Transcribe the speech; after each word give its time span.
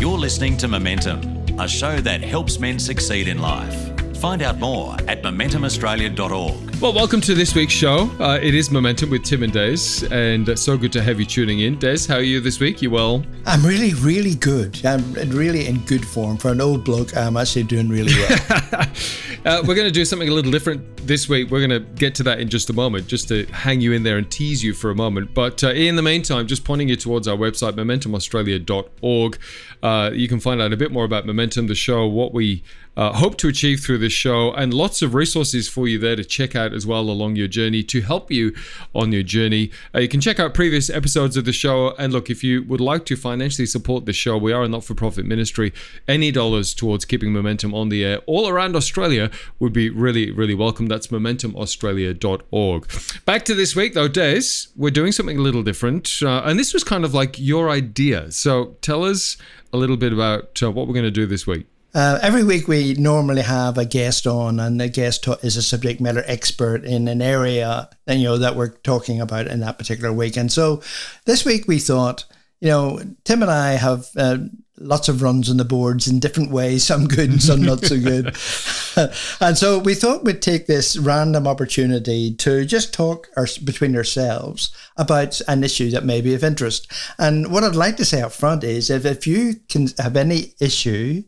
You're 0.00 0.16
listening 0.16 0.56
to 0.56 0.66
Momentum, 0.66 1.44
a 1.58 1.68
show 1.68 2.00
that 2.00 2.22
helps 2.22 2.58
men 2.58 2.78
succeed 2.78 3.28
in 3.28 3.42
life. 3.42 4.16
Find 4.16 4.40
out 4.40 4.58
more 4.58 4.94
at 5.06 5.22
momentumaustralia.org. 5.22 6.76
Well, 6.76 6.94
welcome 6.94 7.20
to 7.20 7.34
this 7.34 7.54
week's 7.54 7.74
show. 7.74 8.10
Uh, 8.18 8.38
it 8.40 8.54
is 8.54 8.70
Momentum 8.70 9.10
with 9.10 9.24
Tim 9.24 9.42
and 9.42 9.52
Des, 9.52 10.06
and 10.10 10.48
uh, 10.48 10.56
so 10.56 10.78
good 10.78 10.90
to 10.92 11.02
have 11.02 11.20
you 11.20 11.26
tuning 11.26 11.60
in. 11.60 11.78
Des, 11.78 12.06
how 12.08 12.14
are 12.14 12.22
you 12.22 12.40
this 12.40 12.60
week? 12.60 12.80
You 12.80 12.90
well? 12.90 13.22
I'm 13.44 13.62
really, 13.62 13.92
really 13.92 14.34
good. 14.34 14.82
I'm 14.86 15.12
really 15.12 15.66
in 15.66 15.80
good 15.84 16.06
form. 16.06 16.38
For 16.38 16.50
an 16.50 16.62
old 16.62 16.82
bloke, 16.82 17.14
I'm 17.14 17.36
actually 17.36 17.64
doing 17.64 17.90
really 17.90 18.14
well. 18.14 18.86
uh, 19.44 19.62
we're 19.66 19.74
going 19.74 19.86
to 19.86 19.92
do 19.92 20.04
something 20.04 20.28
a 20.28 20.32
little 20.32 20.50
different 20.50 20.96
this 21.06 21.28
week. 21.28 21.50
We're 21.50 21.66
going 21.66 21.82
to 21.82 21.88
get 21.94 22.14
to 22.16 22.22
that 22.24 22.40
in 22.40 22.48
just 22.48 22.68
a 22.68 22.72
moment, 22.72 23.06
just 23.06 23.28
to 23.28 23.46
hang 23.46 23.80
you 23.80 23.92
in 23.92 24.02
there 24.02 24.18
and 24.18 24.30
tease 24.30 24.62
you 24.62 24.74
for 24.74 24.90
a 24.90 24.94
moment. 24.94 25.32
But 25.34 25.64
uh, 25.64 25.70
in 25.70 25.96
the 25.96 26.02
meantime, 26.02 26.46
just 26.46 26.64
pointing 26.64 26.88
you 26.88 26.96
towards 26.96 27.26
our 27.26 27.36
website, 27.36 27.72
momentumaustralia.org. 27.72 29.38
Uh, 29.82 30.10
you 30.12 30.28
can 30.28 30.40
find 30.40 30.60
out 30.60 30.72
a 30.72 30.76
bit 30.76 30.92
more 30.92 31.04
about 31.04 31.26
Momentum, 31.26 31.68
the 31.68 31.74
show, 31.74 32.06
what 32.06 32.34
we 32.34 32.62
uh, 32.96 33.12
hope 33.12 33.36
to 33.38 33.48
achieve 33.48 33.80
through 33.80 33.98
this 33.98 34.12
show, 34.12 34.52
and 34.52 34.74
lots 34.74 35.02
of 35.02 35.14
resources 35.14 35.68
for 35.68 35.88
you 35.88 35.98
there 35.98 36.16
to 36.16 36.24
check 36.24 36.54
out 36.54 36.72
as 36.72 36.86
well 36.86 37.08
along 37.08 37.36
your 37.36 37.48
journey 37.48 37.82
to 37.84 38.00
help 38.00 38.30
you 38.30 38.54
on 38.94 39.12
your 39.12 39.22
journey. 39.22 39.70
Uh, 39.94 40.00
you 40.00 40.08
can 40.08 40.20
check 40.20 40.40
out 40.40 40.54
previous 40.54 40.90
episodes 40.90 41.36
of 41.36 41.44
the 41.44 41.52
show. 41.52 41.94
And 41.98 42.12
look, 42.12 42.30
if 42.30 42.44
you 42.44 42.62
would 42.64 42.80
like 42.80 43.04
to 43.06 43.16
financially 43.16 43.66
support 43.66 44.06
the 44.06 44.12
show, 44.12 44.36
we 44.36 44.52
are 44.52 44.64
a 44.64 44.68
not 44.68 44.84
for 44.84 44.94
profit 44.94 45.24
ministry. 45.24 45.72
Any 46.08 46.30
dollars 46.30 46.74
towards 46.74 47.04
keeping 47.04 47.32
momentum 47.32 47.74
on 47.74 47.88
the 47.88 48.04
air 48.04 48.18
all 48.26 48.48
around 48.48 48.76
Australia 48.76 49.30
would 49.58 49.72
be 49.72 49.90
really, 49.90 50.30
really 50.30 50.54
welcome. 50.54 50.86
That's 50.86 51.08
momentumaustralia.org. 51.08 53.24
Back 53.24 53.44
to 53.44 53.54
this 53.54 53.76
week, 53.76 53.94
though, 53.94 54.08
Des, 54.08 54.42
we're 54.76 54.90
doing 54.90 55.12
something 55.12 55.38
a 55.38 55.42
little 55.42 55.62
different. 55.62 56.22
Uh, 56.22 56.42
and 56.44 56.58
this 56.58 56.74
was 56.74 56.84
kind 56.84 57.04
of 57.04 57.14
like 57.14 57.38
your 57.38 57.70
idea. 57.70 58.30
So 58.32 58.76
tell 58.80 59.04
us 59.04 59.36
a 59.72 59.76
little 59.76 59.96
bit 59.96 60.12
about 60.12 60.62
uh, 60.62 60.70
what 60.70 60.86
we're 60.86 60.94
going 60.94 61.04
to 61.04 61.10
do 61.10 61.26
this 61.26 61.46
week. 61.46 61.66
Uh, 61.92 62.18
every 62.22 62.44
week 62.44 62.68
we 62.68 62.94
normally 62.94 63.42
have 63.42 63.76
a 63.76 63.84
guest 63.84 64.26
on, 64.26 64.60
and 64.60 64.80
the 64.80 64.88
guest 64.88 65.26
is 65.42 65.56
a 65.56 65.62
subject 65.62 66.00
matter 66.00 66.22
expert 66.26 66.84
in 66.84 67.08
an 67.08 67.20
area, 67.20 67.88
you 68.06 68.24
know, 68.24 68.38
that 68.38 68.54
we're 68.56 68.68
talking 68.68 69.20
about 69.20 69.46
in 69.46 69.60
that 69.60 69.78
particular 69.78 70.12
week. 70.12 70.36
And 70.36 70.52
so, 70.52 70.82
this 71.24 71.44
week 71.44 71.66
we 71.66 71.78
thought, 71.78 72.24
you 72.60 72.68
know, 72.68 73.00
Tim 73.24 73.42
and 73.42 73.50
I 73.50 73.72
have 73.72 74.06
uh, 74.16 74.38
lots 74.80 75.08
of 75.08 75.22
runs 75.22 75.50
on 75.50 75.58
the 75.58 75.64
boards 75.64 76.08
in 76.08 76.18
different 76.18 76.50
ways, 76.50 76.84
some 76.84 77.06
good 77.06 77.30
and 77.30 77.42
some 77.42 77.62
not 77.62 77.84
so 77.84 78.00
good. 78.00 78.26
and 79.40 79.56
so 79.56 79.78
we 79.78 79.94
thought 79.94 80.24
we'd 80.24 80.42
take 80.42 80.66
this 80.66 80.96
random 80.96 81.46
opportunity 81.46 82.34
to 82.36 82.64
just 82.64 82.94
talk 82.94 83.28
our, 83.36 83.46
between 83.62 83.94
ourselves 83.94 84.74
about 84.96 85.40
an 85.48 85.62
issue 85.62 85.90
that 85.90 86.04
may 86.04 86.20
be 86.20 86.34
of 86.34 86.42
interest. 86.42 86.90
And 87.18 87.52
what 87.52 87.62
I'd 87.62 87.76
like 87.76 87.96
to 87.98 88.04
say 88.04 88.22
up 88.22 88.32
front 88.32 88.64
is 88.64 88.90
if, 88.90 89.04
if 89.04 89.26
you 89.26 89.56
can 89.68 89.88
have 89.98 90.16
any 90.16 90.54
issue 90.60 91.22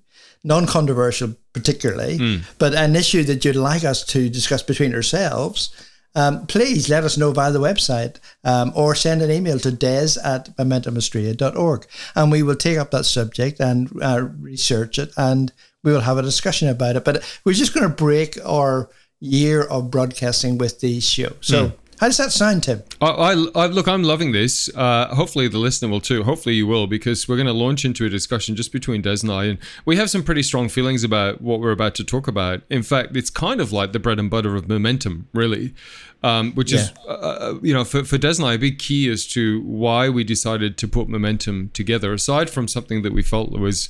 non 0.44 0.66
controversial 0.66 1.34
particularly, 1.52 2.18
mm. 2.18 2.42
but 2.58 2.74
an 2.74 2.96
issue 2.96 3.22
that 3.24 3.44
you'd 3.44 3.56
like 3.56 3.84
us 3.84 4.04
to 4.04 4.28
discuss 4.28 4.62
between 4.62 4.94
ourselves, 4.94 5.70
um, 6.14 6.46
please 6.46 6.88
let 6.88 7.04
us 7.04 7.16
know 7.16 7.32
via 7.32 7.52
the 7.52 7.60
website 7.60 8.16
um, 8.44 8.72
or 8.74 8.94
send 8.94 9.22
an 9.22 9.30
email 9.30 9.58
to 9.58 9.70
des 9.70 10.18
at 10.22 10.54
momentumaustralia.org 10.56 11.86
and 12.14 12.30
we 12.30 12.42
will 12.42 12.56
take 12.56 12.78
up 12.78 12.90
that 12.90 13.04
subject 13.04 13.60
and 13.60 13.90
uh, 14.02 14.28
research 14.40 14.98
it 14.98 15.10
and 15.16 15.52
we 15.82 15.92
will 15.92 16.00
have 16.00 16.18
a 16.18 16.22
discussion 16.22 16.68
about 16.68 16.96
it. 16.96 17.04
But 17.04 17.24
we're 17.44 17.54
just 17.54 17.74
going 17.74 17.88
to 17.88 17.94
break 17.94 18.38
our 18.44 18.90
year 19.20 19.62
of 19.62 19.90
broadcasting 19.90 20.58
with 20.58 20.80
the 20.80 21.00
show. 21.00 21.32
So 21.40 21.68
mm. 21.68 21.76
How 22.02 22.08
does 22.08 22.16
that 22.16 22.32
sound, 22.32 22.64
Tim? 22.64 22.82
I, 23.00 23.06
I, 23.06 23.30
I 23.54 23.66
look. 23.68 23.86
I'm 23.86 24.02
loving 24.02 24.32
this. 24.32 24.68
Uh, 24.74 25.14
hopefully, 25.14 25.46
the 25.46 25.58
listener 25.58 25.88
will 25.88 26.00
too. 26.00 26.24
Hopefully, 26.24 26.56
you 26.56 26.66
will, 26.66 26.88
because 26.88 27.28
we're 27.28 27.36
going 27.36 27.46
to 27.46 27.52
launch 27.52 27.84
into 27.84 28.04
a 28.04 28.08
discussion 28.08 28.56
just 28.56 28.72
between 28.72 29.02
Des 29.02 29.18
and 29.22 29.30
I, 29.30 29.44
and 29.44 29.58
we 29.84 29.94
have 29.98 30.10
some 30.10 30.24
pretty 30.24 30.42
strong 30.42 30.68
feelings 30.68 31.04
about 31.04 31.40
what 31.40 31.60
we're 31.60 31.70
about 31.70 31.94
to 31.94 32.04
talk 32.04 32.26
about. 32.26 32.62
In 32.68 32.82
fact, 32.82 33.16
it's 33.16 33.30
kind 33.30 33.60
of 33.60 33.70
like 33.70 33.92
the 33.92 34.00
bread 34.00 34.18
and 34.18 34.28
butter 34.28 34.56
of 34.56 34.68
momentum, 34.68 35.28
really, 35.32 35.74
um, 36.24 36.50
which 36.54 36.72
yeah. 36.72 36.80
is, 36.80 36.92
uh, 37.06 37.12
uh, 37.12 37.58
you 37.62 37.72
know, 37.72 37.84
for 37.84 38.02
for 38.02 38.18
Des 38.18 38.34
and 38.38 38.46
I, 38.46 38.54
a 38.54 38.58
big 38.58 38.80
key 38.80 39.08
as 39.08 39.24
to 39.28 39.62
why 39.62 40.08
we 40.08 40.24
decided 40.24 40.76
to 40.78 40.88
put 40.88 41.08
momentum 41.08 41.70
together. 41.72 42.12
Aside 42.12 42.50
from 42.50 42.66
something 42.66 43.02
that 43.02 43.12
we 43.12 43.22
felt 43.22 43.52
was 43.52 43.88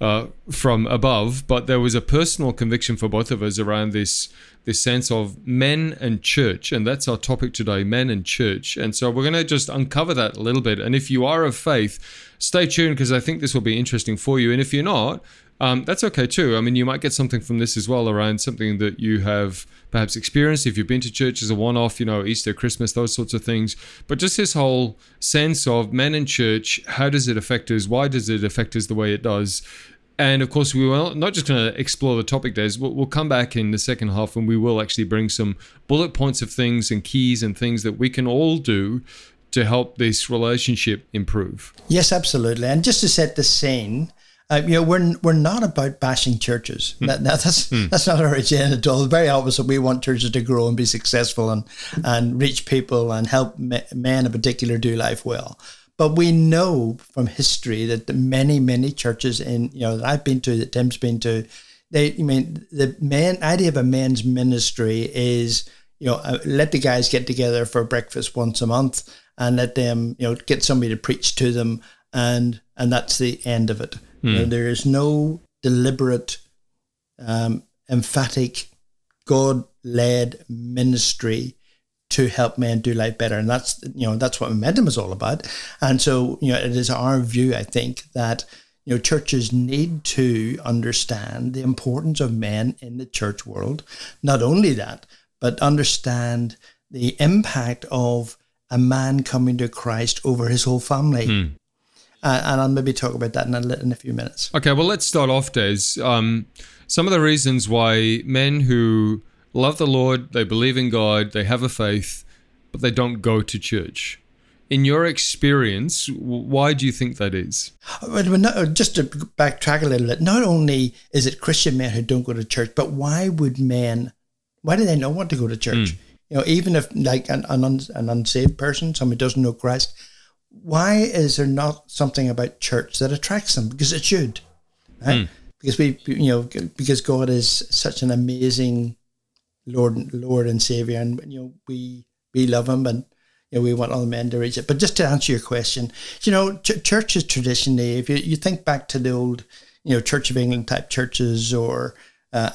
uh, 0.00 0.26
from 0.48 0.86
above, 0.86 1.48
but 1.48 1.66
there 1.66 1.80
was 1.80 1.96
a 1.96 2.00
personal 2.00 2.52
conviction 2.52 2.96
for 2.96 3.08
both 3.08 3.32
of 3.32 3.42
us 3.42 3.58
around 3.58 3.90
this 3.90 4.28
this 4.68 4.82
sense 4.82 5.10
of 5.10 5.46
men 5.46 5.96
and 5.98 6.22
church, 6.22 6.72
and 6.72 6.86
that's 6.86 7.08
our 7.08 7.16
topic 7.16 7.54
today: 7.54 7.84
men 7.84 8.10
and 8.10 8.22
church. 8.22 8.76
And 8.76 8.94
so 8.94 9.10
we're 9.10 9.22
going 9.22 9.32
to 9.32 9.42
just 9.42 9.70
uncover 9.70 10.12
that 10.12 10.36
a 10.36 10.40
little 10.40 10.60
bit. 10.60 10.78
And 10.78 10.94
if 10.94 11.10
you 11.10 11.24
are 11.24 11.44
of 11.44 11.56
faith, 11.56 11.98
stay 12.38 12.66
tuned 12.66 12.94
because 12.94 13.10
I 13.10 13.18
think 13.18 13.40
this 13.40 13.54
will 13.54 13.62
be 13.62 13.78
interesting 13.78 14.18
for 14.18 14.38
you. 14.38 14.52
And 14.52 14.60
if 14.60 14.74
you're 14.74 14.84
not, 14.84 15.24
um, 15.58 15.84
that's 15.84 16.04
okay 16.04 16.26
too. 16.26 16.54
I 16.54 16.60
mean, 16.60 16.76
you 16.76 16.84
might 16.84 17.00
get 17.00 17.14
something 17.14 17.40
from 17.40 17.58
this 17.58 17.78
as 17.78 17.88
well 17.88 18.10
around 18.10 18.42
something 18.42 18.76
that 18.76 19.00
you 19.00 19.20
have 19.20 19.66
perhaps 19.90 20.16
experienced 20.16 20.66
if 20.66 20.76
you've 20.76 20.86
been 20.86 21.00
to 21.00 21.10
church 21.10 21.42
as 21.42 21.50
a 21.50 21.54
one 21.54 21.78
off, 21.78 21.98
you 21.98 22.04
know, 22.04 22.26
Easter, 22.26 22.52
Christmas, 22.52 22.92
those 22.92 23.14
sorts 23.14 23.32
of 23.32 23.42
things. 23.42 23.74
But 24.06 24.18
just 24.18 24.36
this 24.36 24.52
whole 24.52 24.98
sense 25.18 25.66
of 25.66 25.94
men 25.94 26.14
and 26.14 26.28
church, 26.28 26.80
how 26.86 27.08
does 27.08 27.26
it 27.26 27.38
affect 27.38 27.70
us? 27.70 27.88
Why 27.88 28.06
does 28.06 28.28
it 28.28 28.44
affect 28.44 28.76
us 28.76 28.86
the 28.86 28.94
way 28.94 29.14
it 29.14 29.22
does? 29.22 29.62
And 30.18 30.42
of 30.42 30.50
course, 30.50 30.74
we 30.74 30.86
will 30.86 31.14
not 31.14 31.32
just 31.32 31.46
going 31.46 31.72
to 31.72 31.80
explore 31.80 32.16
the 32.16 32.24
topic 32.24 32.54
Des. 32.54 32.72
We'll, 32.78 32.92
we'll, 32.92 33.06
come 33.06 33.28
back 33.28 33.54
in 33.54 33.70
the 33.70 33.78
second 33.78 34.08
half 34.08 34.34
and 34.34 34.48
we 34.48 34.56
will 34.56 34.80
actually 34.82 35.04
bring 35.04 35.28
some 35.28 35.56
bullet 35.86 36.12
points 36.12 36.42
of 36.42 36.50
things 36.50 36.90
and 36.90 37.04
keys 37.04 37.42
and 37.42 37.56
things 37.56 37.84
that 37.84 37.92
we 37.92 38.10
can 38.10 38.26
all 38.26 38.58
do 38.58 39.00
to 39.52 39.64
help 39.64 39.96
this 39.96 40.28
relationship 40.28 41.08
improve. 41.12 41.72
Yes, 41.88 42.12
absolutely. 42.12 42.66
And 42.66 42.82
just 42.82 43.00
to 43.00 43.08
set 43.08 43.36
the 43.36 43.44
scene, 43.44 44.12
uh, 44.50 44.62
you 44.64 44.74
know, 44.74 44.82
we're 44.82 45.14
we're 45.22 45.32
not 45.34 45.62
about 45.62 46.00
bashing 46.00 46.38
churches. 46.38 46.96
Mm. 47.00 47.06
That, 47.06 47.24
that's 47.24 47.68
mm. 47.68 47.88
that's 47.90 48.06
not 48.06 48.20
our 48.20 48.34
agenda 48.34 48.78
at 48.78 48.86
all. 48.86 49.02
The 49.02 49.08
very 49.08 49.28
opposite. 49.28 49.66
We 49.66 49.78
want 49.78 50.02
churches 50.02 50.30
to 50.30 50.40
grow 50.40 50.68
and 50.68 50.76
be 50.76 50.86
successful 50.86 51.50
and 51.50 51.64
and 52.02 52.40
reach 52.40 52.66
people 52.66 53.12
and 53.12 53.26
help 53.26 53.58
men 53.58 54.26
in 54.26 54.32
particular 54.32 54.78
do 54.78 54.96
life 54.96 55.24
well. 55.24 55.58
But 55.98 56.16
we 56.16 56.30
know 56.30 56.96
from 57.12 57.26
history 57.26 57.84
that 57.86 58.06
the 58.06 58.12
many, 58.14 58.60
many 58.60 58.92
churches 58.92 59.40
in, 59.40 59.70
you 59.72 59.80
know, 59.80 59.96
that 59.96 60.06
I've 60.06 60.24
been 60.24 60.40
to, 60.42 60.56
that 60.56 60.72
Tim's 60.72 60.96
been 60.96 61.18
to, 61.20 61.44
they, 61.90 62.14
I 62.14 62.22
mean, 62.22 62.66
the 62.70 62.96
man 63.00 63.42
idea 63.42 63.68
of 63.68 63.76
a 63.76 63.82
men's 63.82 64.22
ministry 64.22 65.10
is, 65.12 65.68
you 65.98 66.06
know, 66.06 66.20
uh, 66.22 66.38
let 66.44 66.70
the 66.70 66.78
guys 66.78 67.08
get 67.08 67.26
together 67.26 67.66
for 67.66 67.82
breakfast 67.82 68.36
once 68.36 68.62
a 68.62 68.66
month 68.66 69.12
and 69.36 69.56
let 69.56 69.74
them, 69.74 70.14
you 70.18 70.28
know, 70.28 70.34
get 70.36 70.62
somebody 70.62 70.90
to 70.90 70.96
preach 70.96 71.34
to 71.36 71.52
them, 71.52 71.82
and 72.12 72.60
and 72.76 72.92
that's 72.92 73.18
the 73.18 73.40
end 73.44 73.70
of 73.70 73.80
it. 73.80 73.96
You 74.22 74.32
know, 74.32 74.44
hmm. 74.44 74.50
there 74.50 74.68
is 74.68 74.84
no 74.84 75.40
deliberate, 75.62 76.38
um, 77.18 77.62
emphatic, 77.90 78.68
God 79.26 79.64
led 79.84 80.44
ministry 80.48 81.57
to 82.10 82.28
help 82.28 82.56
men 82.56 82.80
do 82.80 82.94
life 82.94 83.18
better. 83.18 83.38
And 83.38 83.48
that's, 83.48 83.80
you 83.94 84.06
know, 84.06 84.16
that's 84.16 84.40
what 84.40 84.50
momentum 84.50 84.86
is 84.86 84.96
all 84.96 85.12
about. 85.12 85.46
And 85.80 86.00
so, 86.00 86.38
you 86.40 86.52
know, 86.52 86.58
it 86.58 86.74
is 86.76 86.90
our 86.90 87.20
view, 87.20 87.54
I 87.54 87.62
think, 87.62 88.04
that, 88.12 88.44
you 88.84 88.94
know, 88.94 89.00
churches 89.00 89.52
need 89.52 90.04
to 90.04 90.58
understand 90.64 91.52
the 91.52 91.62
importance 91.62 92.20
of 92.20 92.32
men 92.32 92.76
in 92.80 92.96
the 92.96 93.06
church 93.06 93.44
world. 93.44 93.82
Not 94.22 94.42
only 94.42 94.72
that, 94.74 95.04
but 95.40 95.60
understand 95.60 96.56
the 96.90 97.14
impact 97.20 97.84
of 97.90 98.36
a 98.70 98.78
man 98.78 99.22
coming 99.22 99.58
to 99.58 99.68
Christ 99.68 100.20
over 100.24 100.48
his 100.48 100.64
whole 100.64 100.80
family. 100.80 101.26
Hmm. 101.26 101.46
Uh, 102.22 102.42
and 102.44 102.60
I'll 102.60 102.68
maybe 102.68 102.92
talk 102.92 103.14
about 103.14 103.34
that 103.34 103.46
in 103.46 103.54
a, 103.54 103.60
in 103.74 103.92
a 103.92 103.96
few 103.96 104.12
minutes. 104.12 104.50
Okay, 104.54 104.72
well, 104.72 104.86
let's 104.86 105.06
start 105.06 105.30
off, 105.30 105.52
Des. 105.52 106.02
Um, 106.02 106.46
some 106.86 107.06
of 107.06 107.12
the 107.12 107.20
reasons 107.20 107.68
why 107.68 108.22
men 108.24 108.60
who 108.60 109.22
love 109.52 109.78
the 109.78 109.86
Lord, 109.86 110.32
they 110.32 110.44
believe 110.44 110.76
in 110.76 110.90
God, 110.90 111.32
they 111.32 111.44
have 111.44 111.62
a 111.62 111.68
faith, 111.68 112.24
but 112.72 112.80
they 112.80 112.90
don't 112.90 113.20
go 113.22 113.42
to 113.42 113.58
church. 113.58 114.20
In 114.70 114.84
your 114.84 115.06
experience, 115.06 116.10
why 116.10 116.74
do 116.74 116.84
you 116.84 116.92
think 116.92 117.16
that 117.16 117.34
is? 117.34 117.72
Just 118.74 118.96
to 118.96 119.04
backtrack 119.04 119.82
a 119.82 119.86
little 119.86 120.06
bit, 120.06 120.20
not 120.20 120.42
only 120.42 120.94
is 121.12 121.26
it 121.26 121.40
Christian 121.40 121.78
men 121.78 121.90
who 121.90 122.02
don't 122.02 122.22
go 122.22 122.34
to 122.34 122.44
church, 122.44 122.72
but 122.74 122.90
why 122.90 123.30
would 123.30 123.58
men, 123.58 124.12
why 124.60 124.76
do 124.76 124.84
they 124.84 124.96
not 124.96 125.14
want 125.14 125.30
to 125.30 125.36
go 125.36 125.48
to 125.48 125.56
church? 125.56 125.76
Mm. 125.76 125.96
You 126.28 126.36
know, 126.36 126.44
even 126.46 126.76
if 126.76 126.86
like 126.94 127.30
an, 127.30 127.46
an, 127.48 127.80
an 127.94 128.10
unsaved 128.10 128.58
person, 128.58 128.94
somebody 128.94 129.16
doesn't 129.18 129.40
know 129.40 129.54
Christ, 129.54 129.94
why 130.50 130.96
is 130.96 131.36
there 131.36 131.46
not 131.46 131.90
something 131.90 132.28
about 132.28 132.60
church 132.60 132.98
that 132.98 133.12
attracts 133.12 133.54
them? 133.54 133.70
Because 133.70 133.94
it 133.94 134.04
should, 134.04 134.40
right? 135.00 135.20
Mm. 135.20 135.28
Because 135.60 135.78
we, 135.78 135.98
you 136.04 136.28
know, 136.28 136.42
because 136.42 137.00
God 137.00 137.30
is 137.30 137.66
such 137.70 138.02
an 138.02 138.10
amazing 138.10 138.96
Lord, 139.68 140.12
Lord 140.14 140.46
and 140.46 140.62
Savior, 140.62 141.00
and 141.00 141.20
you 141.30 141.40
know 141.40 141.52
we 141.68 142.06
we 142.34 142.46
love 142.46 142.68
Him, 142.68 142.86
and 142.86 143.04
you 143.50 143.58
know 143.58 143.62
we 143.62 143.74
want 143.74 143.92
all 143.92 144.06
men 144.06 144.30
to 144.30 144.38
reach 144.38 144.58
it. 144.58 144.66
But 144.66 144.78
just 144.78 144.96
to 144.96 145.06
answer 145.06 145.32
your 145.32 145.40
question, 145.40 145.92
you 146.22 146.32
know, 146.32 146.56
ch- 146.58 146.82
churches 146.82 147.24
traditionally, 147.24 147.98
if 147.98 148.08
you, 148.08 148.16
you 148.16 148.36
think 148.36 148.64
back 148.64 148.88
to 148.88 148.98
the 148.98 149.10
old, 149.10 149.44
you 149.84 149.94
know, 149.94 150.00
Church 150.00 150.30
of 150.30 150.36
England 150.36 150.68
type 150.68 150.90
churches 150.90 151.52
or 151.52 151.94
uh, 152.32 152.50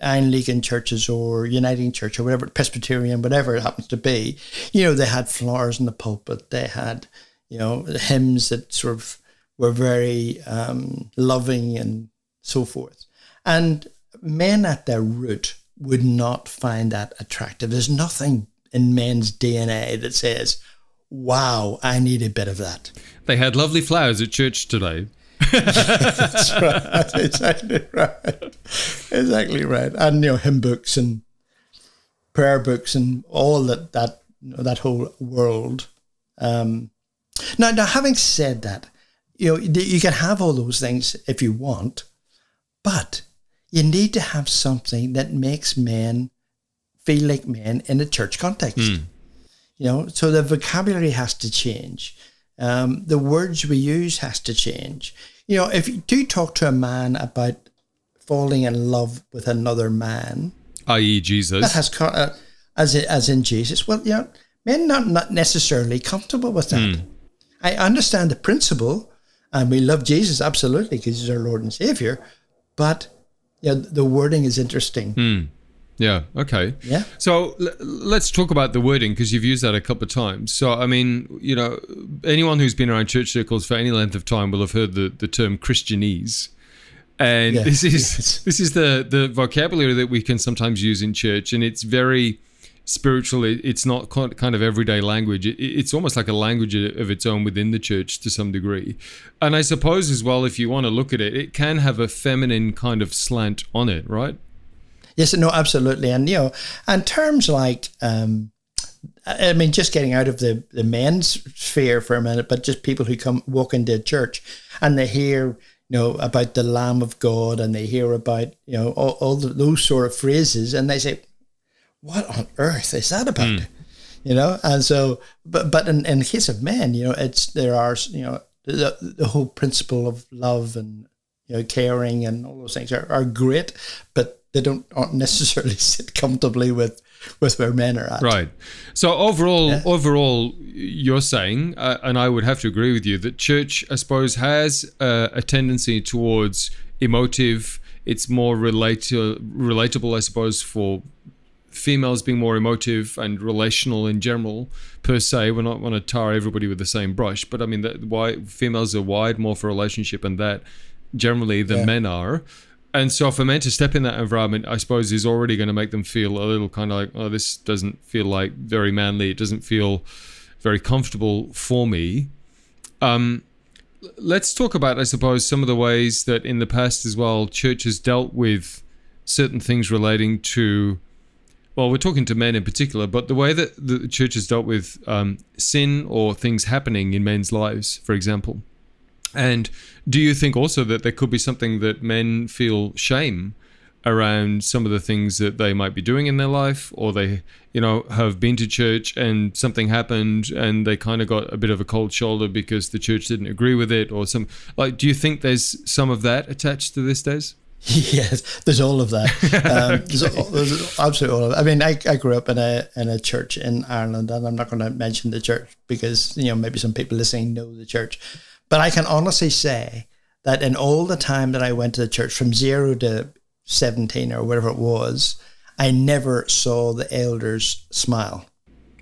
Anglican 0.00 0.60
churches 0.62 1.08
or 1.08 1.46
Uniting 1.46 1.92
Church 1.92 2.18
or 2.18 2.24
whatever, 2.24 2.46
Presbyterian, 2.48 3.22
whatever 3.22 3.56
it 3.56 3.62
happens 3.62 3.88
to 3.88 3.96
be, 3.96 4.38
you 4.72 4.84
know, 4.84 4.94
they 4.94 5.06
had 5.06 5.28
flowers 5.28 5.80
in 5.80 5.86
the 5.86 5.92
pulpit. 5.92 6.50
They 6.50 6.66
had, 6.66 7.06
you 7.48 7.58
know, 7.58 7.84
hymns 7.84 8.48
that 8.50 8.72
sort 8.72 8.94
of 8.94 9.18
were 9.58 9.72
very 9.72 10.40
um, 10.42 11.10
loving 11.16 11.76
and 11.76 12.08
so 12.42 12.64
forth. 12.64 13.04
And 13.44 13.86
men 14.22 14.64
at 14.64 14.86
their 14.86 15.02
root 15.02 15.56
would 15.80 16.04
not 16.04 16.48
find 16.48 16.92
that 16.92 17.14
attractive. 17.18 17.70
There's 17.70 17.88
nothing 17.88 18.46
in 18.72 18.94
men's 18.94 19.32
DNA 19.32 20.00
that 20.00 20.14
says, 20.14 20.62
wow, 21.08 21.80
I 21.82 21.98
need 21.98 22.22
a 22.22 22.30
bit 22.30 22.48
of 22.48 22.58
that. 22.58 22.92
They 23.26 23.36
had 23.36 23.56
lovely 23.56 23.80
flowers 23.80 24.20
at 24.20 24.30
church 24.30 24.68
today. 24.68 25.06
That's 25.50 26.52
right. 26.60 27.10
Exactly 27.14 27.86
right. 27.92 28.56
Exactly 29.10 29.64
right. 29.64 29.92
And 29.94 30.22
you 30.22 30.32
know, 30.32 30.36
hymn 30.36 30.60
books 30.60 30.96
and 30.96 31.22
prayer 32.32 32.58
books 32.58 32.94
and 32.94 33.24
all 33.28 33.62
that 33.64 33.92
that 33.92 34.22
you 34.40 34.56
know, 34.56 34.62
that 34.62 34.78
whole 34.78 35.14
world. 35.18 35.88
Um, 36.38 36.90
now, 37.58 37.70
now, 37.70 37.86
having 37.86 38.14
said 38.14 38.62
that, 38.62 38.88
you 39.36 39.54
know, 39.54 39.58
you 39.58 40.00
can 40.00 40.12
have 40.12 40.42
all 40.42 40.52
those 40.52 40.78
things 40.78 41.16
if 41.26 41.40
you 41.40 41.52
want, 41.52 42.04
but 42.84 43.22
you 43.70 43.82
need 43.82 44.12
to 44.14 44.20
have 44.20 44.48
something 44.48 45.12
that 45.12 45.32
makes 45.32 45.76
men 45.76 46.30
feel 47.04 47.26
like 47.26 47.46
men 47.46 47.82
in 47.86 48.00
a 48.00 48.06
church 48.06 48.38
context. 48.38 48.78
Mm. 48.78 49.02
You 49.78 49.86
know, 49.86 50.06
so 50.08 50.30
the 50.30 50.42
vocabulary 50.42 51.10
has 51.10 51.34
to 51.34 51.50
change. 51.50 52.16
Um, 52.58 53.04
the 53.06 53.18
words 53.18 53.64
we 53.66 53.78
use 53.78 54.18
has 54.18 54.38
to 54.40 54.52
change. 54.52 55.14
You 55.46 55.56
know, 55.56 55.68
if 55.68 55.88
you 55.88 55.98
do 56.06 56.26
talk 56.26 56.54
to 56.56 56.68
a 56.68 56.72
man 56.72 57.16
about 57.16 57.70
falling 58.26 58.62
in 58.62 58.90
love 58.90 59.22
with 59.32 59.48
another 59.48 59.88
man, 59.88 60.52
i.e., 60.86 61.20
Jesus, 61.20 61.62
that 61.62 61.72
has 61.72 62.00
uh, 62.00 62.36
as 62.76 62.94
as 62.94 63.28
in 63.28 63.42
Jesus. 63.42 63.88
Well, 63.88 64.02
you 64.04 64.10
know, 64.10 64.28
men 64.66 64.86
not 64.86 65.06
not 65.06 65.30
necessarily 65.30 65.98
comfortable 65.98 66.52
with 66.52 66.68
that. 66.70 66.96
Mm. 66.96 67.06
I 67.62 67.74
understand 67.74 68.30
the 68.30 68.36
principle, 68.36 69.10
and 69.52 69.70
we 69.70 69.80
love 69.80 70.04
Jesus 70.04 70.40
absolutely 70.40 70.98
because 70.98 71.20
he's 71.20 71.30
our 71.30 71.38
Lord 71.38 71.62
and 71.62 71.72
Savior, 71.72 72.22
but 72.76 73.08
yeah, 73.60 73.74
the 73.74 74.04
wording 74.04 74.44
is 74.44 74.58
interesting. 74.58 75.14
Mm. 75.14 75.48
Yeah. 76.00 76.22
Okay. 76.34 76.74
Yeah. 76.82 77.04
So 77.18 77.56
l- 77.60 77.74
let's 77.78 78.30
talk 78.30 78.50
about 78.50 78.72
the 78.72 78.80
wording 78.80 79.12
because 79.12 79.34
you've 79.34 79.44
used 79.44 79.62
that 79.62 79.74
a 79.74 79.82
couple 79.82 80.04
of 80.04 80.10
times. 80.10 80.52
So 80.52 80.72
I 80.72 80.86
mean, 80.86 81.28
you 81.42 81.54
know, 81.54 81.78
anyone 82.24 82.58
who's 82.58 82.74
been 82.74 82.88
around 82.88 83.06
church 83.06 83.30
circles 83.30 83.66
for 83.66 83.74
any 83.74 83.90
length 83.90 84.14
of 84.14 84.24
time 84.24 84.50
will 84.50 84.60
have 84.60 84.72
heard 84.72 84.94
the, 84.94 85.10
the 85.10 85.28
term 85.28 85.58
Christianese, 85.58 86.48
and 87.18 87.54
yes. 87.54 87.64
this 87.66 87.84
is 87.84 87.92
yes. 87.92 88.42
this 88.44 88.60
is 88.60 88.72
the 88.72 89.06
the 89.08 89.28
vocabulary 89.28 89.92
that 89.92 90.08
we 90.08 90.22
can 90.22 90.38
sometimes 90.38 90.82
use 90.82 91.02
in 91.02 91.12
church, 91.12 91.52
and 91.52 91.62
it's 91.62 91.82
very 91.82 92.40
spiritual. 92.84 93.44
It's 93.44 93.86
not 93.86 94.10
kind 94.10 94.54
of 94.54 94.62
everyday 94.62 95.00
language. 95.00 95.46
It's 95.46 95.94
almost 95.94 96.16
like 96.16 96.28
a 96.28 96.32
language 96.32 96.74
of 96.74 97.10
its 97.10 97.24
own 97.26 97.44
within 97.44 97.70
the 97.70 97.78
church 97.78 98.20
to 98.20 98.30
some 98.30 98.52
degree. 98.52 98.96
And 99.40 99.54
I 99.54 99.62
suppose 99.62 100.10
as 100.10 100.24
well, 100.24 100.44
if 100.44 100.58
you 100.58 100.68
want 100.68 100.84
to 100.84 100.90
look 100.90 101.12
at 101.12 101.20
it, 101.20 101.36
it 101.36 101.54
can 101.54 101.78
have 101.78 101.98
a 101.98 102.08
feminine 102.08 102.72
kind 102.72 103.02
of 103.02 103.14
slant 103.14 103.64
on 103.74 103.88
it, 103.88 104.08
right? 104.08 104.36
Yes, 105.16 105.34
no, 105.34 105.50
absolutely. 105.50 106.10
And, 106.10 106.28
you 106.28 106.36
know, 106.36 106.52
and 106.86 107.06
terms 107.06 107.48
like, 107.48 107.88
um, 108.00 108.52
I 109.26 109.52
mean, 109.52 109.72
just 109.72 109.92
getting 109.92 110.12
out 110.12 110.28
of 110.28 110.38
the, 110.38 110.64
the 110.72 110.84
men's 110.84 111.42
sphere 111.54 112.00
for 112.00 112.16
a 112.16 112.22
minute, 112.22 112.48
but 112.48 112.62
just 112.62 112.82
people 112.82 113.06
who 113.06 113.16
come 113.16 113.42
walk 113.46 113.74
into 113.74 113.94
a 113.94 113.98
church 113.98 114.42
and 114.80 114.98
they 114.98 115.06
hear, 115.06 115.58
you 115.88 115.98
know, 115.98 116.12
about 116.12 116.54
the 116.54 116.62
Lamb 116.62 117.02
of 117.02 117.18
God 117.18 117.60
and 117.60 117.74
they 117.74 117.86
hear 117.86 118.12
about, 118.12 118.54
you 118.66 118.78
know, 118.78 118.90
all, 118.92 119.18
all 119.20 119.36
the, 119.36 119.48
those 119.48 119.84
sort 119.84 120.06
of 120.06 120.16
phrases 120.16 120.72
and 120.74 120.88
they 120.88 120.98
say, 120.98 121.20
what 122.00 122.26
on 122.38 122.48
earth 122.58 122.94
is 122.94 123.08
that 123.10 123.28
about? 123.28 123.48
Mm. 123.48 123.66
You 124.22 124.34
know, 124.34 124.58
and 124.62 124.84
so, 124.84 125.20
but 125.46 125.70
but 125.70 125.88
in, 125.88 126.04
in 126.04 126.18
the 126.18 126.24
case 126.24 126.48
of 126.48 126.62
men, 126.62 126.94
you 126.94 127.04
know, 127.04 127.14
it's 127.16 127.46
there 127.46 127.74
are 127.74 127.96
you 128.10 128.22
know 128.22 128.40
the 128.64 128.96
the 129.00 129.28
whole 129.28 129.46
principle 129.46 130.06
of 130.06 130.26
love 130.30 130.76
and 130.76 131.06
you 131.46 131.56
know 131.56 131.64
caring 131.64 132.26
and 132.26 132.44
all 132.44 132.58
those 132.58 132.74
things 132.74 132.92
are, 132.92 133.06
are 133.10 133.24
great, 133.24 133.72
but 134.14 134.42
they 134.52 134.60
don't 134.60 134.84
aren't 134.94 135.14
necessarily 135.14 135.74
sit 135.76 136.14
comfortably 136.14 136.70
with 136.70 137.00
with 137.40 137.58
where 137.58 137.72
men 137.72 137.98
are 137.98 138.12
at. 138.12 138.22
Right. 138.22 138.48
So 138.94 139.14
overall, 139.14 139.68
yeah. 139.68 139.82
overall, 139.84 140.54
you're 140.58 141.20
saying, 141.20 141.74
uh, 141.76 141.98
and 142.02 142.18
I 142.18 142.28
would 142.28 142.44
have 142.44 142.60
to 142.60 142.68
agree 142.68 142.92
with 142.92 143.04
you 143.04 143.18
that 143.18 143.38
church, 143.38 143.84
I 143.90 143.96
suppose, 143.96 144.36
has 144.36 144.90
uh, 145.00 145.28
a 145.32 145.42
tendency 145.42 146.00
towards 146.00 146.70
emotive. 147.00 147.78
It's 148.06 148.28
more 148.28 148.56
relate- 148.56 149.10
relatable, 149.10 150.16
I 150.16 150.20
suppose, 150.20 150.62
for 150.62 151.02
females 151.70 152.22
being 152.22 152.38
more 152.38 152.56
emotive 152.56 153.16
and 153.16 153.40
relational 153.40 154.06
in 154.06 154.20
general 154.20 154.68
per 155.02 155.18
se 155.18 155.50
we're 155.52 155.62
not 155.62 155.80
want 155.80 155.94
to 155.94 156.00
tar 156.00 156.32
everybody 156.32 156.66
with 156.66 156.78
the 156.78 156.86
same 156.86 157.14
brush 157.14 157.44
but 157.44 157.62
i 157.62 157.66
mean 157.66 157.80
that 157.80 158.04
why 158.04 158.36
females 158.44 158.94
are 158.94 159.02
wide 159.02 159.38
more 159.38 159.54
for 159.54 159.68
relationship 159.68 160.24
and 160.24 160.38
that 160.38 160.62
generally 161.14 161.62
than 161.62 161.78
yeah. 161.78 161.84
men 161.84 162.06
are 162.06 162.42
and 162.92 163.12
so 163.12 163.30
for 163.30 163.44
men 163.44 163.60
to 163.60 163.70
step 163.70 163.94
in 163.94 164.02
that 164.02 164.18
environment, 164.18 164.66
I 164.66 164.76
suppose, 164.76 165.12
is 165.12 165.24
already 165.24 165.56
going 165.56 165.68
to 165.68 165.72
make 165.72 165.90
them 165.90 166.02
feel 166.02 166.38
a 166.38 166.44
little 166.44 166.68
kind 166.68 166.90
of 166.90 166.98
like, 166.98 167.10
oh, 167.14 167.28
this 167.28 167.56
doesn't 167.56 168.04
feel 168.04 168.24
like 168.24 168.52
very 168.52 168.90
manly. 168.90 169.30
It 169.30 169.38
doesn't 169.38 169.60
feel 169.60 170.02
very 170.60 170.80
comfortable 170.80 171.52
for 171.52 171.86
me. 171.86 172.28
Um, 173.00 173.44
let's 174.16 174.52
talk 174.52 174.74
about, 174.74 174.98
I 174.98 175.04
suppose, 175.04 175.48
some 175.48 175.62
of 175.62 175.68
the 175.68 175.76
ways 175.76 176.24
that 176.24 176.44
in 176.44 176.58
the 176.58 176.66
past 176.66 177.06
as 177.06 177.16
well, 177.16 177.46
church 177.46 177.84
has 177.84 177.98
dealt 177.98 178.34
with 178.34 178.82
certain 179.24 179.60
things 179.60 179.90
relating 179.90 180.40
to, 180.40 180.98
well, 181.76 181.90
we're 181.90 181.98
talking 181.98 182.24
to 182.26 182.34
men 182.34 182.54
in 182.54 182.64
particular, 182.64 183.06
but 183.06 183.28
the 183.28 183.34
way 183.34 183.52
that 183.52 183.74
the 183.76 184.08
church 184.08 184.34
has 184.34 184.46
dealt 184.46 184.66
with 184.66 185.02
um, 185.06 185.38
sin 185.56 186.06
or 186.08 186.34
things 186.34 186.64
happening 186.64 187.14
in 187.14 187.22
men's 187.24 187.52
lives, 187.52 187.98
for 187.98 188.12
example. 188.12 188.62
And 189.34 189.70
do 190.08 190.20
you 190.20 190.34
think 190.34 190.56
also 190.56 190.82
that 190.84 191.02
there 191.02 191.12
could 191.12 191.30
be 191.30 191.38
something 191.38 191.80
that 191.80 192.02
men 192.02 192.48
feel 192.48 192.92
shame 192.96 193.54
around 194.06 194.64
some 194.64 194.86
of 194.86 194.90
the 194.90 195.00
things 195.00 195.38
that 195.38 195.58
they 195.58 195.74
might 195.74 195.94
be 195.94 196.00
doing 196.00 196.26
in 196.26 196.38
their 196.38 196.46
life 196.46 196.90
or 196.96 197.12
they 197.12 197.42
you 197.74 197.80
know 197.80 198.04
have 198.10 198.40
been 198.40 198.56
to 198.56 198.66
church 198.66 199.14
and 199.16 199.54
something 199.56 199.88
happened 199.88 200.50
and 200.50 200.86
they 200.86 200.96
kind 200.96 201.20
of 201.20 201.28
got 201.28 201.52
a 201.52 201.56
bit 201.58 201.68
of 201.68 201.80
a 201.80 201.84
cold 201.84 202.10
shoulder 202.10 202.48
because 202.48 202.90
the 202.90 202.98
church 202.98 203.26
didn't 203.26 203.46
agree 203.46 203.74
with 203.74 203.92
it 203.92 204.10
or 204.10 204.26
some 204.26 204.48
like 204.78 204.96
do 204.96 205.06
you 205.06 205.12
think 205.12 205.42
there's 205.42 205.76
some 205.90 206.08
of 206.08 206.22
that 206.22 206.48
attached 206.48 206.94
to 206.94 207.02
this 207.02 207.22
Des 207.22 207.54
Yes, 208.12 208.60
there's 208.60 208.80
all 208.80 209.00
of 209.00 209.10
that. 209.10 209.30
Um, 209.70 210.04
there's, 210.06 210.20
there's, 210.50 210.98
absolutely 210.98 211.38
all 211.38 211.44
of 211.44 211.52
it. 211.52 211.56
I 211.58 211.62
mean, 211.62 211.82
I, 211.82 211.98
I 212.08 212.16
grew 212.16 212.36
up 212.36 212.48
in 212.48 212.58
a 212.58 212.88
in 212.96 213.08
a 213.08 213.18
church 213.18 213.56
in 213.56 213.84
Ireland, 213.84 214.30
and 214.30 214.46
I'm 214.46 214.56
not 214.56 214.68
going 214.68 214.80
to 214.80 214.90
mention 214.90 215.30
the 215.30 215.40
church 215.40 215.76
because 215.86 216.36
you 216.36 216.44
know 216.44 216.54
maybe 216.54 216.78
some 216.78 216.92
people 216.92 217.16
listening 217.16 217.54
know 217.54 217.74
the 217.74 217.86
church. 217.86 218.20
But 218.68 218.80
I 218.80 218.90
can 218.90 219.06
honestly 219.06 219.50
say 219.50 220.08
that 220.44 220.62
in 220.62 220.76
all 220.76 221.06
the 221.06 221.16
time 221.16 221.52
that 221.52 221.62
I 221.62 221.72
went 221.72 221.94
to 221.94 222.02
the 222.02 222.08
church 222.08 222.32
from 222.32 222.54
zero 222.54 222.94
to 222.96 223.32
17 223.64 224.32
or 224.32 224.44
whatever 224.44 224.68
it 224.68 224.78
was, 224.78 225.40
I 225.78 225.90
never 225.90 226.48
saw 226.48 226.92
the 226.92 227.12
elders 227.12 227.86
smile. 227.90 228.46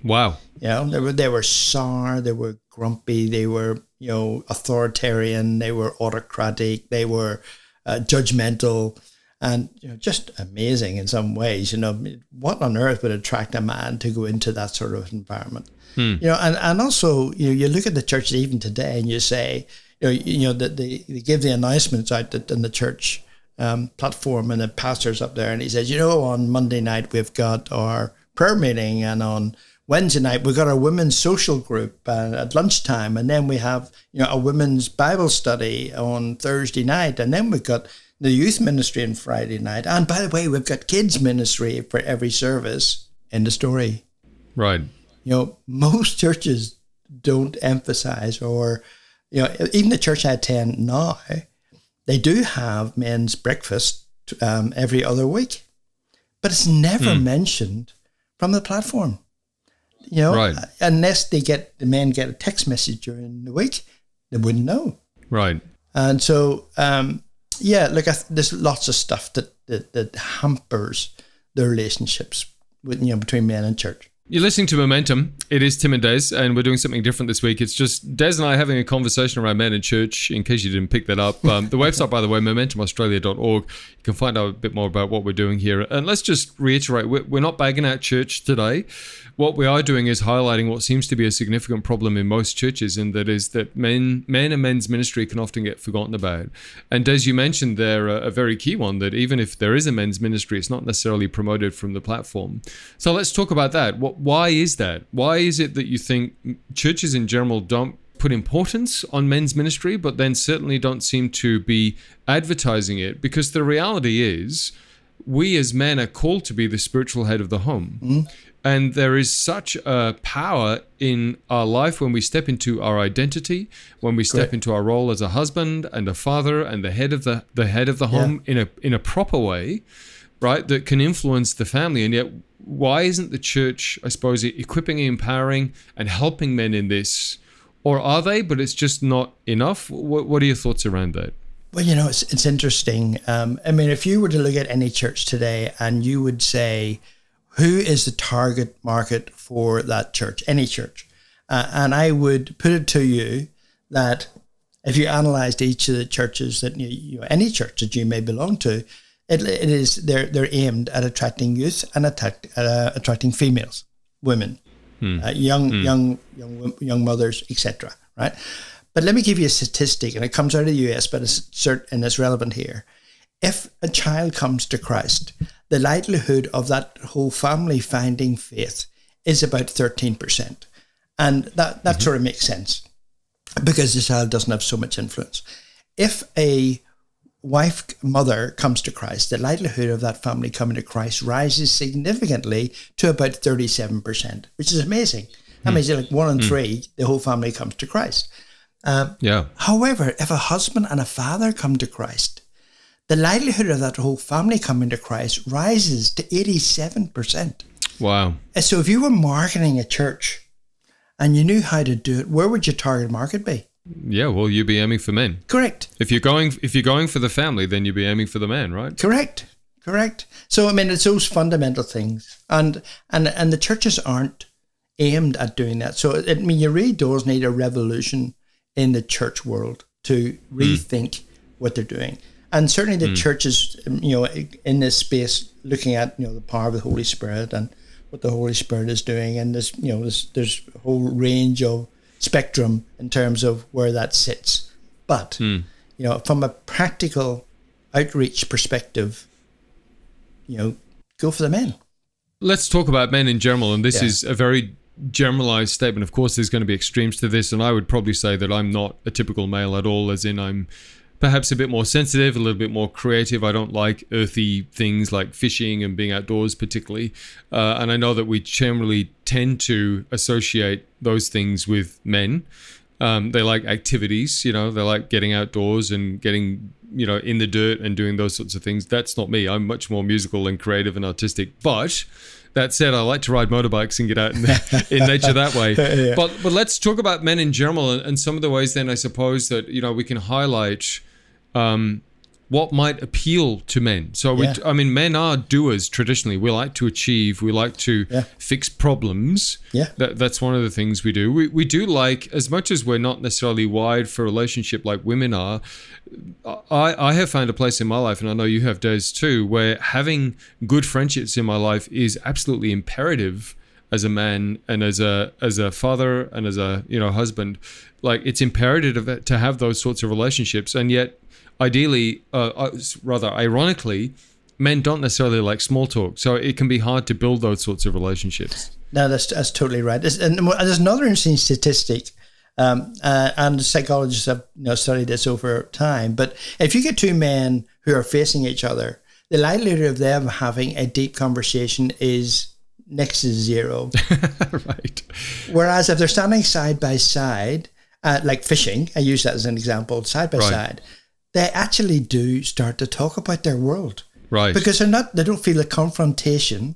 Wow. 0.03 0.37
You 0.59 0.69
know, 0.69 0.89
they 0.89 0.99
were, 0.99 1.11
they 1.11 1.27
were 1.27 1.43
sour, 1.43 2.21
they 2.21 2.31
were 2.31 2.59
grumpy, 2.69 3.29
they 3.29 3.47
were, 3.47 3.83
you 3.99 4.09
know, 4.09 4.43
authoritarian, 4.49 5.59
they 5.59 5.71
were 5.71 5.95
autocratic, 5.99 6.89
they 6.89 7.05
were 7.05 7.41
uh, 7.85 7.99
judgmental 8.03 8.99
and 9.41 9.69
you 9.81 9.87
know 9.87 9.95
just 9.95 10.31
amazing 10.39 10.97
in 10.97 11.07
some 11.07 11.33
ways 11.33 11.71
you 11.71 11.77
know 11.77 12.03
what 12.37 12.61
on 12.61 12.75
earth 12.75 13.03
would 13.03 13.11
attract 13.11 13.55
a 13.55 13.61
man 13.61 13.97
to 13.97 14.09
go 14.11 14.25
into 14.25 14.51
that 14.51 14.69
sort 14.71 14.93
of 14.93 15.11
environment 15.13 15.69
Hmm. 15.95 16.15
You 16.21 16.27
know, 16.27 16.37
and, 16.39 16.55
and 16.57 16.81
also 16.81 17.31
you 17.33 17.47
know, 17.47 17.53
you 17.53 17.67
look 17.67 17.87
at 17.87 17.95
the 17.95 18.01
church 18.01 18.31
even 18.31 18.59
today 18.59 18.99
and 18.99 19.09
you 19.09 19.19
say, 19.19 19.67
you 19.99 20.07
know, 20.07 20.11
you 20.11 20.47
know 20.47 20.53
that 20.53 20.77
they, 20.77 21.03
they 21.09 21.21
give 21.21 21.41
the 21.41 21.51
announcements 21.51 22.11
out 22.11 22.31
that 22.31 22.51
in 22.51 22.61
the 22.61 22.69
church 22.69 23.23
um, 23.57 23.89
platform 23.97 24.51
and 24.51 24.61
the 24.61 24.67
pastor's 24.67 25.21
up 25.21 25.35
there 25.35 25.51
and 25.51 25.61
he 25.61 25.69
says, 25.69 25.89
you 25.89 25.97
know, 25.97 26.21
on 26.23 26.49
Monday 26.49 26.81
night 26.81 27.11
we've 27.11 27.33
got 27.33 27.71
our 27.71 28.13
prayer 28.35 28.55
meeting 28.55 29.03
and 29.03 29.21
on 29.21 29.55
Wednesday 29.89 30.21
night 30.21 30.43
we've 30.43 30.55
got 30.55 30.67
our 30.67 30.77
women's 30.77 31.17
social 31.17 31.59
group 31.59 31.99
uh, 32.07 32.33
at 32.37 32.55
lunchtime 32.55 33.17
and 33.17 33.29
then 33.29 33.47
we 33.47 33.57
have 33.57 33.91
you 34.13 34.21
know 34.21 34.29
a 34.29 34.37
women's 34.37 34.87
Bible 34.87 35.29
study 35.29 35.93
on 35.93 36.37
Thursday 36.37 36.83
night 36.83 37.19
and 37.19 37.33
then 37.33 37.49
we've 37.49 37.63
got 37.63 37.87
the 38.21 38.31
youth 38.31 38.61
ministry 38.61 39.03
on 39.03 39.15
Friday 39.15 39.57
night 39.57 39.85
and 39.87 40.07
by 40.07 40.21
the 40.21 40.29
way 40.29 40.47
we've 40.47 40.65
got 40.65 40.87
kids 40.87 41.19
ministry 41.19 41.81
for 41.81 41.99
every 42.01 42.29
service 42.29 43.09
in 43.31 43.43
the 43.43 43.51
story. 43.51 44.05
Right 44.55 44.81
you 45.29 45.35
know, 45.35 45.57
most 45.67 46.17
churches 46.17 46.77
don't 47.21 47.57
emphasize, 47.61 48.41
or, 48.41 48.83
you 49.29 49.43
know, 49.43 49.53
even 49.73 49.91
the 49.91 49.97
church 49.97 50.25
I 50.25 50.31
attend 50.33 50.79
now, 50.79 51.19
they 52.07 52.17
do 52.17 52.41
have 52.41 52.97
men's 52.97 53.35
breakfast 53.35 54.05
um, 54.41 54.73
every 54.75 55.03
other 55.03 55.27
week, 55.27 55.65
but 56.41 56.51
it's 56.51 56.65
never 56.65 57.13
hmm. 57.13 57.23
mentioned 57.23 57.93
from 58.39 58.53
the 58.53 58.61
platform. 58.61 59.19
You 60.07 60.21
know, 60.21 60.35
right. 60.35 60.55
unless 60.81 61.29
they 61.29 61.41
get 61.41 61.77
the 61.79 61.85
men 61.85 62.09
get 62.11 62.29
a 62.29 62.33
text 62.33 62.67
message 62.67 63.01
during 63.01 63.45
the 63.45 63.53
week, 63.53 63.83
they 64.31 64.37
wouldn't 64.37 64.65
know. 64.65 64.97
Right. 65.29 65.61
And 65.93 66.21
so, 66.21 66.67
um, 66.77 67.23
yeah, 67.59 67.87
look, 67.91 68.05
there's 68.05 68.53
lots 68.53 68.87
of 68.87 68.95
stuff 68.95 69.33
that, 69.33 69.53
that 69.67 69.93
that 69.93 70.15
hampers 70.15 71.15
the 71.55 71.67
relationships 71.67 72.45
with 72.83 73.01
you 73.01 73.13
know 73.13 73.17
between 73.17 73.47
men 73.47 73.63
and 73.63 73.77
church. 73.77 74.08
You're 74.31 74.43
listening 74.43 74.67
to 74.67 74.75
Momentum. 74.75 75.33
It 75.49 75.63
is 75.63 75.75
Tim 75.75 75.91
and 75.91 76.03
Des, 76.03 76.35
and 76.35 76.55
we're 76.55 76.61
doing 76.61 76.77
something 76.77 77.01
different 77.01 77.29
this 77.29 77.41
week. 77.41 77.61
It's 77.61 77.73
just 77.73 78.15
Des 78.15 78.37
and 78.37 78.45
I 78.45 78.57
having 78.57 78.77
a 78.77 78.83
conversation 78.83 79.41
around 79.41 79.57
men 79.57 79.73
in 79.73 79.81
church, 79.81 80.29
in 80.29 80.43
case 80.43 80.63
you 80.63 80.71
didn't 80.71 80.91
pick 80.91 81.07
that 81.07 81.17
up. 81.17 81.43
Um, 81.43 81.69
the 81.69 81.77
website, 81.77 82.11
by 82.11 82.21
the 82.21 82.27
way, 82.27 82.39
momentumaustralia.org. 82.39 83.63
You 83.63 84.03
can 84.03 84.13
find 84.13 84.37
out 84.37 84.49
a 84.49 84.53
bit 84.53 84.75
more 84.75 84.85
about 84.85 85.09
what 85.09 85.23
we're 85.23 85.33
doing 85.33 85.57
here. 85.57 85.81
And 85.81 86.05
let's 86.05 86.21
just 86.21 86.51
reiterate 86.59 87.07
we're 87.09 87.39
not 87.39 87.57
bagging 87.57 87.85
out 87.85 88.01
church 88.01 88.43
today. 88.43 88.85
What 89.35 89.55
we 89.55 89.65
are 89.65 89.81
doing 89.81 90.05
is 90.07 90.23
highlighting 90.23 90.69
what 90.69 90.83
seems 90.83 91.07
to 91.07 91.15
be 91.15 91.25
a 91.25 91.31
significant 91.31 91.83
problem 91.83 92.17
in 92.17 92.27
most 92.27 92.53
churches, 92.53 92.97
and 92.97 93.15
that 93.15 93.29
is 93.29 93.49
that 93.49 93.75
men, 93.75 94.25
men 94.27 94.51
and 94.51 94.61
men's 94.61 94.89
ministry 94.89 95.25
can 95.25 95.39
often 95.39 95.63
get 95.63 95.79
forgotten 95.79 96.13
about. 96.13 96.49
And 96.91 97.03
Des, 97.03 97.25
you 97.25 97.33
mentioned 97.33 97.77
there 97.77 98.09
a, 98.09 98.17
a 98.17 98.31
very 98.31 98.55
key 98.55 98.75
one 98.75 98.99
that 98.99 99.15
even 99.15 99.39
if 99.39 99.57
there 99.57 99.75
is 99.75 99.87
a 99.87 99.91
men's 99.91 100.19
ministry, 100.19 100.59
it's 100.59 100.69
not 100.69 100.85
necessarily 100.85 101.27
promoted 101.27 101.73
from 101.73 101.93
the 101.93 102.01
platform. 102.01 102.61
So 102.99 103.11
let's 103.13 103.31
talk 103.31 103.49
about 103.49 103.71
that. 103.71 103.97
What 103.97 104.18
why 104.19 104.49
is 104.49 104.75
that? 104.75 105.03
Why 105.11 105.37
is 105.37 105.59
it 105.59 105.73
that 105.75 105.87
you 105.87 105.97
think 105.97 106.33
churches 106.73 107.13
in 107.13 107.27
general 107.27 107.61
don't 107.61 107.97
put 108.17 108.31
importance 108.31 109.05
on 109.13 109.29
men's 109.29 109.55
ministry, 109.55 109.95
but 109.95 110.17
then 110.17 110.35
certainly 110.35 110.77
don't 110.77 111.01
seem 111.01 111.29
to 111.29 111.59
be 111.59 111.97
advertising 112.27 112.99
it? 112.99 113.21
Because 113.21 113.51
the 113.51 113.63
reality 113.63 114.21
is, 114.21 114.73
we 115.25 115.57
as 115.57 115.73
men 115.73 115.99
are 115.99 116.07
called 116.07 116.45
to 116.45 116.53
be 116.53 116.67
the 116.67 116.77
spiritual 116.77 117.25
head 117.25 117.41
of 117.41 117.49
the 117.49 117.59
home. 117.59 117.99
Mm-hmm. 118.01 118.19
And 118.63 118.93
there 118.93 119.15
is 119.15 119.33
such 119.33 119.77
a 119.85 120.17
power 120.21 120.81
in 120.99 121.37
our 121.49 121.65
life 121.65 122.01
when 122.01 122.11
we 122.11 122.19
step 122.19 122.49
into 122.49 122.81
our 122.81 122.99
identity, 122.99 123.69
when 124.01 124.17
we 124.17 124.25
step 124.25 124.39
Correct. 124.39 124.53
into 124.55 124.73
our 124.73 124.83
role 124.83 125.11
as 125.11 125.21
a 125.21 125.29
husband 125.29 125.87
and 125.93 126.09
a 126.09 126.13
father 126.13 126.61
and 126.61 126.83
the 126.83 126.91
head 126.91 127.13
of 127.13 127.23
the 127.23 127.45
the 127.53 127.67
head 127.67 127.87
of 127.87 127.99
the 127.99 128.07
home 128.07 128.41
yeah. 128.45 128.51
in 128.51 128.57
a 128.57 128.67
in 128.81 128.93
a 128.93 128.99
proper 128.99 129.37
way, 129.37 129.81
right? 130.41 130.67
That 130.67 130.85
can 130.85 130.99
influence 130.99 131.53
the 131.53 131.63
family. 131.63 132.03
And 132.03 132.13
yet 132.13 132.27
why 132.59 133.03
isn't 133.03 133.31
the 133.31 133.39
church, 133.39 133.97
I 134.03 134.09
suppose, 134.09 134.43
equipping, 134.43 134.99
empowering, 134.99 135.73
and 135.95 136.09
helping 136.09 136.55
men 136.55 136.73
in 136.73 136.87
this? 136.87 137.37
Or 137.83 137.99
are 137.99 138.21
they, 138.21 138.41
but 138.41 138.59
it's 138.59 138.73
just 138.73 139.01
not 139.01 139.33
enough? 139.45 139.89
What, 139.89 140.27
what 140.27 140.43
are 140.43 140.45
your 140.45 140.55
thoughts 140.55 140.85
around 140.85 141.13
that? 141.13 141.33
Well, 141.73 141.85
you 141.85 141.95
know, 141.95 142.07
it's, 142.07 142.23
it's 142.33 142.45
interesting. 142.45 143.19
Um, 143.27 143.59
I 143.65 143.71
mean, 143.71 143.89
if 143.89 144.05
you 144.05 144.19
were 144.19 144.29
to 144.29 144.39
look 144.39 144.55
at 144.55 144.69
any 144.69 144.89
church 144.89 145.25
today 145.25 145.73
and 145.79 146.05
you 146.05 146.21
would 146.21 146.41
say, 146.41 146.99
who 147.53 147.77
is 147.77 148.05
the 148.05 148.11
target 148.11 148.75
market 148.83 149.29
for 149.31 149.81
that 149.81 150.13
church, 150.13 150.43
any 150.47 150.65
church? 150.65 151.07
Uh, 151.47 151.69
and 151.73 151.95
I 151.95 152.11
would 152.11 152.57
put 152.57 152.71
it 152.71 152.87
to 152.87 153.03
you 153.03 153.47
that 153.89 154.27
if 154.83 154.97
you 154.97 155.07
analyzed 155.07 155.61
each 155.61 155.89
of 155.89 155.95
the 155.95 156.05
churches 156.05 156.61
that 156.61 156.77
you, 156.77 156.87
you 156.87 157.21
any 157.23 157.49
church 157.49 157.81
that 157.81 157.95
you 157.95 158.05
may 158.05 158.21
belong 158.21 158.57
to, 158.57 158.83
it, 159.29 159.43
it 159.43 159.69
is 159.69 159.97
they're 159.97 160.25
they're 160.25 160.49
aimed 160.51 160.89
at 160.89 161.03
attracting 161.03 161.55
youth 161.55 161.85
and 161.95 162.05
attack, 162.05 162.47
uh, 162.57 162.91
attracting 162.95 163.31
females, 163.31 163.85
women, 164.21 164.59
hmm. 164.99 165.19
uh, 165.23 165.29
young 165.29 165.69
hmm. 165.69 165.83
young 165.83 166.19
young 166.35 166.73
young 166.79 167.05
mothers, 167.05 167.43
etc. 167.49 167.93
Right. 168.17 168.33
But 168.95 169.03
let 169.03 169.13
me 169.13 169.21
give 169.21 169.37
you 169.37 169.45
a 169.45 169.49
statistic, 169.49 170.15
and 170.15 170.25
it 170.25 170.33
comes 170.33 170.55
out 170.55 170.61
of 170.61 170.67
the 170.67 170.91
US, 170.91 171.05
but 171.05 171.21
it's 171.21 171.47
certain 171.51 171.87
and 171.91 172.03
it's 172.03 172.19
relevant 172.19 172.53
here. 172.53 172.85
If 173.41 173.69
a 173.81 173.87
child 173.87 174.35
comes 174.35 174.65
to 174.65 174.77
Christ, 174.77 175.31
the 175.69 175.79
likelihood 175.79 176.49
of 176.53 176.67
that 176.67 176.97
whole 176.97 177.31
family 177.31 177.79
finding 177.79 178.35
faith 178.35 178.87
is 179.25 179.43
about 179.43 179.69
thirteen 179.69 180.15
percent, 180.15 180.65
and 181.19 181.45
that 181.55 181.83
that 181.83 181.95
mm-hmm. 181.95 182.01
sort 182.01 182.15
of 182.15 182.23
makes 182.23 182.41
sense 182.41 182.81
because 183.63 183.93
the 183.93 184.01
child 184.01 184.31
doesn't 184.31 184.51
have 184.51 184.63
so 184.63 184.75
much 184.75 184.97
influence. 184.97 185.43
If 185.97 186.23
a 186.35 186.81
wife 187.41 187.85
mother 188.03 188.51
comes 188.51 188.81
to 188.81 188.91
Christ, 188.91 189.29
the 189.29 189.37
likelihood 189.37 189.89
of 189.89 190.01
that 190.01 190.21
family 190.21 190.49
coming 190.49 190.75
to 190.75 190.81
Christ 190.81 191.21
rises 191.21 191.71
significantly 191.71 192.73
to 192.97 193.09
about 193.09 193.31
37%, 193.31 194.45
which 194.57 194.71
is 194.71 194.83
amazing. 194.83 195.27
That 195.63 195.71
mm. 195.71 195.75
means 195.75 195.89
like 195.89 196.11
one 196.11 196.29
in 196.29 196.39
mm. 196.39 196.47
three, 196.47 196.85
the 196.95 197.05
whole 197.05 197.19
family 197.19 197.51
comes 197.51 197.75
to 197.75 197.87
Christ. 197.87 198.29
Um, 198.83 199.17
yeah. 199.19 199.45
However, 199.57 200.15
if 200.19 200.31
a 200.31 200.37
husband 200.37 200.87
and 200.89 200.99
a 200.99 201.05
father 201.05 201.51
come 201.51 201.77
to 201.77 201.87
Christ, 201.87 202.41
the 203.07 203.15
likelihood 203.15 203.67
of 203.67 203.79
that 203.79 203.97
whole 203.97 204.17
family 204.17 204.59
coming 204.59 204.89
to 204.89 204.97
Christ 204.97 205.41
rises 205.47 206.11
to 206.11 206.23
87%. 206.23 207.63
Wow. 207.99 208.35
So 208.55 208.79
if 208.79 208.87
you 208.87 209.01
were 209.01 209.09
marketing 209.09 209.79
a 209.79 209.83
church 209.83 210.47
and 211.17 211.35
you 211.35 211.43
knew 211.43 211.61
how 211.61 211.83
to 211.83 211.95
do 211.95 212.19
it, 212.19 212.29
where 212.29 212.47
would 212.47 212.67
your 212.67 212.75
target 212.75 213.11
market 213.11 213.43
be? 213.43 213.67
Yeah, 214.05 214.27
well, 214.27 214.49
you'd 214.49 214.67
be 214.67 214.79
aiming 214.79 214.99
for 214.99 215.11
men. 215.11 215.39
Correct. 215.47 215.89
If 215.99 216.11
you're 216.11 216.19
going, 216.19 216.53
if 216.61 216.73
you're 216.75 216.83
going 216.83 217.07
for 217.07 217.19
the 217.19 217.29
family, 217.29 217.65
then 217.65 217.85
you'd 217.85 217.95
be 217.95 218.05
aiming 218.05 218.27
for 218.27 218.39
the 218.39 218.47
man, 218.47 218.73
right? 218.73 218.97
Correct. 218.97 219.45
Correct. 219.83 220.25
So 220.47 220.67
I 220.67 220.73
mean, 220.73 220.89
it's 220.89 221.05
those 221.05 221.25
fundamental 221.25 221.83
things, 221.83 222.43
and 222.49 222.81
and 223.09 223.27
and 223.27 223.51
the 223.51 223.57
churches 223.57 223.97
aren't 223.99 224.45
aimed 224.99 225.37
at 225.37 225.55
doing 225.55 225.79
that. 225.79 225.95
So 225.95 226.23
I 226.27 226.35
mean, 226.35 226.59
you 226.59 226.69
really 226.69 226.91
does 226.91 227.25
need 227.25 227.43
a 227.43 227.49
revolution 227.49 228.35
in 228.75 228.91
the 228.91 229.01
church 229.01 229.45
world 229.45 229.85
to 230.03 230.37
rethink 230.53 231.09
mm. 231.09 231.23
what 231.57 231.75
they're 231.75 231.83
doing, 231.83 232.17
and 232.51 232.69
certainly 232.69 232.97
the 232.97 233.13
mm. 233.13 233.17
churches, 233.17 233.79
you 233.85 234.19
know, 234.19 234.25
in 234.65 234.79
this 234.79 234.97
space, 234.97 235.51
looking 235.63 235.95
at 235.95 236.19
you 236.19 236.27
know 236.27 236.33
the 236.33 236.41
power 236.41 236.67
of 236.67 236.73
the 236.73 236.81
Holy 236.81 237.03
Spirit 237.03 237.53
and 237.53 237.69
what 238.09 238.21
the 238.21 238.31
Holy 238.31 238.53
Spirit 238.53 238.89
is 238.89 239.01
doing, 239.01 239.39
and 239.39 239.55
this 239.55 239.75
you 239.77 239.93
know 239.93 240.01
there's 240.01 240.29
there's 240.31 240.61
a 240.75 240.79
whole 240.79 241.09
range 241.09 241.63
of 241.63 241.87
spectrum 242.19 242.85
in 242.99 243.09
terms 243.09 243.43
of 243.43 243.65
where 243.71 243.91
that 243.91 244.13
sits. 244.13 244.71
But 245.07 245.37
mm. 245.39 245.63
you 245.97 246.05
know, 246.05 246.19
from 246.19 246.43
a 246.43 246.49
practical 246.49 247.45
outreach 247.93 248.47
perspective, 248.49 249.27
you 250.45 250.57
know, 250.57 250.77
go 251.19 251.31
for 251.31 251.41
the 251.41 251.49
men. 251.49 251.75
Let's 252.41 252.69
talk 252.69 252.87
about 252.87 253.11
men 253.11 253.27
in 253.27 253.39
general, 253.39 253.73
and 253.73 253.83
this 253.83 254.01
yeah. 254.01 254.07
is 254.07 254.23
a 254.23 254.33
very 254.33 254.75
generalized 255.11 255.73
statement. 255.73 256.03
Of 256.03 256.11
course, 256.11 256.35
there's 256.35 256.49
going 256.49 256.61
to 256.61 256.65
be 256.65 256.73
extremes 256.73 257.17
to 257.17 257.27
this, 257.27 257.51
and 257.51 257.63
I 257.63 257.71
would 257.71 257.87
probably 257.87 258.13
say 258.13 258.35
that 258.35 258.51
I'm 258.51 258.71
not 258.71 258.97
a 259.05 259.11
typical 259.11 259.47
male 259.47 259.75
at 259.75 259.85
all, 259.85 260.11
as 260.11 260.23
in 260.23 260.39
I'm 260.39 260.67
perhaps 261.19 261.51
a 261.51 261.55
bit 261.55 261.69
more 261.69 261.85
sensitive, 261.85 262.35
a 262.35 262.39
little 262.39 262.57
bit 262.57 262.71
more 262.71 262.89
creative. 262.89 263.43
I 263.43 263.51
don't 263.51 263.73
like 263.73 264.03
earthy 264.11 264.63
things 264.71 265.11
like 265.11 265.33
fishing 265.33 265.83
and 265.83 265.95
being 265.95 266.11
outdoors, 266.11 266.55
particularly. 266.55 267.13
Uh, 267.51 267.77
and 267.79 267.91
I 267.91 267.97
know 267.97 268.13
that 268.13 268.25
we 268.25 268.39
generally 268.39 269.11
tend 269.25 269.59
to 269.61 270.05
associate 270.11 270.85
those 271.01 271.29
things 271.29 271.67
with 271.67 271.99
men. 272.03 272.45
Um, 273.01 273.31
they 273.31 273.41
like 273.41 273.65
activities, 273.65 274.43
you 274.43 274.51
know, 274.51 274.71
they 274.71 274.81
like 274.81 275.09
getting 275.09 275.33
outdoors 275.33 275.89
and 275.91 276.19
getting, 276.19 276.73
you 276.93 277.05
know, 277.05 277.17
in 277.17 277.37
the 277.37 277.47
dirt 277.47 277.79
and 277.79 277.95
doing 277.95 278.17
those 278.17 278.35
sorts 278.35 278.55
of 278.55 278.63
things. 278.63 278.85
That's 278.85 279.17
not 279.17 279.29
me. 279.29 279.47
I'm 279.47 279.65
much 279.67 279.89
more 279.89 280.03
musical 280.03 280.47
and 280.47 280.59
creative 280.59 280.97
and 280.97 281.05
artistic. 281.05 281.61
But 281.61 282.03
that 282.53 282.73
said, 282.73 282.93
I 282.93 283.01
like 283.01 283.21
to 283.23 283.31
ride 283.31 283.49
motorbikes 283.49 283.99
and 283.99 284.07
get 284.07 284.17
out 284.17 284.35
in, 284.35 284.43
in 285.01 285.07
nature 285.07 285.31
that 285.31 285.55
way. 285.55 285.73
yeah. 286.07 286.13
But 286.15 286.37
but 286.43 286.51
let's 286.51 286.77
talk 286.77 286.99
about 286.99 287.23
men 287.23 287.39
in 287.39 287.53
general 287.53 287.91
and, 287.91 288.01
and 288.01 288.19
some 288.19 288.35
of 288.35 288.41
the 288.41 288.49
ways 288.49 288.73
then 288.73 288.89
I 288.89 288.95
suppose 288.95 289.49
that 289.49 289.69
you 289.69 289.81
know 289.81 289.93
we 289.93 290.03
can 290.03 290.17
highlight 290.17 290.99
um, 291.55 292.01
what 292.49 292.71
might 292.71 292.99
appeal 293.03 293.59
to 293.59 293.79
men. 293.79 294.11
So, 294.15 294.33
we, 294.33 294.47
I 294.65 294.73
mean, 294.73 294.91
men 294.91 295.15
are 295.15 295.37
doers 295.37 295.87
traditionally. 295.87 296.35
We 296.35 296.49
like 296.49 296.73
to 296.75 296.87
achieve, 296.87 297.43
we 297.43 297.51
like 297.51 297.77
to 297.77 298.07
yeah. 298.09 298.23
fix 298.39 298.69
problems. 298.69 299.59
Yeah. 299.71 299.89
That, 299.97 300.17
that's 300.17 300.41
one 300.41 300.55
of 300.55 300.63
the 300.63 300.71
things 300.71 301.03
we 301.03 301.11
do. 301.11 301.31
We, 301.31 301.47
we 301.47 301.63
do 301.63 301.85
like, 301.85 302.27
as 302.33 302.49
much 302.49 302.71
as 302.71 302.83
we're 302.83 302.97
not 302.97 303.21
necessarily 303.21 303.67
wired 303.67 304.09
for 304.09 304.23
relationship 304.23 304.83
like 304.83 305.05
women 305.05 305.31
are, 305.31 305.61
I, 306.71 306.95
I 306.97 307.13
have 307.13 307.29
found 307.29 307.51
a 307.51 307.53
place 307.53 307.79
in 307.79 307.85
my 307.85 307.99
life, 307.99 308.19
and 308.19 308.27
I 308.27 308.33
know 308.33 308.45
you 308.45 308.61
have, 308.61 308.79
Des 308.79 309.01
too, 309.13 309.45
where 309.45 309.77
having 309.77 310.35
good 310.65 310.87
friendships 310.87 311.37
in 311.37 311.45
my 311.45 311.55
life 311.55 311.87
is 311.91 312.17
absolutely 312.25 312.71
imperative 312.71 313.55
as 313.91 314.03
a 314.03 314.09
man 314.09 314.59
and 314.67 314.83
as 314.83 314.99
a 314.99 315.31
as 315.41 315.57
a 315.57 315.71
father 315.71 316.23
and 316.31 316.45
as 316.45 316.57
a 316.57 316.83
you 316.87 316.99
know 316.99 317.11
husband 317.11 317.57
like 318.01 318.21
it's 318.23 318.41
imperative 318.41 319.25
to 319.25 319.37
have 319.37 319.57
those 319.57 319.81
sorts 319.81 320.03
of 320.03 320.09
relationships 320.09 320.75
and 320.75 320.91
yet 320.91 321.19
ideally, 321.61 322.23
uh, 322.33 322.51
uh, 322.55 322.77
rather 323.03 323.29
ironically, 323.31 324.13
men 324.57 324.81
don't 324.81 325.01
necessarily 325.01 325.39
like 325.39 325.61
small 325.61 325.87
talk, 325.87 326.17
so 326.17 326.35
it 326.35 326.57
can 326.57 326.67
be 326.67 326.79
hard 326.79 327.07
to 327.07 327.13
build 327.13 327.41
those 327.41 327.61
sorts 327.61 327.85
of 327.85 327.93
relationships. 327.93 328.71
No, 328.91 329.07
that's 329.07 329.27
that's 329.27 329.51
totally 329.51 329.81
right. 329.81 330.01
There's, 330.01 330.19
and 330.19 330.37
there's 330.37 330.79
another 330.79 331.03
interesting 331.03 331.37
statistic, 331.37 332.09
um, 332.57 332.93
uh, 333.03 333.31
and 333.37 333.63
psychologists 333.63 334.25
have 334.25 334.43
you 334.55 334.63
know, 334.63 334.75
studied 334.75 335.07
this 335.07 335.27
over 335.27 335.63
time. 335.71 336.15
But 336.15 336.35
if 336.59 336.73
you 336.73 336.81
get 336.81 336.97
two 336.97 337.13
men 337.13 337.65
who 337.81 337.95
are 337.95 338.03
facing 338.03 338.45
each 338.45 338.63
other, 338.63 339.01
the 339.29 339.37
likelihood 339.37 339.81
of 339.81 339.97
them 339.99 340.27
having 340.27 340.75
a 340.75 340.87
deep 340.87 341.15
conversation 341.15 341.91
is 341.99 342.47
next 342.89 343.21
to 343.21 343.31
zero. 343.31 343.91
right. 344.51 345.01
Whereas 345.51 345.89
if 345.89 345.97
they're 345.97 346.07
standing 346.07 346.43
side 346.43 346.79
by 346.79 346.97
side, 346.97 347.69
uh, 348.03 348.19
like 348.23 348.43
fishing, 348.43 348.89
I 348.95 348.99
use 348.99 349.23
that 349.23 349.35
as 349.35 349.45
an 349.45 349.55
example, 349.55 350.03
side 350.03 350.31
by 350.31 350.39
right. 350.39 350.49
side, 350.49 350.81
they 351.33 351.49
actually 351.53 351.99
do 351.99 352.43
start 352.43 352.77
to 352.79 352.87
talk 352.87 353.17
about 353.17 353.43
their 353.43 353.57
world. 353.57 354.03
Right. 354.29 354.53
Because 354.53 354.79
they're 354.79 354.87
not, 354.87 355.15
they 355.15 355.23
don't 355.23 355.43
feel 355.43 355.57
the 355.57 355.65
confrontation 355.65 356.75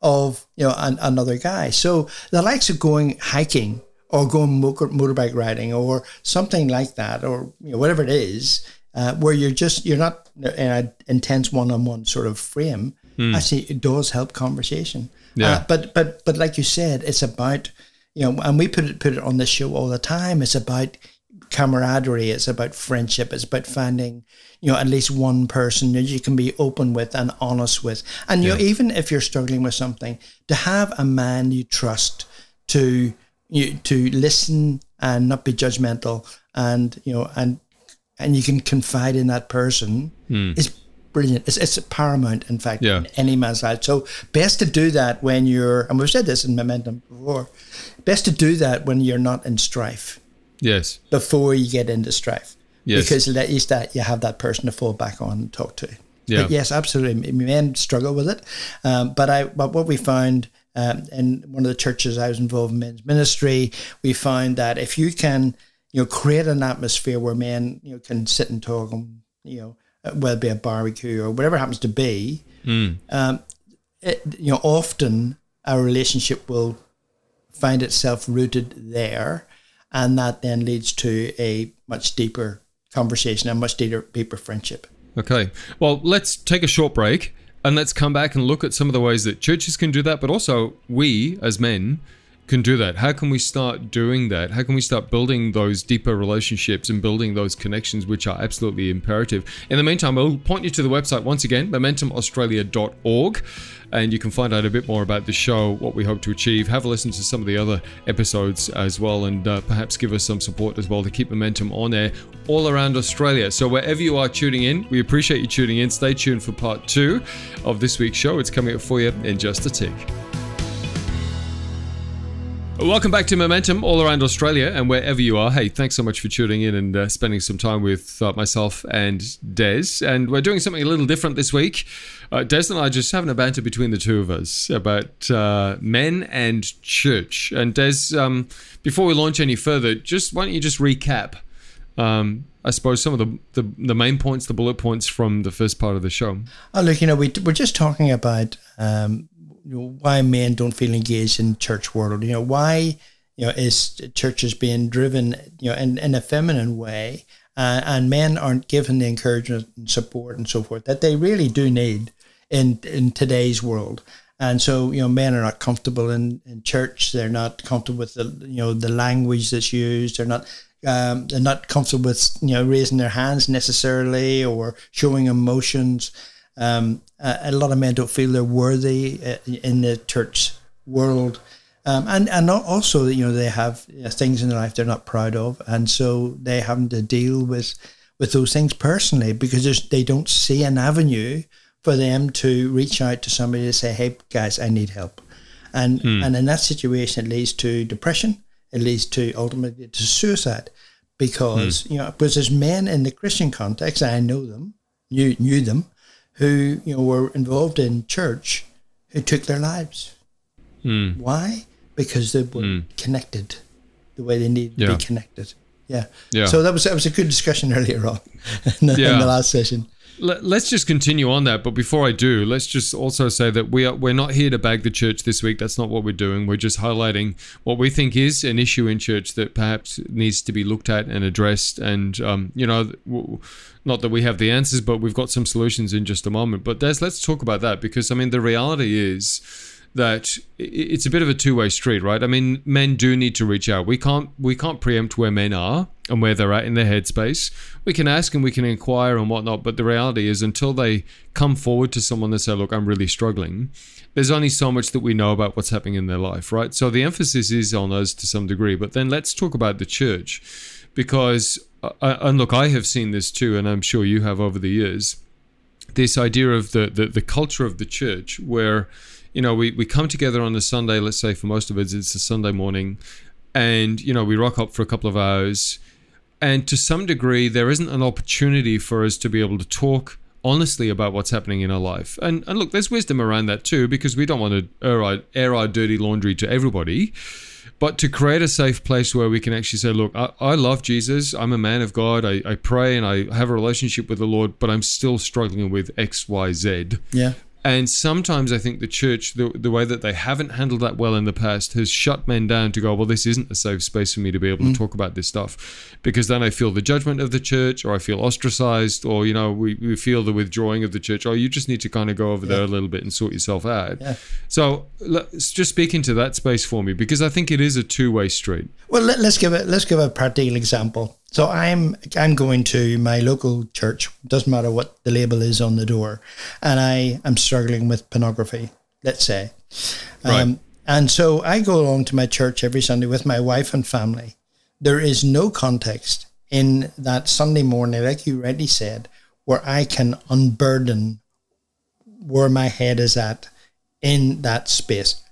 of, 0.00 0.46
you 0.56 0.66
know, 0.66 0.74
an, 0.76 0.98
another 1.00 1.38
guy. 1.38 1.70
So 1.70 2.08
the 2.30 2.42
likes 2.42 2.70
of 2.70 2.78
going 2.78 3.18
hiking 3.20 3.82
or 4.08 4.26
going 4.28 4.60
motor, 4.60 4.88
motorbike 4.88 5.34
riding 5.34 5.72
or 5.72 6.04
something 6.22 6.68
like 6.68 6.96
that, 6.96 7.24
or, 7.24 7.52
you 7.60 7.72
know, 7.72 7.78
whatever 7.78 8.02
it 8.02 8.10
is, 8.10 8.66
uh, 8.94 9.14
where 9.16 9.32
you're 9.32 9.50
just, 9.50 9.86
you're 9.86 9.96
not 9.96 10.28
in 10.36 10.52
an 10.52 10.92
intense 11.06 11.52
one-on-one 11.52 12.04
sort 12.04 12.26
of 12.26 12.38
frame, 12.38 12.94
mm. 13.16 13.34
actually 13.34 13.62
it 13.62 13.80
does 13.80 14.10
help 14.10 14.32
conversation. 14.32 15.08
Yeah. 15.34 15.50
Uh, 15.50 15.64
but 15.68 15.94
but 15.94 16.24
but 16.24 16.36
like 16.36 16.58
you 16.58 16.64
said, 16.64 17.02
it's 17.04 17.22
about 17.22 17.70
you 18.14 18.30
know, 18.30 18.40
and 18.42 18.58
we 18.58 18.68
put 18.68 18.84
it 18.84 19.00
put 19.00 19.14
it 19.14 19.22
on 19.22 19.36
the 19.38 19.46
show 19.46 19.74
all 19.74 19.88
the 19.88 19.98
time. 19.98 20.42
It's 20.42 20.54
about 20.54 20.96
camaraderie. 21.50 22.30
It's 22.30 22.48
about 22.48 22.74
friendship. 22.74 23.32
It's 23.32 23.44
about 23.44 23.66
finding 23.66 24.24
you 24.60 24.72
know 24.72 24.78
at 24.78 24.86
least 24.86 25.10
one 25.10 25.46
person 25.46 25.92
that 25.92 26.02
you 26.02 26.20
can 26.20 26.36
be 26.36 26.54
open 26.58 26.92
with 26.92 27.14
and 27.14 27.30
honest 27.40 27.82
with. 27.82 28.02
And 28.28 28.42
you 28.42 28.50
know, 28.50 28.58
even 28.58 28.90
if 28.90 29.10
you're 29.10 29.20
struggling 29.20 29.62
with 29.62 29.74
something, 29.74 30.18
to 30.48 30.54
have 30.54 30.92
a 30.98 31.04
man 31.04 31.52
you 31.52 31.64
trust 31.64 32.26
to 32.68 33.12
you 33.48 33.74
to 33.74 34.10
listen 34.10 34.80
and 34.98 35.28
not 35.28 35.44
be 35.44 35.52
judgmental 35.52 36.26
and 36.54 37.00
you 37.04 37.12
know 37.12 37.30
and 37.36 37.60
and 38.18 38.36
you 38.36 38.42
can 38.42 38.60
confide 38.60 39.16
in 39.16 39.26
that 39.26 39.48
person 39.48 40.12
is 40.56 40.74
brilliant. 41.12 41.46
It's, 41.46 41.56
it's 41.56 41.78
paramount, 41.90 42.48
in 42.50 42.58
fact, 42.58 42.82
Yeah. 42.82 42.98
in 42.98 43.06
any 43.16 43.36
man's 43.36 43.62
life. 43.62 43.82
So 43.82 44.06
best 44.32 44.58
to 44.60 44.66
do 44.66 44.90
that 44.92 45.22
when 45.22 45.46
you're, 45.46 45.82
and 45.82 45.98
we've 45.98 46.10
said 46.10 46.26
this 46.26 46.44
in 46.44 46.56
Momentum 46.56 47.02
before, 47.08 47.48
best 48.04 48.24
to 48.26 48.30
do 48.30 48.56
that 48.56 48.86
when 48.86 49.00
you're 49.00 49.18
not 49.18 49.44
in 49.46 49.58
strife 49.58 50.20
Yes. 50.60 50.98
before 51.10 51.54
you 51.54 51.70
get 51.70 51.90
into 51.90 52.12
strife. 52.12 52.56
Yes. 52.84 53.04
Because 53.04 53.28
at 53.28 53.48
least 53.48 53.68
that 53.68 53.94
you 53.94 54.00
have 54.00 54.20
that 54.22 54.38
person 54.38 54.66
to 54.66 54.72
fall 54.72 54.92
back 54.92 55.20
on 55.22 55.32
and 55.32 55.52
talk 55.52 55.76
to. 55.76 55.88
Yeah. 56.26 56.42
But 56.42 56.50
yes, 56.50 56.72
absolutely. 56.72 57.30
Men 57.32 57.74
struggle 57.74 58.14
with 58.14 58.28
it. 58.28 58.42
Um, 58.84 59.12
but 59.14 59.28
I, 59.30 59.44
but 59.44 59.72
what 59.72 59.86
we 59.86 59.96
found 59.96 60.48
um, 60.74 61.02
in 61.12 61.44
one 61.48 61.64
of 61.64 61.68
the 61.68 61.74
churches 61.74 62.16
I 62.18 62.28
was 62.28 62.38
involved 62.40 62.72
in 62.72 62.78
men's 62.80 63.04
ministry, 63.04 63.72
we 64.02 64.12
found 64.12 64.56
that 64.56 64.78
if 64.78 64.96
you 64.98 65.12
can, 65.12 65.54
you 65.92 66.00
know, 66.02 66.06
create 66.06 66.46
an 66.46 66.62
atmosphere 66.62 67.18
where 67.20 67.34
men, 67.34 67.80
you 67.82 67.92
know, 67.92 67.98
can 67.98 68.26
sit 68.26 68.50
and 68.50 68.62
talk 68.62 68.92
and, 68.92 69.20
you 69.44 69.60
know, 69.60 69.76
whether 70.14 70.36
it 70.36 70.40
be 70.40 70.48
a 70.48 70.54
barbecue 70.54 71.22
or 71.22 71.30
whatever 71.30 71.56
it 71.56 71.60
happens 71.60 71.78
to 71.80 71.88
be, 71.88 72.42
um, 73.10 73.40
it, 74.00 74.22
you 74.38 74.50
know, 74.52 74.60
often 74.62 75.36
our 75.64 75.82
relationship 75.82 76.48
will 76.48 76.76
find 77.52 77.82
itself 77.82 78.26
rooted 78.28 78.74
there, 78.76 79.46
and 79.92 80.18
that 80.18 80.42
then 80.42 80.64
leads 80.64 80.92
to 80.92 81.32
a 81.38 81.72
much 81.86 82.16
deeper 82.16 82.60
conversation, 82.92 83.48
a 83.50 83.54
much 83.54 83.76
deeper, 83.76 84.06
deeper 84.12 84.36
friendship. 84.36 84.86
Okay. 85.16 85.50
Well, 85.78 86.00
let's 86.02 86.36
take 86.36 86.62
a 86.62 86.66
short 86.66 86.94
break 86.94 87.34
and 87.64 87.76
let's 87.76 87.92
come 87.92 88.12
back 88.12 88.34
and 88.34 88.44
look 88.44 88.64
at 88.64 88.74
some 88.74 88.88
of 88.88 88.92
the 88.92 89.00
ways 89.00 89.24
that 89.24 89.40
churches 89.40 89.76
can 89.76 89.90
do 89.90 90.02
that, 90.02 90.20
but 90.20 90.30
also 90.30 90.74
we 90.88 91.38
as 91.42 91.60
men 91.60 92.00
can 92.46 92.60
do 92.60 92.76
that. 92.76 92.96
How 92.96 93.12
can 93.12 93.30
we 93.30 93.38
start 93.38 93.90
doing 93.90 94.28
that? 94.28 94.50
How 94.50 94.62
can 94.62 94.74
we 94.74 94.80
start 94.80 95.10
building 95.10 95.52
those 95.52 95.82
deeper 95.82 96.16
relationships 96.16 96.90
and 96.90 97.00
building 97.00 97.34
those 97.34 97.54
connections, 97.54 98.06
which 98.06 98.26
are 98.26 98.40
absolutely 98.40 98.90
imperative? 98.90 99.44
In 99.70 99.76
the 99.76 99.82
meantime, 99.82 100.18
I'll 100.18 100.36
point 100.36 100.64
you 100.64 100.70
to 100.70 100.82
the 100.82 100.88
website 100.88 101.22
once 101.22 101.44
again, 101.44 101.70
momentumaustralia.org, 101.70 103.44
and 103.92 104.12
you 104.12 104.18
can 104.18 104.30
find 104.30 104.52
out 104.52 104.64
a 104.64 104.70
bit 104.70 104.88
more 104.88 105.02
about 105.02 105.26
the 105.26 105.32
show, 105.32 105.72
what 105.76 105.94
we 105.94 106.04
hope 106.04 106.20
to 106.22 106.30
achieve. 106.30 106.66
Have 106.66 106.84
a 106.84 106.88
listen 106.88 107.10
to 107.12 107.22
some 107.22 107.40
of 107.40 107.46
the 107.46 107.56
other 107.56 107.80
episodes 108.06 108.68
as 108.70 108.98
well, 108.98 109.26
and 109.26 109.46
uh, 109.46 109.60
perhaps 109.62 109.96
give 109.96 110.12
us 110.12 110.24
some 110.24 110.40
support 110.40 110.78
as 110.78 110.88
well 110.88 111.02
to 111.02 111.10
keep 111.10 111.30
momentum 111.30 111.72
on 111.72 111.94
air 111.94 112.12
all 112.48 112.68
around 112.68 112.96
Australia. 112.96 113.50
So, 113.50 113.68
wherever 113.68 114.02
you 114.02 114.16
are 114.16 114.28
tuning 114.28 114.64
in, 114.64 114.86
we 114.90 115.00
appreciate 115.00 115.40
you 115.40 115.46
tuning 115.46 115.78
in. 115.78 115.90
Stay 115.90 116.14
tuned 116.14 116.42
for 116.42 116.52
part 116.52 116.88
two 116.88 117.22
of 117.64 117.80
this 117.80 117.98
week's 117.98 118.18
show. 118.18 118.38
It's 118.38 118.50
coming 118.50 118.74
up 118.74 118.80
for 118.80 119.00
you 119.00 119.10
in 119.22 119.38
just 119.38 119.64
a 119.66 119.70
tick. 119.70 119.92
Welcome 122.78 123.10
back 123.12 123.26
to 123.28 123.36
Momentum 123.36 123.84
all 123.84 124.02
around 124.02 124.22
Australia 124.22 124.72
and 124.74 124.88
wherever 124.88 125.20
you 125.20 125.38
are. 125.38 125.50
Hey, 125.50 125.68
thanks 125.68 125.94
so 125.94 126.02
much 126.02 126.20
for 126.20 126.28
tuning 126.28 126.62
in 126.62 126.74
and 126.74 126.96
uh, 126.96 127.08
spending 127.08 127.38
some 127.38 127.56
time 127.56 127.80
with 127.80 128.20
uh, 128.20 128.32
myself 128.34 128.84
and 128.90 129.22
Des. 129.54 130.04
And 130.04 130.30
we're 130.30 130.40
doing 130.40 130.58
something 130.58 130.82
a 130.82 130.86
little 130.86 131.06
different 131.06 131.36
this 131.36 131.52
week. 131.52 131.86
Uh, 132.32 132.42
Des 132.42 132.70
and 132.70 132.78
I 132.78 132.88
just 132.88 133.12
having 133.12 133.30
a 133.30 133.34
banter 133.34 133.62
between 133.62 133.92
the 133.92 133.98
two 133.98 134.20
of 134.20 134.30
us 134.30 134.68
about 134.68 135.30
uh, 135.30 135.76
men 135.80 136.24
and 136.24 136.80
church. 136.82 137.52
And 137.52 137.72
Des, 137.72 138.16
um, 138.18 138.48
before 138.82 139.06
we 139.06 139.14
launch 139.14 139.38
any 139.38 139.54
further, 139.54 139.94
just 139.94 140.32
why 140.32 140.44
don't 140.44 140.54
you 140.54 140.60
just 140.60 140.78
recap, 140.78 141.36
um, 141.96 142.46
I 142.64 142.70
suppose, 142.70 143.02
some 143.02 143.12
of 143.12 143.18
the, 143.20 143.38
the 143.52 143.70
the 143.78 143.94
main 143.94 144.18
points, 144.18 144.46
the 144.46 144.54
bullet 144.54 144.78
points 144.78 145.06
from 145.06 145.42
the 145.42 145.50
first 145.50 145.78
part 145.78 145.94
of 145.96 146.02
the 146.02 146.10
show. 146.10 146.38
Oh, 146.74 146.80
look, 146.80 147.00
you 147.00 147.06
know, 147.06 147.16
we, 147.16 147.32
we're 147.44 147.52
just 147.52 147.76
talking 147.76 148.10
about 148.10 148.56
um, 148.78 149.28
you 149.64 149.80
know, 149.80 149.96
why 150.00 150.22
men 150.22 150.54
don't 150.54 150.72
feel 150.72 150.94
engaged 150.94 151.40
in 151.40 151.56
church 151.56 151.94
world. 151.94 152.24
You 152.24 152.32
know, 152.32 152.40
why 152.40 152.98
you 153.36 153.46
know 153.46 153.52
is 153.56 154.00
churches 154.14 154.54
being 154.54 154.88
driven 154.88 155.34
you 155.60 155.70
know 155.70 155.76
in, 155.76 155.98
in 155.98 156.14
a 156.14 156.20
feminine 156.20 156.76
way, 156.76 157.24
uh, 157.56 157.82
and 157.84 158.10
men 158.10 158.38
aren't 158.38 158.68
given 158.68 158.98
the 158.98 159.08
encouragement 159.08 159.68
and 159.76 159.90
support 159.90 160.36
and 160.38 160.48
so 160.48 160.62
forth 160.62 160.84
that 160.84 161.00
they 161.00 161.16
really 161.16 161.48
do 161.48 161.70
need 161.70 162.12
in 162.50 162.78
in 162.84 163.10
today's 163.10 163.62
world. 163.62 164.02
And 164.42 164.60
so, 164.60 164.90
you 164.90 165.00
know, 165.00 165.08
men 165.08 165.34
are 165.36 165.42
not 165.42 165.60
comfortable 165.60 166.10
in, 166.10 166.40
in 166.44 166.64
church. 166.64 167.12
They're 167.12 167.28
not 167.28 167.62
comfortable 167.62 168.00
with 168.00 168.14
the, 168.14 168.24
you 168.40 168.56
know, 168.56 168.72
the 168.74 168.88
language 168.88 169.52
that's 169.52 169.72
used. 169.72 170.16
They're 170.16 170.26
not, 170.26 170.48
um, 170.84 171.28
they're 171.28 171.38
not 171.38 171.68
comfortable 171.68 172.08
with, 172.08 172.36
you 172.40 172.54
know, 172.54 172.64
raising 172.64 172.98
their 172.98 173.10
hands 173.10 173.48
necessarily 173.48 174.44
or 174.44 174.74
showing 174.90 175.26
emotions. 175.26 176.10
Um, 176.56 177.02
a, 177.18 177.38
a 177.44 177.52
lot 177.52 177.72
of 177.72 177.78
men 177.78 177.94
don't 177.94 178.10
feel 178.10 178.30
they're 178.32 178.44
worthy 178.44 179.20
uh, 179.24 179.36
in 179.62 179.80
the 179.80 179.96
church 179.96 180.52
world. 180.86 181.40
Um, 181.84 182.06
and, 182.06 182.28
and 182.28 182.50
al- 182.50 182.62
also, 182.62 183.06
you 183.06 183.26
know, 183.26 183.32
they 183.32 183.48
have 183.48 183.86
uh, 184.04 184.08
things 184.10 184.42
in 184.42 184.48
their 184.48 184.58
life 184.58 184.74
they're 184.74 184.84
not 184.84 185.06
proud 185.06 185.34
of. 185.34 185.60
And 185.66 185.88
so 185.90 186.36
they 186.40 186.60
having 186.60 186.88
to 186.90 187.02
deal 187.02 187.44
with, 187.44 187.74
with 188.18 188.32
those 188.32 188.52
things 188.52 188.72
personally 188.72 189.32
because 189.32 189.88
they 189.88 190.04
don't 190.04 190.28
see 190.28 190.62
an 190.62 190.78
avenue 190.78 191.42
for 191.82 191.96
them 191.96 192.30
to 192.30 192.70
reach 192.72 193.00
out 193.00 193.22
to 193.22 193.30
somebody 193.30 193.64
to 193.64 193.72
say, 193.72 193.92
"Hey, 193.92 194.16
guys, 194.30 194.58
I 194.58 194.68
need 194.68 194.90
help," 194.90 195.20
and 195.74 196.00
and 196.22 196.36
in 196.36 196.44
that 196.44 196.60
situation, 196.60 197.26
it 197.26 197.28
leads 197.28 197.52
to 197.54 197.84
depression. 197.84 198.44
It 198.72 198.80
leads 198.80 199.04
to 199.06 199.32
ultimately 199.34 199.88
to 199.88 200.02
suicide, 200.02 200.70
because 201.18 201.84
you 201.90 201.98
know, 201.98 202.12
because 202.12 202.34
there's 202.34 202.50
men 202.50 202.86
in 202.86 203.02
the 203.02 203.10
Christian 203.10 203.50
context, 203.50 204.02
I 204.02 204.20
know 204.20 204.46
them, 204.46 204.74
knew 205.10 205.34
knew 205.40 205.60
them, 205.60 205.86
who 206.34 206.80
you 206.84 206.96
know 206.96 207.02
were 207.02 207.30
involved 207.30 207.78
in 207.78 208.06
church, 208.06 208.64
who 209.10 209.20
took 209.20 209.42
their 209.42 209.58
lives. 209.58 210.14
Hmm. 210.82 211.12
Why? 211.18 211.66
Because 211.94 212.32
they 212.32 212.42
were 212.42 212.62
hmm. 212.62 212.78
connected, 212.96 213.56
the 214.16 214.24
way 214.24 214.38
they 214.38 214.48
need 214.48 214.78
to 214.78 214.96
be 214.96 215.04
connected. 215.04 215.54
Yeah. 215.88 216.06
Yeah. 216.30 216.46
So 216.46 216.62
that 216.62 216.72
was 216.72 216.84
that 216.84 216.94
was 216.94 217.06
a 217.06 217.10
good 217.10 217.26
discussion 217.28 217.72
earlier 217.76 218.06
on 218.06 218.20
in 218.80 218.88
the, 218.88 218.94
in 218.94 219.18
the 219.18 219.26
last 219.26 219.50
session. 219.50 219.86
Let- 220.18 220.44
Let's 220.44 220.68
just 220.70 220.86
continue 220.86 221.30
on 221.30 221.44
that, 221.44 221.64
but 221.64 221.70
before 221.72 222.06
I 222.06 222.12
do, 222.12 222.44
let's 222.44 222.66
just 222.66 222.92
also 222.94 223.28
say 223.28 223.50
that 223.50 223.70
we 223.70 223.84
are 223.86 223.94
we're 223.94 224.12
not 224.12 224.32
here 224.32 224.50
to 224.50 224.58
bag 224.58 224.82
the 224.82 224.90
church 224.90 225.22
this 225.24 225.42
week. 225.42 225.58
That's 225.58 225.78
not 225.78 225.88
what 225.88 226.04
we're 226.04 226.12
doing. 226.12 226.46
We're 226.46 226.56
just 226.56 226.78
highlighting 226.78 227.34
what 227.64 227.78
we 227.78 227.90
think 227.90 228.14
is 228.14 228.44
an 228.44 228.58
issue 228.58 228.86
in 228.86 228.98
church 228.98 229.34
that 229.34 229.54
perhaps 229.54 229.98
needs 230.08 230.42
to 230.42 230.52
be 230.52 230.64
looked 230.64 230.88
at 230.88 231.06
and 231.06 231.24
addressed. 231.24 231.78
And 231.78 232.20
um, 232.20 232.52
you 232.54 232.66
know, 232.66 232.92
not 233.84 234.00
that 234.02 234.10
we 234.10 234.22
have 234.22 234.38
the 234.38 234.50
answers, 234.50 234.80
but 234.80 234.98
we've 234.98 235.14
got 235.14 235.30
some 235.30 235.46
solutions 235.46 235.94
in 235.94 236.04
just 236.04 236.26
a 236.26 236.30
moment. 236.30 236.62
But 236.62 236.78
Des, 236.78 236.96
let's 237.00 237.20
talk 237.22 237.42
about 237.42 237.60
that 237.62 237.80
because 237.80 238.10
I 238.10 238.14
mean, 238.14 238.30
the 238.30 238.40
reality 238.40 238.98
is 238.98 239.40
that 239.94 240.38
it's 240.58 241.04
a 241.04 241.10
bit 241.10 241.20
of 241.20 241.28
a 241.28 241.34
two-way 241.34 241.68
street, 241.68 242.02
right? 242.02 242.22
I 242.22 242.26
mean, 242.26 242.62
men 242.64 242.96
do 242.96 243.14
need 243.16 243.34
to 243.34 243.44
reach 243.44 243.68
out. 243.68 243.86
We 243.86 243.98
can't 243.98 244.30
we 244.38 244.56
can't 244.56 244.80
preempt 244.80 245.18
where 245.18 245.30
men 245.30 245.52
are 245.52 245.88
and 246.08 246.22
where 246.22 246.34
they're 246.34 246.52
at 246.52 246.64
in 246.64 246.74
their 246.74 246.86
headspace. 246.86 247.50
We 247.84 247.92
can 247.92 248.08
ask 248.08 248.34
and 248.34 248.42
we 248.42 248.50
can 248.50 248.64
inquire 248.64 249.18
and 249.18 249.28
whatnot, 249.28 249.62
but 249.62 249.76
the 249.76 249.84
reality 249.84 250.28
is 250.28 250.42
until 250.42 250.72
they 250.72 251.04
come 251.34 251.56
forward 251.56 251.92
to 251.92 252.00
someone 252.00 252.32
and 252.32 252.40
say, 252.40 252.54
"Look, 252.54 252.72
I'm 252.72 252.86
really 252.86 253.06
struggling," 253.06 253.70
there's 254.14 254.30
only 254.30 254.48
so 254.48 254.72
much 254.72 254.92
that 254.92 255.00
we 255.00 255.14
know 255.14 255.32
about 255.32 255.56
what's 255.56 255.70
happening 255.70 255.94
in 255.94 256.06
their 256.06 256.18
life, 256.18 256.52
right? 256.52 256.72
So 256.72 256.88
the 256.88 257.02
emphasis 257.02 257.50
is 257.50 257.74
on 257.74 257.92
us 257.92 258.14
to 258.14 258.26
some 258.26 258.46
degree. 258.46 258.76
But 258.76 258.92
then 258.92 259.10
let's 259.10 259.34
talk 259.34 259.54
about 259.54 259.78
the 259.78 259.86
church, 259.86 260.42
because 260.94 261.58
uh, 261.82 262.16
and 262.20 262.38
look, 262.38 262.54
I 262.54 262.68
have 262.68 262.86
seen 262.86 263.10
this 263.10 263.30
too, 263.30 263.58
and 263.58 263.68
I'm 263.68 263.82
sure 263.82 264.04
you 264.04 264.22
have 264.22 264.40
over 264.40 264.58
the 264.58 264.70
years 264.70 265.16
this 265.94 266.16
idea 266.16 266.50
of 266.50 266.72
the, 266.72 266.86
the, 266.86 267.06
the 267.06 267.20
culture 267.20 267.66
of 267.66 267.78
the 267.78 267.84
church 267.84 268.40
where 268.40 268.88
you 269.32 269.42
know 269.42 269.54
we, 269.54 269.70
we 269.72 269.84
come 269.84 270.08
together 270.08 270.42
on 270.42 270.54
a 270.54 270.60
sunday 270.60 271.00
let's 271.00 271.20
say 271.20 271.34
for 271.34 271.46
most 271.46 271.70
of 271.70 271.78
us 271.78 271.92
it's 271.92 272.14
a 272.14 272.18
sunday 272.18 272.52
morning 272.52 272.98
and 273.54 274.00
you 274.00 274.12
know 274.12 274.24
we 274.24 274.36
rock 274.36 274.58
up 274.58 274.72
for 274.72 274.82
a 274.82 274.86
couple 274.86 275.08
of 275.08 275.16
hours 275.16 275.78
and 276.40 276.66
to 276.68 276.76
some 276.76 277.06
degree 277.06 277.48
there 277.48 277.70
isn't 277.70 277.88
an 277.88 278.02
opportunity 278.02 278.78
for 278.78 279.04
us 279.04 279.16
to 279.18 279.28
be 279.28 279.40
able 279.40 279.58
to 279.58 279.66
talk 279.66 280.18
honestly 280.44 280.88
about 280.88 281.12
what's 281.12 281.30
happening 281.30 281.60
in 281.60 281.70
our 281.70 281.78
life 281.78 282.18
and 282.20 282.44
and 282.46 282.58
look 282.58 282.72
there's 282.72 282.90
wisdom 282.90 283.20
around 283.20 283.46
that 283.46 283.64
too 283.64 283.86
because 283.86 284.16
we 284.16 284.26
don't 284.26 284.40
want 284.40 284.52
to 284.52 284.86
air 284.86 285.02
our, 285.02 285.18
air 285.34 285.54
our 285.54 285.68
dirty 285.68 285.96
laundry 285.96 286.34
to 286.34 286.48
everybody 286.48 287.12
but 287.82 287.98
to 287.98 288.08
create 288.08 288.42
a 288.42 288.46
safe 288.46 288.84
place 288.84 289.12
where 289.12 289.28
we 289.28 289.40
can 289.40 289.52
actually 289.52 289.80
say, 289.80 289.92
look, 289.92 290.12
I, 290.14 290.30
I 290.38 290.54
love 290.54 290.82
Jesus. 290.82 291.34
I'm 291.34 291.52
a 291.52 291.58
man 291.58 291.82
of 291.82 291.92
God. 291.92 292.24
I, 292.24 292.40
I 292.46 292.54
pray 292.54 292.96
and 292.96 293.04
I 293.04 293.34
have 293.34 293.50
a 293.50 293.52
relationship 293.52 294.08
with 294.08 294.20
the 294.20 294.24
Lord, 294.24 294.60
but 294.60 294.70
I'm 294.70 294.82
still 294.82 295.18
struggling 295.18 295.68
with 295.68 295.90
X, 295.98 296.28
Y, 296.28 296.52
Z. 296.52 296.90
Yeah. 297.10 297.32
And 297.64 297.88
sometimes 297.88 298.52
I 298.52 298.58
think 298.58 298.80
the 298.80 298.88
church, 298.88 299.34
the, 299.34 299.50
the 299.54 299.70
way 299.70 299.84
that 299.84 300.02
they 300.02 300.14
haven't 300.14 300.50
handled 300.50 300.80
that 300.80 300.96
well 300.96 301.14
in 301.14 301.24
the 301.24 301.32
past, 301.32 301.74
has 301.74 301.88
shut 301.88 302.26
men 302.26 302.48
down 302.48 302.72
to 302.72 302.80
go, 302.80 302.92
well, 302.92 303.06
this 303.06 303.24
isn't 303.24 303.50
a 303.52 303.54
safe 303.54 303.84
space 303.84 304.14
for 304.14 304.20
me 304.20 304.32
to 304.32 304.40
be 304.40 304.48
able 304.48 304.64
to 304.64 304.72
mm. 304.72 304.76
talk 304.76 304.94
about 304.94 305.14
this 305.14 305.28
stuff. 305.28 305.96
Because 306.02 306.26
then 306.26 306.42
I 306.42 306.50
feel 306.50 306.72
the 306.72 306.82
judgment 306.82 307.20
of 307.20 307.30
the 307.30 307.38
church, 307.38 307.84
or 307.84 307.94
I 307.94 307.98
feel 307.98 308.18
ostracized, 308.20 309.04
or, 309.04 309.26
you 309.26 309.32
know, 309.32 309.52
we, 309.52 309.74
we 309.74 309.94
feel 309.94 310.24
the 310.24 310.32
withdrawing 310.32 310.82
of 310.82 310.90
the 310.90 310.98
church, 310.98 311.24
or 311.24 311.36
you 311.36 311.48
just 311.48 311.68
need 311.68 311.80
to 311.82 311.88
kind 311.88 312.10
of 312.10 312.16
go 312.16 312.32
over 312.32 312.46
there 312.46 312.62
a 312.62 312.66
little 312.66 312.88
bit 312.88 313.02
and 313.02 313.12
sort 313.12 313.32
yourself 313.32 313.64
out. 313.64 314.00
Yeah. 314.00 314.16
So 314.48 314.86
let's 314.98 315.52
just 315.52 315.70
speak 315.70 315.94
into 315.94 316.14
that 316.14 316.34
space 316.34 316.64
for 316.64 316.82
me, 316.82 316.94
because 316.94 317.22
I 317.22 317.28
think 317.28 317.52
it 317.52 317.60
is 317.60 317.76
a 317.76 317.84
two 317.84 318.10
way 318.10 318.28
street. 318.28 318.70
Well, 318.88 319.02
let, 319.02 319.18
us 319.20 319.38
give 319.38 319.52
it. 319.52 319.68
Let's 319.68 319.84
give 319.84 320.00
a 320.00 320.10
practical 320.10 320.56
example. 320.56 321.16
So 321.32 321.48
I'm 321.48 321.96
I'm 322.16 322.34
going 322.34 322.62
to 322.64 322.98
my 322.98 323.18
local 323.20 323.64
church. 323.72 324.10
Doesn't 324.26 324.50
matter 324.50 324.70
what 324.70 325.02
the 325.04 325.10
label 325.10 325.42
is 325.42 325.60
on 325.60 325.76
the 325.76 325.86
door, 325.86 326.20
and 326.62 326.78
I 326.78 327.20
am 327.24 327.36
struggling 327.36 327.88
with 327.88 328.08
pornography. 328.10 328.70
Let's 329.02 329.24
say, 329.24 329.50
Right. 330.24 330.40
um, 330.42 330.60
and 330.86 331.10
so 331.10 331.42
I 331.42 331.60
go 331.60 331.80
along 331.80 332.04
to 332.06 332.14
my 332.16 332.26
church 332.26 332.62
every 332.62 332.82
Sunday 332.82 333.06
with 333.06 333.26
my 333.26 333.40
wife 333.40 333.74
and 333.74 333.84
family. 333.86 334.36
There 334.80 335.00
is 335.00 335.24
no 335.24 335.48
context 335.50 336.26
in 336.50 336.92
that 336.98 337.28
Sunday 337.28 337.62
morning, 337.62 338.04
like 338.04 338.26
you 338.26 338.38
already 338.40 338.66
said, 338.66 339.08
where 339.44 339.62
I 339.64 339.84
can 339.84 340.16
unburden 340.28 341.20
where 342.20 342.48
my 342.48 342.68
head 342.68 343.00
is 343.00 343.16
at 343.16 343.48
in 344.02 344.42
that 344.42 344.68
space. 344.68 345.22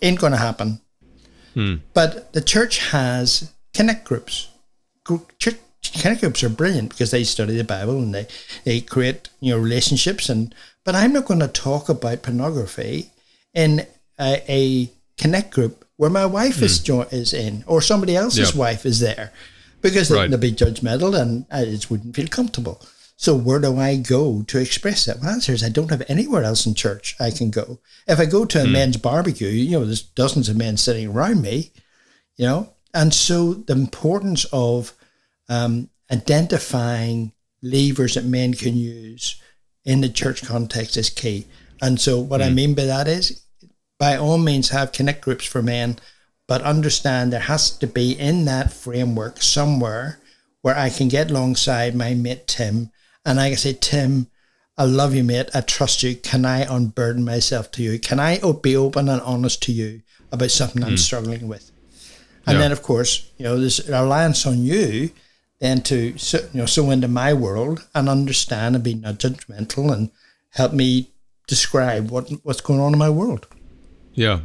Ain't 0.00 0.18
going 0.18 0.32
to 0.32 0.38
happen. 0.38 0.80
But 1.92 2.32
the 2.32 2.40
church 2.40 2.78
has 2.90 3.52
connect 3.74 4.04
groups. 4.04 4.48
Church 5.38 5.58
connect 6.00 6.20
groups 6.20 6.42
are 6.42 6.48
brilliant 6.48 6.90
because 6.90 7.10
they 7.10 7.24
study 7.24 7.56
the 7.56 7.64
Bible 7.64 7.98
and 7.98 8.14
they, 8.14 8.26
they 8.64 8.80
create 8.80 9.28
you 9.40 9.52
know 9.52 9.58
relationships 9.58 10.28
and 10.28 10.54
but 10.84 10.94
I'm 10.94 11.12
not 11.12 11.26
going 11.26 11.40
to 11.40 11.48
talk 11.48 11.88
about 11.88 12.22
pornography 12.22 13.10
in 13.54 13.86
a, 14.18 14.42
a 14.48 14.90
connect 15.18 15.52
group 15.52 15.84
where 15.96 16.10
my 16.10 16.26
wife 16.26 16.62
is 16.62 16.78
hmm. 16.78 16.84
jo- 16.84 17.08
is 17.10 17.32
in 17.32 17.64
or 17.66 17.80
somebody 17.80 18.16
else's 18.16 18.54
Yeah. 18.54 18.60
wife 18.60 18.86
is 18.86 19.00
there 19.00 19.32
because 19.80 20.10
Right. 20.10 20.30
they'll 20.30 20.38
be 20.38 20.52
judgmental 20.52 21.20
and 21.20 21.46
I 21.50 21.64
just 21.64 21.90
wouldn't 21.90 22.16
feel 22.16 22.28
comfortable. 22.28 22.80
So 23.16 23.36
where 23.36 23.60
do 23.60 23.78
I 23.78 23.96
go 23.96 24.42
to 24.48 24.58
express 24.58 25.04
that? 25.04 25.20
Well, 25.20 25.30
answer 25.30 25.52
is 25.52 25.62
I 25.62 25.68
don't 25.68 25.90
have 25.90 26.02
anywhere 26.08 26.42
else 26.42 26.66
in 26.66 26.74
church 26.74 27.14
I 27.20 27.30
can 27.30 27.50
go. 27.50 27.78
If 28.08 28.18
I 28.18 28.24
go 28.24 28.44
to 28.44 28.62
a 28.62 28.64
hmm. 28.64 28.72
men's 28.72 28.96
barbecue, 28.96 29.48
you 29.48 29.72
know, 29.72 29.84
there's 29.84 30.02
dozens 30.02 30.48
of 30.48 30.56
men 30.56 30.76
sitting 30.76 31.08
around 31.08 31.42
me, 31.42 31.70
you 32.36 32.46
know, 32.46 32.72
and 32.94 33.12
so 33.14 33.54
the 33.54 33.72
importance 33.72 34.44
of 34.52 34.92
um, 35.48 35.88
identifying 36.10 37.32
levers 37.62 38.14
that 38.14 38.24
men 38.24 38.54
can 38.54 38.76
use 38.76 39.40
in 39.84 40.00
the 40.00 40.08
church 40.08 40.44
context 40.44 40.96
is 40.96 41.10
key. 41.10 41.46
And 41.80 42.00
so 42.00 42.20
what 42.20 42.42
I 42.42 42.50
mean 42.50 42.74
by 42.74 42.84
that 42.84 43.08
is, 43.08 43.42
by 43.98 44.16
all 44.16 44.38
means, 44.38 44.68
have 44.68 44.92
connect 44.92 45.22
groups 45.22 45.44
for 45.44 45.62
men, 45.62 45.98
but 46.46 46.62
understand 46.62 47.32
there 47.32 47.40
has 47.40 47.76
to 47.78 47.86
be 47.86 48.12
in 48.12 48.44
that 48.44 48.72
framework 48.72 49.42
somewhere 49.42 50.20
where 50.60 50.76
I 50.76 50.90
can 50.90 51.08
get 51.08 51.30
alongside 51.30 51.94
my 51.96 52.14
mate 52.14 52.46
Tim 52.46 52.92
and 53.24 53.40
I 53.40 53.48
can 53.50 53.58
say, 53.58 53.72
Tim, 53.72 54.28
I 54.78 54.84
love 54.84 55.14
you, 55.14 55.24
mate. 55.24 55.50
I 55.54 55.60
trust 55.60 56.02
you. 56.02 56.16
Can 56.16 56.44
I 56.44 56.60
unburden 56.60 57.24
myself 57.24 57.70
to 57.72 57.82
you? 57.82 57.98
Can 57.98 58.20
I 58.20 58.40
be 58.62 58.76
open 58.76 59.08
and 59.08 59.20
honest 59.22 59.62
to 59.64 59.72
you 59.72 60.02
about 60.30 60.50
something 60.50 60.82
I'm 60.84 60.96
struggling 60.96 61.48
with? 61.48 61.71
And 62.46 62.54
Yeah. 62.54 62.62
then, 62.62 62.72
of 62.72 62.82
course, 62.82 63.26
you 63.38 63.44
know, 63.44 63.58
there's 63.58 63.80
a 63.88 63.92
reliance 64.02 64.46
on 64.46 64.62
you 64.62 65.10
then 65.60 65.80
to 65.80 65.96
you 65.96 66.40
know 66.54 66.66
sow 66.66 66.90
into 66.90 67.06
my 67.06 67.32
world 67.32 67.86
and 67.94 68.08
understand 68.08 68.74
and 68.74 68.82
be 68.82 68.94
not 68.94 69.18
judgmental 69.18 69.92
and 69.92 70.10
help 70.50 70.72
me 70.72 71.10
describe 71.46 72.10
what 72.10 72.28
what's 72.42 72.60
going 72.60 72.80
on 72.80 72.92
in 72.92 72.98
my 72.98 73.10
world. 73.10 73.46
Yeah. 74.14 74.40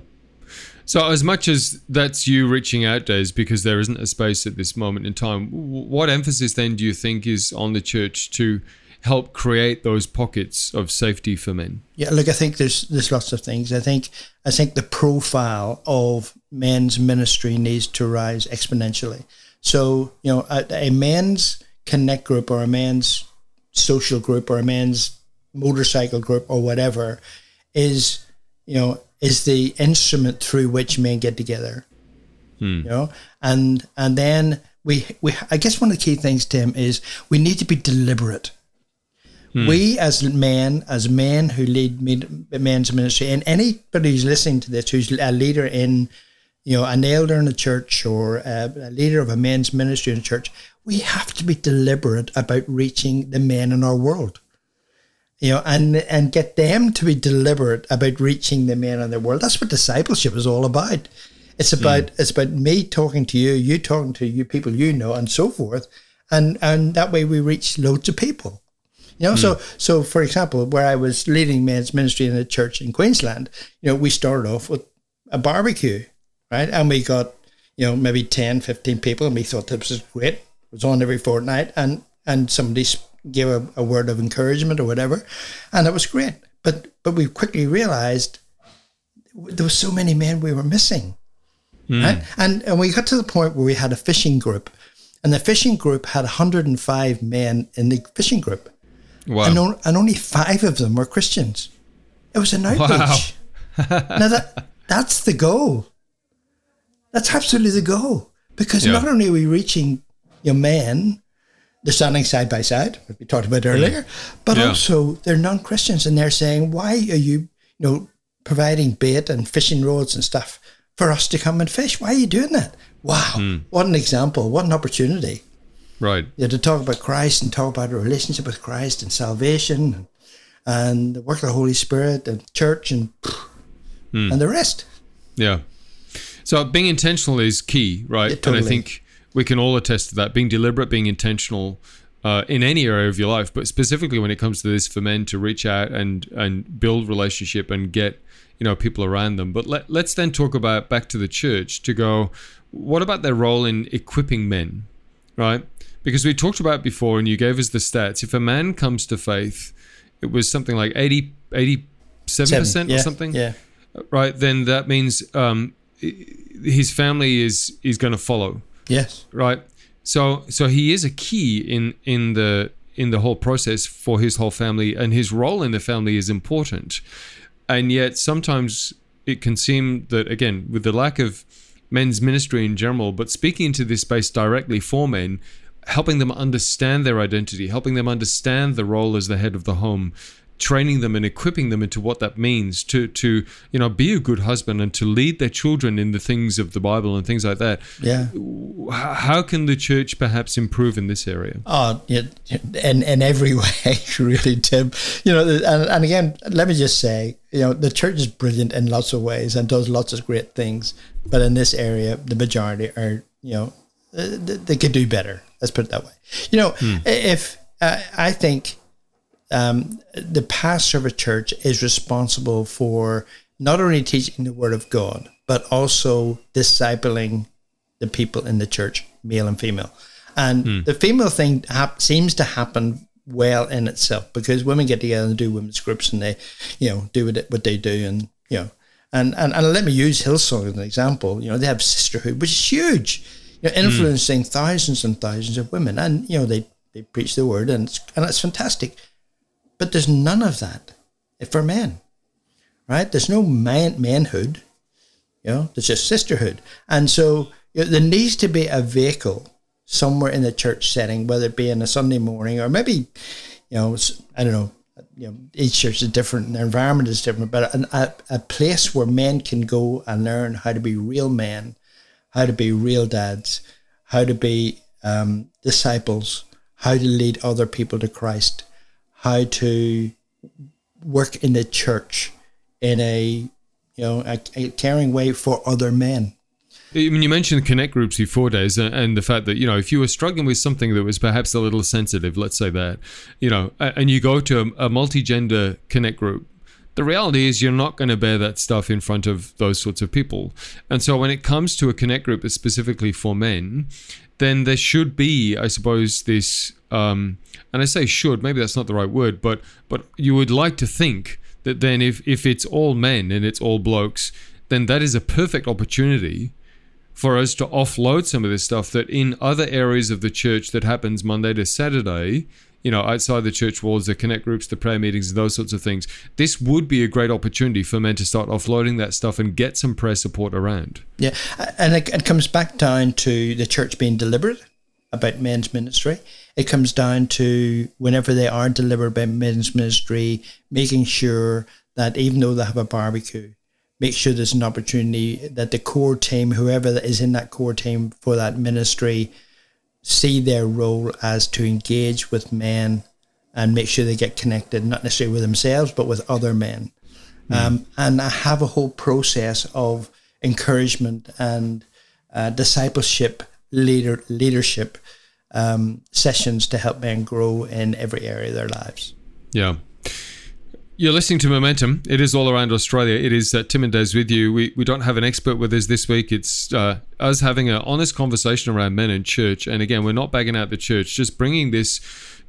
So, 0.85 1.09
as 1.09 1.21
much 1.23 1.49
as 1.49 1.81
that's 1.89 2.27
you 2.27 2.47
reaching 2.47 2.85
out, 2.85 3.07
Des, 3.07 3.25
because 3.35 3.63
there 3.63 3.79
isn't 3.79 3.99
a 3.99 4.07
space 4.07 4.47
at 4.47 4.55
this 4.55 4.77
moment 4.77 5.05
in 5.05 5.13
time, 5.13 5.49
what 5.49 6.09
emphasis 6.09 6.53
then 6.53 6.75
do 6.77 6.85
you 6.85 6.93
think 6.93 7.27
is 7.27 7.51
on 7.51 7.73
the 7.73 7.81
church 7.81 8.29
to 8.31 8.61
help 9.01 9.33
create 9.33 9.83
those 9.83 10.05
pockets 10.05 10.73
of 10.73 10.91
safety 10.91 11.35
for 11.35 11.53
men? 11.53 11.81
Yeah, 11.95 12.09
look, 12.11 12.27
I 12.27 12.33
think 12.33 12.57
there's 12.57 12.87
there's 12.89 13.11
lots 13.11 13.33
of 13.33 13.41
things. 13.41 13.71
I 13.71 13.79
think 13.79 14.09
I 14.45 14.51
think 14.51 14.73
the 14.73 14.83
profile 14.83 15.81
of 15.85 16.33
men's 16.51 16.99
ministry 16.99 17.57
needs 17.57 17.87
to 17.87 18.07
rise 18.07 18.47
exponentially. 18.47 19.23
So 19.61 20.13
you 20.21 20.33
know, 20.33 20.45
a, 20.49 20.87
a 20.87 20.89
men's 20.89 21.63
connect 21.85 22.25
group 22.25 22.51
or 22.51 22.63
a 22.63 22.67
men's 22.67 23.25
social 23.71 24.19
group 24.19 24.49
or 24.49 24.59
a 24.59 24.63
men's 24.63 25.19
motorcycle 25.53 26.19
group 26.19 26.45
or 26.49 26.61
whatever 26.61 27.19
is 27.73 28.25
you 28.65 28.75
know 28.75 28.99
is 29.21 29.45
the 29.45 29.73
instrument 29.79 30.39
through 30.43 30.69
which 30.69 30.99
men 30.99 31.19
get 31.19 31.37
together. 31.37 31.85
Hmm. 32.59 32.81
You 32.81 32.89
know, 32.89 33.09
and 33.41 33.87
and 33.95 34.17
then 34.17 34.61
we 34.83 35.05
we 35.21 35.33
I 35.51 35.57
guess 35.57 35.79
one 35.79 35.91
of 35.91 35.97
the 35.97 36.03
key 36.03 36.15
things, 36.15 36.45
Tim, 36.45 36.73
is 36.75 37.01
we 37.29 37.37
need 37.37 37.59
to 37.59 37.65
be 37.65 37.75
deliberate. 37.75 38.51
Hmm. 39.57 39.65
We 39.65 39.97
as 39.97 40.21
men, 40.21 40.85
as 40.87 41.09
men 41.09 41.49
who 41.49 41.65
lead 41.65 41.99
men's 42.51 42.93
ministry, 42.93 43.29
and 43.29 43.41
anybody 43.47 44.11
who's 44.11 44.23
listening 44.23 44.59
to 44.59 44.69
this 44.69 44.91
who's 44.91 45.11
a 45.11 45.31
leader 45.31 45.65
in, 45.65 46.09
you 46.63 46.77
know, 46.77 46.85
an 46.85 47.03
elder 47.03 47.39
in 47.39 47.47
a 47.47 47.53
church 47.53 48.05
or 48.05 48.37
a, 48.37 48.71
a 48.79 48.91
leader 48.91 49.19
of 49.19 49.29
a 49.29 49.35
men's 49.35 49.73
ministry 49.73 50.13
in 50.13 50.19
a 50.19 50.21
church, 50.21 50.51
we 50.85 50.99
have 50.99 51.33
to 51.33 51.43
be 51.43 51.55
deliberate 51.55 52.29
about 52.35 52.65
reaching 52.67 53.31
the 53.31 53.39
men 53.39 53.71
in 53.71 53.83
our 53.83 53.95
world. 53.95 54.41
You 55.39 55.53
know, 55.53 55.63
and 55.65 55.95
and 55.95 56.31
get 56.31 56.55
them 56.55 56.93
to 56.93 57.05
be 57.05 57.15
deliberate 57.15 57.87
about 57.89 58.19
reaching 58.19 58.67
the 58.67 58.75
men 58.75 58.99
in 58.99 59.09
their 59.09 59.19
world. 59.19 59.41
That's 59.41 59.59
what 59.59 59.71
discipleship 59.71 60.35
is 60.35 60.45
all 60.45 60.65
about. 60.65 61.07
It's 61.57 61.71
hmm. 61.71 61.79
about 61.79 62.11
it's 62.19 62.29
about 62.29 62.49
me 62.49 62.83
talking 62.83 63.25
to 63.25 63.39
you, 63.39 63.53
you 63.53 63.79
talking 63.79 64.13
to 64.13 64.27
you 64.27 64.45
people 64.45 64.75
you 64.75 64.93
know, 64.93 65.15
and 65.15 65.31
so 65.31 65.49
forth, 65.49 65.87
and 66.29 66.59
and 66.61 66.93
that 66.93 67.11
way 67.11 67.25
we 67.25 67.39
reach 67.39 67.79
loads 67.79 68.07
of 68.07 68.17
people. 68.17 68.61
You 69.17 69.27
know, 69.27 69.31
hmm. 69.31 69.37
so 69.37 69.55
so 69.77 70.03
for 70.03 70.21
example, 70.21 70.65
where 70.65 70.85
I 70.85 70.95
was 70.95 71.27
leading 71.27 71.65
men's 71.65 71.93
ministry 71.93 72.27
in 72.27 72.35
a 72.35 72.45
church 72.45 72.81
in 72.81 72.93
Queensland, 72.93 73.49
you 73.81 73.89
know, 73.89 73.95
we 73.95 74.09
started 74.09 74.49
off 74.49 74.69
with 74.69 74.85
a 75.31 75.37
barbecue, 75.37 76.05
right? 76.51 76.69
And 76.69 76.89
we 76.89 77.03
got, 77.03 77.33
you 77.75 77.85
know, 77.85 77.95
maybe 77.95 78.23
10, 78.23 78.61
15 78.61 78.99
people, 78.99 79.27
and 79.27 79.35
we 79.35 79.43
thought 79.43 79.67
this 79.67 79.89
was 79.89 80.01
great. 80.13 80.35
It 80.35 80.43
was 80.71 80.83
on 80.83 81.01
every 81.01 81.17
fortnight, 81.17 81.73
and 81.75 82.03
and 82.25 82.51
somebody 82.51 82.85
gave 83.31 83.47
a, 83.47 83.67
a 83.75 83.83
word 83.83 84.09
of 84.09 84.19
encouragement 84.19 84.79
or 84.79 84.85
whatever, 84.85 85.25
and 85.71 85.87
it 85.87 85.93
was 85.93 86.05
great. 86.05 86.35
But 86.63 86.87
but 87.03 87.13
we 87.13 87.27
quickly 87.27 87.65
realized 87.65 88.39
there 89.33 89.65
were 89.65 89.69
so 89.69 89.91
many 89.91 90.13
men 90.13 90.41
we 90.41 90.53
were 90.53 90.63
missing, 90.63 91.15
hmm. 91.87 92.03
right? 92.03 92.23
And 92.37 92.61
and 92.63 92.79
we 92.79 92.91
got 92.91 93.07
to 93.07 93.17
the 93.17 93.23
point 93.23 93.55
where 93.55 93.65
we 93.65 93.73
had 93.73 93.91
a 93.91 93.97
fishing 93.97 94.37
group, 94.37 94.69
and 95.23 95.33
the 95.33 95.39
fishing 95.39 95.75
group 95.75 96.05
had 96.05 96.21
105 96.21 97.23
men 97.23 97.69
in 97.73 97.89
the 97.89 98.05
fishing 98.15 98.41
group 98.41 98.69
Wow. 99.27 99.45
and, 99.45 99.59
on, 99.59 99.79
and 99.83 99.97
only 99.97 100.13
five 100.13 100.63
of 100.63 100.77
them 100.77 100.95
were 100.95 101.05
Christians. 101.05 101.69
It 102.33 102.39
was 102.39 102.53
an 102.53 102.65
outreach. 102.65 103.35
now 103.89 104.27
that 104.29 104.67
that's 104.87 105.23
the 105.23 105.33
goal. 105.33 105.87
That's 107.11 107.33
absolutely 107.33 107.71
the 107.71 107.81
goal 107.85 108.31
because 108.55 108.85
Yeah. 108.85 108.93
not 108.93 109.07
only 109.07 109.27
are 109.27 109.31
we 109.31 109.45
reaching 109.45 110.03
your 110.43 110.55
men, 110.55 111.21
they're 111.83 111.93
standing 111.93 112.23
side 112.23 112.49
by 112.49 112.61
side, 112.61 112.99
we 113.19 113.25
talked 113.25 113.47
about 113.47 113.63
mm. 113.63 113.73
earlier, 113.73 114.05
but 114.45 114.57
Yeah. 114.57 114.69
also 114.69 115.13
they're 115.23 115.37
non-Christians 115.37 116.05
and 116.05 116.17
they're 116.17 116.31
saying, 116.31 116.71
"Why 116.71 116.93
are 116.93 117.15
you, 117.15 117.49
you 117.77 117.79
know, 117.79 118.09
providing 118.43 118.91
bait 118.91 119.29
and 119.29 119.47
fishing 119.47 119.83
rods 119.83 120.15
and 120.15 120.23
stuff 120.23 120.59
for 120.95 121.11
us 121.11 121.27
to 121.29 121.37
come 121.37 121.61
and 121.61 121.69
fish? 121.69 121.99
Why 121.99 122.09
are 122.09 122.21
you 122.21 122.27
doing 122.27 122.53
that?" 122.53 122.75
Wow, 123.03 123.33
mm. 123.35 123.61
what 123.69 123.85
an 123.85 123.95
example! 123.95 124.49
What 124.49 124.65
an 124.65 124.73
opportunity! 124.73 125.43
Right. 125.99 126.25
Yeah, 126.35 126.47
to 126.47 126.57
talk 126.57 126.81
about 126.81 126.99
Christ 126.99 127.41
and 127.41 127.51
talk 127.51 127.75
about 127.75 127.91
a 127.91 127.97
relationship 127.97 128.45
with 128.45 128.61
Christ 128.61 129.01
and 129.01 129.11
salvation 129.11 129.93
and, 129.93 130.07
and 130.65 131.15
the 131.15 131.21
work 131.21 131.37
of 131.37 131.49
the 131.49 131.53
Holy 131.53 131.73
Spirit 131.73 132.27
and 132.27 132.51
church 132.53 132.91
and 132.91 133.13
and 134.13 134.41
the 134.41 134.47
rest. 134.47 134.85
Yeah. 135.35 135.59
So 136.43 136.63
being 136.63 136.87
intentional 136.87 137.39
is 137.39 137.61
key, 137.61 138.05
right? 138.07 138.31
Yeah, 138.31 138.37
And 138.47 138.55
I 138.55 138.61
think 138.61 139.03
we 139.33 139.43
can 139.43 139.59
all 139.59 139.75
attest 139.77 140.09
to 140.09 140.15
that. 140.15 140.33
Being 140.33 140.49
deliberate, 140.49 140.89
being 140.89 141.05
intentional 141.05 141.79
uh, 142.23 142.43
in 142.47 142.63
any 142.63 142.85
area 142.87 143.09
of 143.09 143.19
your 143.19 143.29
life, 143.29 143.53
but 143.53 143.67
specifically 143.67 144.17
when 144.19 144.31
it 144.31 144.37
comes 144.37 144.61
to 144.61 144.67
this 144.67 144.87
for 144.87 145.01
men 145.01 145.25
to 145.25 145.37
reach 145.37 145.65
out 145.65 145.91
and 145.91 146.27
and 146.31 146.79
build 146.79 147.07
relationship 147.07 147.69
and 147.69 147.91
get 147.91 148.21
you 148.59 148.63
know 148.63 148.75
people 148.75 149.03
around 149.03 149.35
them. 149.35 149.53
But 149.53 149.67
let, 149.67 149.89
let's 149.89 150.13
then 150.13 150.31
talk 150.31 150.55
about 150.55 150.89
back 150.89 151.09
to 151.09 151.17
the 151.17 151.27
church 151.27 151.81
to 151.83 151.93
go. 151.93 152.31
What 152.71 153.01
about 153.01 153.21
their 153.21 153.35
role 153.35 153.65
in 153.65 153.87
equipping 153.91 154.49
men, 154.49 154.87
right? 155.35 155.65
Because 156.07 156.23
we 156.23 156.33
talked 156.33 156.61
about 156.61 156.83
before, 156.83 157.19
and 157.19 157.27
you 157.27 157.35
gave 157.35 157.59
us 157.59 157.67
the 157.67 157.79
stats. 157.79 158.23
If 158.23 158.33
a 158.33 158.39
man 158.39 158.73
comes 158.73 159.05
to 159.07 159.17
faith, 159.17 159.73
it 160.21 160.31
was 160.31 160.49
something 160.49 160.73
like 160.73 160.93
80, 160.95 161.33
87 161.53 162.59
percent 162.59 162.89
or 162.89 162.93
yeah, 162.93 163.01
something? 163.01 163.35
Yeah, 163.35 163.51
right 164.09 164.33
then 164.33 164.63
that 164.63 164.87
means 164.87 165.21
um, 165.35 165.75
his 165.99 166.93
family 166.93 167.41
is 167.41 167.77
is 167.83 167.97
going 167.97 168.13
to 168.13 168.17
follow. 168.17 168.61
Yes, 168.87 169.25
right? 169.33 169.61
So 170.03 170.45
so 170.47 170.69
he 170.69 170.93
is 170.93 171.03
a 171.03 171.09
key 171.09 171.57
in 171.57 171.93
in 172.05 172.35
the 172.35 172.71
in 172.95 173.09
the 173.09 173.19
whole 173.19 173.35
process 173.35 173.85
for 173.85 174.21
his 174.21 174.37
whole 174.37 174.49
family, 174.49 174.95
and 174.95 175.11
his 175.11 175.33
role 175.33 175.61
in 175.61 175.71
the 175.71 175.81
family 175.81 176.15
is 176.15 176.29
important. 176.29 177.01
And 177.67 177.91
yet, 177.91 178.17
sometimes 178.17 178.93
it 179.25 179.41
can 179.41 179.57
seem 179.57 180.07
that, 180.07 180.31
again, 180.31 180.67
with 180.71 180.83
the 180.83 180.93
lack 180.93 181.19
of 181.19 181.43
men's 181.89 182.21
ministry 182.21 182.65
in 182.65 182.77
general, 182.77 183.11
but 183.11 183.29
speaking 183.29 183.65
into 183.65 183.83
this 183.83 184.01
space 184.01 184.29
directly 184.29 184.79
for 184.79 185.05
men, 185.05 185.41
helping 185.87 186.19
them 186.19 186.31
understand 186.31 187.05
their 187.05 187.19
identity, 187.19 187.67
helping 187.67 187.95
them 187.95 188.07
understand 188.07 188.75
the 188.75 188.85
role 188.85 189.15
as 189.15 189.27
the 189.27 189.37
head 189.37 189.55
of 189.55 189.63
the 189.63 189.75
home, 189.75 190.13
training 190.57 191.01
them 191.01 191.15
and 191.15 191.23
equipping 191.23 191.69
them 191.69 191.81
into 191.83 192.01
what 192.01 192.19
that 192.19 192.37
means 192.37 192.83
to 192.83 193.07
to 193.07 193.45
you 193.71 193.79
know 193.79 193.89
be 193.89 194.13
a 194.13 194.19
good 194.19 194.39
husband 194.39 194.81
and 194.81 194.93
to 194.93 195.05
lead 195.05 195.37
their 195.39 195.49
children 195.49 195.99
in 195.99 196.11
the 196.11 196.19
things 196.19 196.59
of 196.59 196.73
the 196.73 196.79
Bible 196.79 197.15
and 197.15 197.25
things 197.25 197.45
like 197.45 197.59
that. 197.59 197.79
Yeah. 198.01 198.27
How 198.91 199.41
can 199.41 199.65
the 199.65 199.75
church 199.75 200.19
perhaps 200.19 200.57
improve 200.57 200.97
in 200.97 201.07
this 201.07 201.27
area? 201.27 201.59
Oh, 201.65 202.01
yeah, 202.07 202.23
in 202.83 203.03
in 203.03 203.21
every 203.21 203.53
way, 203.63 203.97
really, 204.19 204.57
Tim. 204.57 204.91
You 205.23 205.33
know, 205.33 205.47
and, 205.47 205.89
and 205.89 206.03
again, 206.03 206.37
let 206.49 206.67
me 206.67 206.73
just 206.73 206.99
say, 206.99 207.37
you 207.51 207.61
know, 207.61 207.73
the 207.73 207.91
church 207.91 208.15
is 208.15 208.27
brilliant 208.27 208.73
in 208.73 208.87
lots 208.87 209.13
of 209.13 209.21
ways 209.21 209.55
and 209.55 209.69
does 209.69 209.87
lots 209.87 210.11
of 210.11 210.25
great 210.25 210.53
things, 210.53 210.93
but 211.25 211.41
in 211.41 211.53
this 211.53 211.73
area, 211.73 212.17
the 212.17 212.35
majority 212.35 212.89
are, 212.97 213.23
you 213.41 213.53
know, 213.53 213.73
they, 214.11 214.75
could 214.75 214.91
do 214.91 215.07
better. 215.07 215.41
Let's 215.61 215.71
put 215.71 215.85
it 215.85 215.91
that 215.91 216.03
way. 216.03 216.11
You 216.51 216.59
know, 216.59 216.69
hmm. 216.77 216.97
if 217.05 217.57
uh, 217.81 218.01
I 218.17 218.31
think 218.31 218.75
um, 219.51 219.99
the 220.13 220.41
pastor 220.41 220.97
of 220.97 221.05
a 221.05 221.11
church 221.11 221.53
is 221.65 221.83
responsible 221.83 222.65
for 222.65 223.25
not 223.59 223.79
only 223.81 224.03
teaching 224.03 224.45
the 224.45 224.53
word 224.53 224.73
of 224.73 224.89
God, 224.89 225.29
but 225.47 225.65
also 225.71 226.39
discipling 226.53 227.47
the 227.99 228.07
people 228.07 228.45
in 228.45 228.59
the 228.59 228.67
church, 228.67 229.05
male 229.23 229.47
and 229.47 229.59
female. 229.59 229.91
And 230.35 230.65
hmm. 230.65 230.81
the 230.83 230.93
female 230.93 231.29
thing 231.29 231.65
hap- 231.69 232.01
seems 232.01 232.33
to 232.35 232.43
happen 232.43 233.07
well 233.25 233.67
in 233.67 233.87
itself 233.87 234.31
because 234.33 234.63
women 234.63 234.85
get 234.85 235.01
together 235.01 235.27
and 235.27 235.37
do 235.37 235.51
women's 235.51 235.79
groups 235.79 236.13
and 236.13 236.21
they, 236.21 236.37
you 236.79 236.89
know, 236.89 237.09
do 237.11 237.25
what, 237.25 237.45
what 237.49 237.63
they 237.63 237.77
do. 237.77 238.07
And, 238.07 238.29
you 238.49 238.57
know, 238.57 238.71
and, 239.11 239.33
and, 239.35 239.53
and 239.53 239.73
let 239.73 239.83
me 239.83 239.91
use 239.91 240.21
Hillsong 240.21 240.67
as 240.67 240.73
an 240.73 240.83
example. 240.83 241.41
You 241.41 241.51
know, 241.51 241.57
they 241.57 241.65
have 241.65 241.81
sisterhood, 241.81 242.39
which 242.39 242.51
is 242.51 242.71
huge 242.71 243.25
you 243.61 243.69
know, 243.69 243.75
hmm. 243.75 243.85
influencing 243.85 244.41
mm. 244.41 244.47
thousands 244.47 245.03
and 245.03 245.19
thousands 245.19 245.57
of 245.57 245.71
women. 245.71 245.99
And, 245.99 246.29
you 246.29 246.37
know, 246.39 246.45
they, 246.45 246.67
they 246.93 247.03
preach 247.03 247.35
the 247.35 247.45
word 247.45 247.69
and 247.69 247.87
it's, 247.87 247.99
and 248.15 248.25
it's 248.25 248.39
fantastic. 248.39 248.95
But 249.77 249.91
there's 249.91 250.07
none 250.07 250.41
of 250.41 250.59
that 250.59 250.93
for 251.51 251.61
men, 251.61 252.01
right? 252.87 253.11
There's 253.11 253.29
no 253.29 253.43
man, 253.43 254.01
manhood, 254.01 254.61
you 255.43 255.51
know, 255.51 255.69
there's 255.75 255.87
just 255.87 256.07
sisterhood. 256.07 256.61
And 256.89 257.09
so 257.09 257.49
you 257.73 257.83
know, 257.83 257.91
there 257.91 258.01
needs 258.01 258.35
to 258.37 258.47
be 258.47 258.67
a 258.67 258.81
vehicle 258.81 259.47
somewhere 259.85 260.31
in 260.31 260.41
the 260.41 260.51
church 260.51 260.91
setting, 260.91 261.25
whether 261.25 261.45
it 261.45 261.55
be 261.55 261.69
in 261.69 261.81
a 261.81 261.87
Sunday 261.87 262.17
morning 262.17 262.59
or 262.59 262.67
maybe, 262.67 263.07
you 263.69 263.77
know, 263.77 263.95
I 264.35 264.43
don't 264.43 264.53
know, 264.53 264.71
you 265.15 265.27
know, 265.27 265.37
each 265.53 265.79
church 265.79 266.01
is 266.01 266.09
different, 266.09 266.47
and 266.47 266.55
their 266.55 266.65
environment 266.65 267.07
is 267.07 267.21
different, 267.21 267.49
but 267.49 267.73
a, 267.73 268.13
a 268.29 268.39
place 268.39 268.93
where 268.93 269.05
men 269.05 269.41
can 269.41 269.61
go 269.61 270.03
and 270.05 270.23
learn 270.23 270.53
how 270.53 270.73
to 270.73 270.79
be 270.79 270.95
real 270.95 271.29
men 271.29 271.76
how 272.37 272.45
to 272.45 272.53
be 272.53 272.71
real 272.71 273.07
dads, 273.07 273.61
how 274.03 274.23
to 274.23 274.35
be 274.35 274.79
um, 275.03 275.49
disciples, 275.63 276.45
how 276.75 276.93
to 276.93 277.03
lead 277.03 277.43
other 277.43 277.65
people 277.65 277.97
to 277.97 278.07
Christ, 278.07 278.63
how 279.15 279.45
to 279.45 280.11
work 281.03 281.43
in 281.43 281.53
the 281.53 281.63
church 281.63 282.31
in 282.79 282.99
a 282.99 283.49
you 283.95 284.03
know 284.03 284.21
a, 284.23 284.39
a 284.55 284.69
caring 284.69 285.11
way 285.13 285.31
for 285.31 285.67
other 285.67 285.91
men. 285.91 286.33
I 286.93 287.09
mean, 287.09 287.23
you 287.23 287.29
mentioned 287.29 287.65
connect 287.65 287.93
groups 287.93 288.17
before, 288.17 288.51
Des, 288.51 288.79
and 288.79 289.17
the 289.17 289.23
fact 289.23 289.47
that 289.47 289.57
you 289.57 289.65
know 289.65 289.77
if 289.77 289.91
you 289.91 289.99
were 289.99 290.07
struggling 290.07 290.45
with 290.45 290.59
something 290.59 290.93
that 290.93 291.03
was 291.03 291.17
perhaps 291.17 291.55
a 291.55 291.59
little 291.59 291.81
sensitive, 291.81 292.37
let's 292.37 292.57
say 292.59 292.69
that, 292.69 292.99
you 293.39 293.49
know, 293.49 293.71
and 293.79 294.11
you 294.11 294.21
go 294.21 294.39
to 294.41 294.73
a, 294.77 294.85
a 294.85 294.89
multi-gender 294.89 295.77
connect 295.89 296.17
group, 296.17 296.45
the 296.97 297.03
reality 297.03 297.47
is 297.47 297.61
you're 297.61 297.71
not 297.71 297.95
going 297.95 298.09
to 298.09 298.17
bear 298.17 298.39
that 298.39 298.57
stuff 298.57 298.89
in 298.89 298.99
front 298.99 299.27
of 299.27 299.55
those 299.57 299.79
sorts 299.79 300.01
of 300.01 300.11
people. 300.11 300.51
And 300.89 301.01
so 301.01 301.15
when 301.15 301.29
it 301.29 301.43
comes 301.43 301.75
to 301.77 301.89
a 301.89 301.93
connect 301.93 302.25
group 302.25 302.41
that's 302.41 302.55
specifically 302.55 303.11
for 303.11 303.35
men, 303.35 303.87
then 304.39 304.63
there 304.63 304.75
should 304.75 305.15
be, 305.15 305.55
I 305.55 305.67
suppose, 305.67 306.23
this 306.23 306.73
um, 306.89 307.37
and 307.71 307.81
I 307.83 307.85
say 307.85 308.07
should, 308.07 308.41
maybe 308.41 308.59
that's 308.59 308.75
not 308.75 308.87
the 308.87 308.95
right 308.95 309.09
word, 309.09 309.41
but 309.41 309.61
but 309.89 310.05
you 310.17 310.33
would 310.33 310.49
like 310.49 310.75
to 310.77 310.87
think 310.87 311.39
that 311.63 311.81
then 311.81 312.01
if 312.01 312.27
if 312.27 312.47
it's 312.47 312.65
all 312.65 312.95
men 312.95 313.31
and 313.31 313.45
it's 313.45 313.61
all 313.61 313.77
blokes, 313.77 314.31
then 314.69 314.87
that 314.87 315.03
is 315.03 315.13
a 315.13 315.21
perfect 315.21 315.67
opportunity 315.67 316.51
for 317.13 317.37
us 317.37 317.53
to 317.55 317.67
offload 317.67 318.25
some 318.25 318.43
of 318.43 318.49
this 318.49 318.63
stuff 318.63 318.91
that 318.91 319.09
in 319.09 319.35
other 319.39 319.67
areas 319.69 320.09
of 320.09 320.21
the 320.21 320.29
church 320.29 320.71
that 320.71 320.83
happens 320.83 321.23
Monday 321.23 321.53
to 321.53 321.65
Saturday 321.65 322.47
you 322.87 322.91
know, 322.91 323.01
outside 323.01 323.43
the 323.43 323.51
church 323.51 323.83
walls, 323.83 324.05
the 324.05 324.15
connect 324.15 324.45
groups, 324.45 324.65
the 324.65 324.77
prayer 324.77 324.97
meetings, 324.97 325.33
those 325.33 325.53
sorts 325.53 325.73
of 325.73 325.81
things. 325.81 326.07
This 326.37 326.61
would 326.61 326.87
be 326.87 327.03
a 327.03 327.07
great 327.09 327.29
opportunity 327.29 327.83
for 327.83 327.99
men 327.99 328.15
to 328.15 328.25
start 328.25 328.47
offloading 328.47 328.97
that 328.97 329.13
stuff 329.13 329.39
and 329.39 329.57
get 329.57 329.77
some 329.77 329.93
prayer 329.93 330.15
support 330.15 330.53
around. 330.53 331.01
Yeah, 331.17 331.35
and 331.77 331.93
it, 331.93 332.07
it 332.07 332.23
comes 332.23 332.47
back 332.47 332.77
down 332.77 333.11
to 333.11 333.55
the 333.55 333.65
church 333.65 333.97
being 333.97 334.15
deliberate 334.15 334.63
about 335.11 335.39
men's 335.39 335.73
ministry. 335.73 336.19
It 336.55 336.63
comes 336.63 336.93
down 336.93 337.27
to 337.27 337.89
whenever 337.97 338.33
they 338.33 338.47
are 338.47 338.69
deliberate 338.69 339.09
about 339.09 339.27
men's 339.27 339.75
ministry, 339.75 340.41
making 340.71 341.03
sure 341.03 341.67
that 341.97 342.15
even 342.15 342.39
though 342.39 342.53
they 342.53 342.63
have 342.63 342.77
a 342.77 342.85
barbecue, 342.85 343.51
make 343.99 344.13
sure 344.13 344.31
there's 344.31 344.53
an 344.53 344.63
opportunity 344.63 345.45
that 345.49 345.71
the 345.71 345.79
core 345.79 346.15
team, 346.15 346.51
whoever 346.51 346.87
is 346.87 347.19
in 347.19 347.33
that 347.33 347.49
core 347.49 347.73
team 347.73 348.11
for 348.21 348.37
that 348.37 348.57
ministry, 348.57 349.29
see 350.07 350.39
their 350.39 350.65
role 350.65 351.11
as 351.21 351.47
to 351.47 351.65
engage 351.65 352.31
with 352.31 352.53
men 352.53 353.03
and 353.53 353.75
make 353.75 353.89
sure 353.89 354.05
they 354.05 354.15
get 354.15 354.37
connected, 354.37 354.85
not 354.85 355.03
necessarily 355.03 355.33
with 355.33 355.41
themselves, 355.41 355.91
but 355.91 356.07
with 356.07 356.29
other 356.29 356.53
men. 356.53 356.91
Mm. 357.49 357.55
Um, 357.55 357.85
and 357.97 358.21
I 358.21 358.29
have 358.29 358.61
a 358.61 358.67
whole 358.67 358.89
process 358.89 359.65
of 359.75 360.09
encouragement 360.41 361.29
and 361.37 361.83
uh, 362.33 362.51
discipleship, 362.51 363.43
leader 363.71 364.23
leadership 364.29 364.97
um, 365.53 366.01
sessions 366.11 366.67
to 366.67 366.77
help 366.77 367.01
men 367.01 367.25
grow 367.25 367.65
in 367.65 367.93
every 367.95 368.25
area 368.25 368.49
of 368.49 368.55
their 368.55 368.69
lives. 368.69 369.13
Yeah. 369.51 369.75
You're 370.99 371.13
listening 371.13 371.37
to 371.39 371.49
Momentum. 371.49 372.01
It 372.09 372.19
is 372.19 372.33
all 372.33 372.49
around 372.49 372.71
Australia. 372.71 373.19
It 373.19 373.31
is 373.31 373.53
uh, 373.53 373.61
Tim 373.61 373.83
and 373.83 373.93
Des 373.93 374.15
with 374.15 374.31
you. 374.31 374.51
We, 374.51 374.73
we 374.75 374.83
don't 374.83 375.01
have 375.01 375.15
an 375.15 375.23
expert 375.23 375.57
with 375.57 375.71
us 375.71 375.85
this 375.85 376.07
week. 376.07 376.31
It's 376.31 376.73
uh, 376.73 377.01
us 377.19 377.39
having 377.39 377.69
an 377.69 377.83
honest 377.83 378.15
conversation 378.15 378.75
around 378.75 378.95
men 378.95 379.11
and 379.11 379.23
church. 379.23 379.67
And 379.67 379.83
again, 379.83 380.03
we're 380.03 380.13
not 380.13 380.31
bagging 380.31 380.55
out 380.55 380.71
the 380.71 380.77
church, 380.77 381.15
just 381.15 381.37
bringing 381.37 381.69
this 381.69 381.99